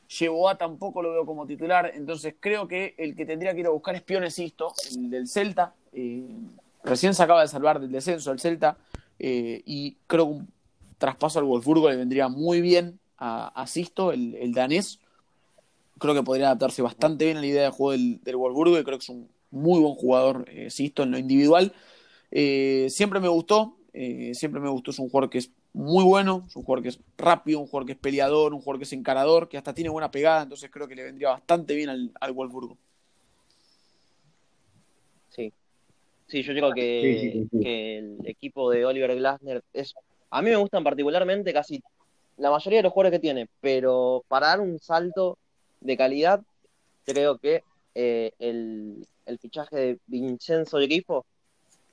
[0.07, 3.71] Yeboah tampoco lo veo como titular, entonces creo que el que tendría que ir a
[3.71, 5.73] buscar es Pionesisto, el del Celta.
[6.83, 8.77] recién se acaba de salvar del descenso el Celta
[9.19, 10.56] y creo que un
[10.97, 14.99] traspaso al Wolfsburgo le vendría muy bien a, a Sisto, el, el danés
[15.99, 18.83] creo que podría adaptarse bastante bien a la idea de juego del, del Wolfsburgo y
[18.83, 21.73] creo que es un muy buen jugador, eh, Sisto, en lo individual.
[22.31, 26.43] Eh, siempre me gustó, eh, siempre me gustó, es un jugador que es muy bueno,
[26.47, 28.93] es un jugador que es rápido, un jugador que es peleador, un jugador que es
[28.93, 32.31] encarador, que hasta tiene buena pegada, entonces creo que le vendría bastante bien al, al
[32.33, 32.77] Wolfsburgo.
[35.29, 35.53] Sí.
[36.27, 37.63] Sí, yo creo que, Sí, sí, sí, sí.
[37.63, 39.95] que el equipo de Oliver Glasner es.
[40.29, 41.81] A mí me gustan particularmente casi
[42.37, 45.37] la mayoría de los jugadores que tiene, pero para dar un salto
[45.81, 46.41] de calidad,
[47.05, 47.63] creo que
[47.95, 51.25] eh, el, el fichaje de Vincenzo Grifo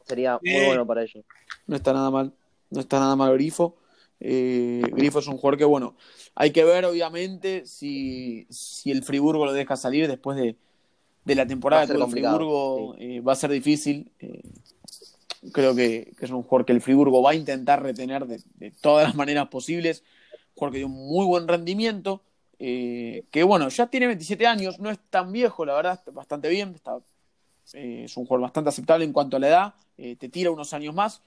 [0.05, 0.67] sería muy Sí.
[0.67, 1.25] bueno para ellos.
[1.67, 2.33] No está nada mal,
[2.71, 3.77] no está nada mal Grifo.
[4.21, 5.97] Eh, Grifo es un jugador que, bueno,
[6.35, 10.57] hay que ver obviamente si, si el Friburgo lo deja salir después de,
[11.25, 14.11] de la temporada complicado, Friburgo, eh, va a ser difícil.
[15.53, 18.71] Creo que, que es un jugador que el Friburgo va a intentar retener de, de
[18.71, 20.03] todas las maneras posibles.
[20.03, 22.23] Un jugador que dio un muy buen rendimiento.
[22.59, 26.49] eh, que bueno, ya tiene 27 años, no es tan viejo, la verdad, está bastante
[26.49, 26.73] bien.
[26.75, 26.99] Está,
[27.75, 29.75] eh, es un jugador bastante aceptable en cuanto a la edad.
[29.99, 31.23] eh, te tira unos años más.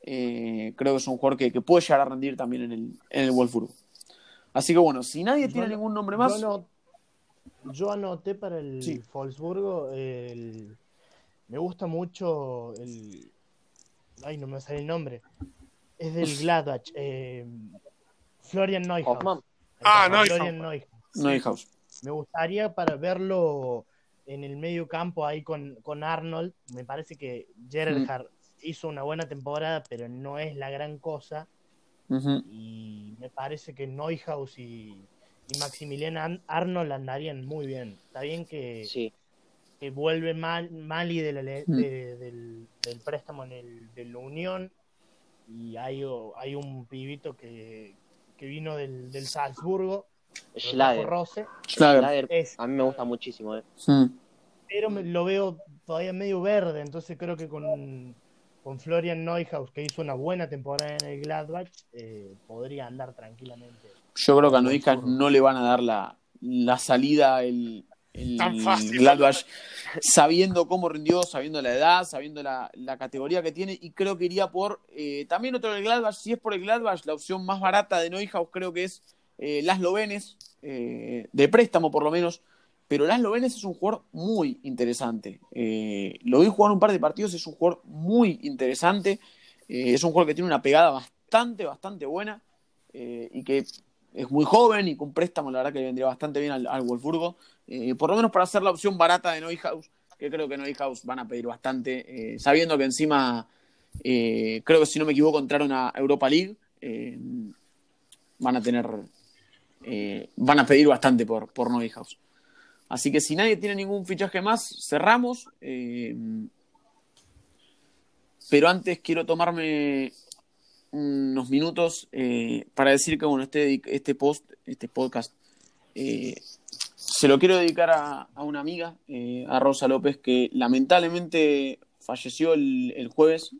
[0.00, 2.80] Creo que es un jugador que, que puede llegar a rendir también en el,
[3.10, 3.72] en el Wolfsburgo.
[4.52, 6.66] Así que bueno, si nadie Yo tiene no- ningún nombre más, Yo, ano-
[7.72, 9.02] yo anoté para el Sí.
[9.12, 10.76] Wolfsburgo el-
[11.48, 13.30] me gusta mucho el
[14.24, 15.22] ay no me sale el nombre.
[15.98, 17.46] Es del Gladbach eh,
[18.42, 19.18] Florian Neuhaus.
[19.82, 20.28] Ah, Neuhaus.
[20.28, 20.84] Florian Neuhaus.
[21.14, 21.68] Neuhaus.
[22.02, 23.86] me gustaría para verlo
[24.26, 26.52] en el medio campo ahí con, con Arnold.
[26.74, 28.26] Me parece que Gerhard
[28.62, 31.46] hizo una buena temporada pero no es la gran cosa.
[32.48, 34.90] Y me parece que Neuhaus y,
[35.48, 37.98] y Maximilian An- Arnold andarían muy bien.
[38.06, 39.12] Está bien que, Sí,
[39.78, 41.76] que vuelve mal, Mali de la Mm.
[41.76, 44.72] de- del, del préstamo en el, de la Unión
[45.48, 47.94] y hay, o- hay un pibito que,
[48.36, 50.06] que vino del, del Salzburgo,
[50.56, 51.06] Schlager.
[51.06, 52.00] Rose, Schlager.
[52.02, 53.56] Schlager es, a mí me gusta muchísimo.
[53.56, 53.62] eh.
[54.68, 58.14] Pero me- lo veo todavía medio verde, entonces creo que con,
[58.64, 63.88] con Florian Neuhaus, que hizo una buena temporada en el Gladbach, eh, podría andar tranquilamente.
[64.16, 67.84] Yo creo que a Neuhaus no le van a dar la, la salida el,
[68.16, 68.98] el Tan fácil.
[68.98, 69.44] Gladbach,
[70.00, 74.24] sabiendo cómo rindió, sabiendo la edad, sabiendo la, la categoría que tiene, y creo que
[74.24, 76.14] iría por eh, también otro del Gladbach.
[76.14, 79.02] Si es por el Gladbach, la opción más barata de Neuhaus creo que es
[79.38, 82.42] eh, Laszlo Benes, eh, de préstamo por lo menos.
[82.88, 85.40] Pero Laszlo Benes es un jugador muy interesante.
[86.22, 89.18] Lo vi jugar un par de partidos, es un jugador muy interesante.
[89.66, 92.40] Es un jugador que tiene una pegada bastante, bastante buena
[92.92, 93.64] y que
[94.16, 96.82] es muy joven y con préstamo, la verdad que le vendría bastante bien al, al
[96.82, 97.36] Wolfsburgo.
[97.66, 101.04] Eh, por lo menos para hacer la opción barata de Neuhaus, que creo que Neuhaus
[101.04, 103.46] van a pedir bastante, eh, sabiendo que encima,
[104.02, 106.56] eh, creo que si no me equivoco, entraron a Europa League.
[108.38, 108.86] van a tener,
[110.36, 112.18] van a pedir bastante por, por Neuhaus.
[112.88, 115.48] Así que si nadie tiene ningún fichaje más, cerramos.
[118.48, 120.12] pero antes quiero tomarme
[120.92, 125.32] unos minutos eh, para decir que bueno, este, este post, este podcast,
[125.94, 126.34] eh,
[126.94, 132.54] se lo quiero dedicar a, a una amiga, eh, a Rosa López, que lamentablemente falleció
[132.54, 133.50] el, el jueves.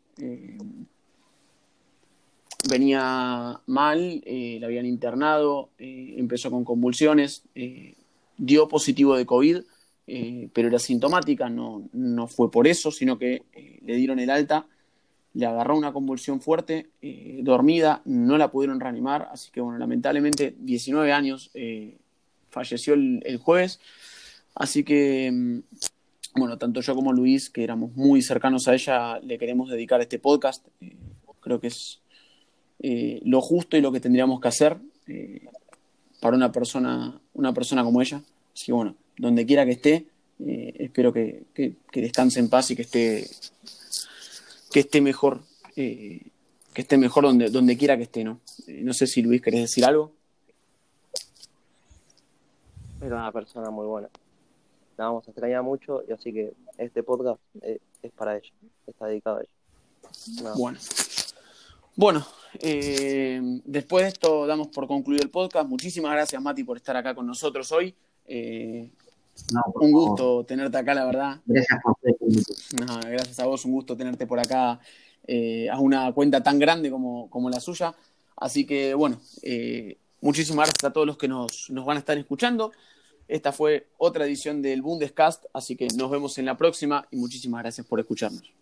[2.69, 7.43] venía mal, la habían internado, empezó con convulsiones,
[8.37, 9.61] dio positivo de COVID,
[10.53, 13.43] pero era sintomática, no, no fue por eso, sino que
[13.85, 14.65] le dieron el alta
[15.37, 20.55] le agarró una convulsión fuerte, eh, dormida, no la pudieron reanimar, así que bueno, lamentablemente
[20.57, 21.95] 19 años, eh,
[22.49, 23.79] falleció el, jueves,
[24.55, 25.59] así que mm,
[26.39, 30.17] bueno, tanto yo como Luis, que éramos muy cercanos a ella, le queremos dedicar este
[30.17, 30.95] podcast, eh,
[31.39, 32.01] creo que es
[32.79, 34.77] lo justo y lo que tendríamos que hacer
[36.19, 38.23] para una persona, una persona como ella,
[38.55, 40.07] así que bueno, donde quiera que esté,
[40.39, 43.27] espero que, que, que descanse en paz y que esté
[44.77, 45.39] que esté mejor,
[45.75, 46.21] eh,
[46.71, 48.41] que esté mejor donde, donde quiera que esté, ¿no?
[48.67, 50.11] Eh, no sé si Luis querés decir algo.
[53.01, 54.07] Era una persona muy buena.
[54.97, 58.51] La vamos a extrañar mucho y así que este podcast es, es para ella,
[58.85, 60.43] está dedicado a ella.
[60.43, 60.55] No.
[60.55, 60.77] Bueno.
[61.95, 62.27] Bueno,
[62.59, 65.67] eh, después de esto damos por concluido el podcast.
[65.67, 67.95] Muchísimas gracias, Mati, por estar acá con nosotros hoy.
[68.27, 68.91] Eh,
[69.51, 71.41] no, un gusto tenerte acá, la verdad.
[71.47, 71.95] Gracias por
[73.09, 74.79] Gracias a vos, un gusto tenerte por acá
[75.27, 77.95] eh, a una cuenta tan grande como, como la suya.
[78.35, 82.17] Así que, bueno, eh, muchísimas gracias a todos los que nos, nos, van a estar
[82.17, 82.71] escuchando.
[83.27, 87.61] Esta fue otra edición del Bundescast, así que nos vemos en la próxima y muchísimas
[87.61, 88.53] gracias por escucharnos.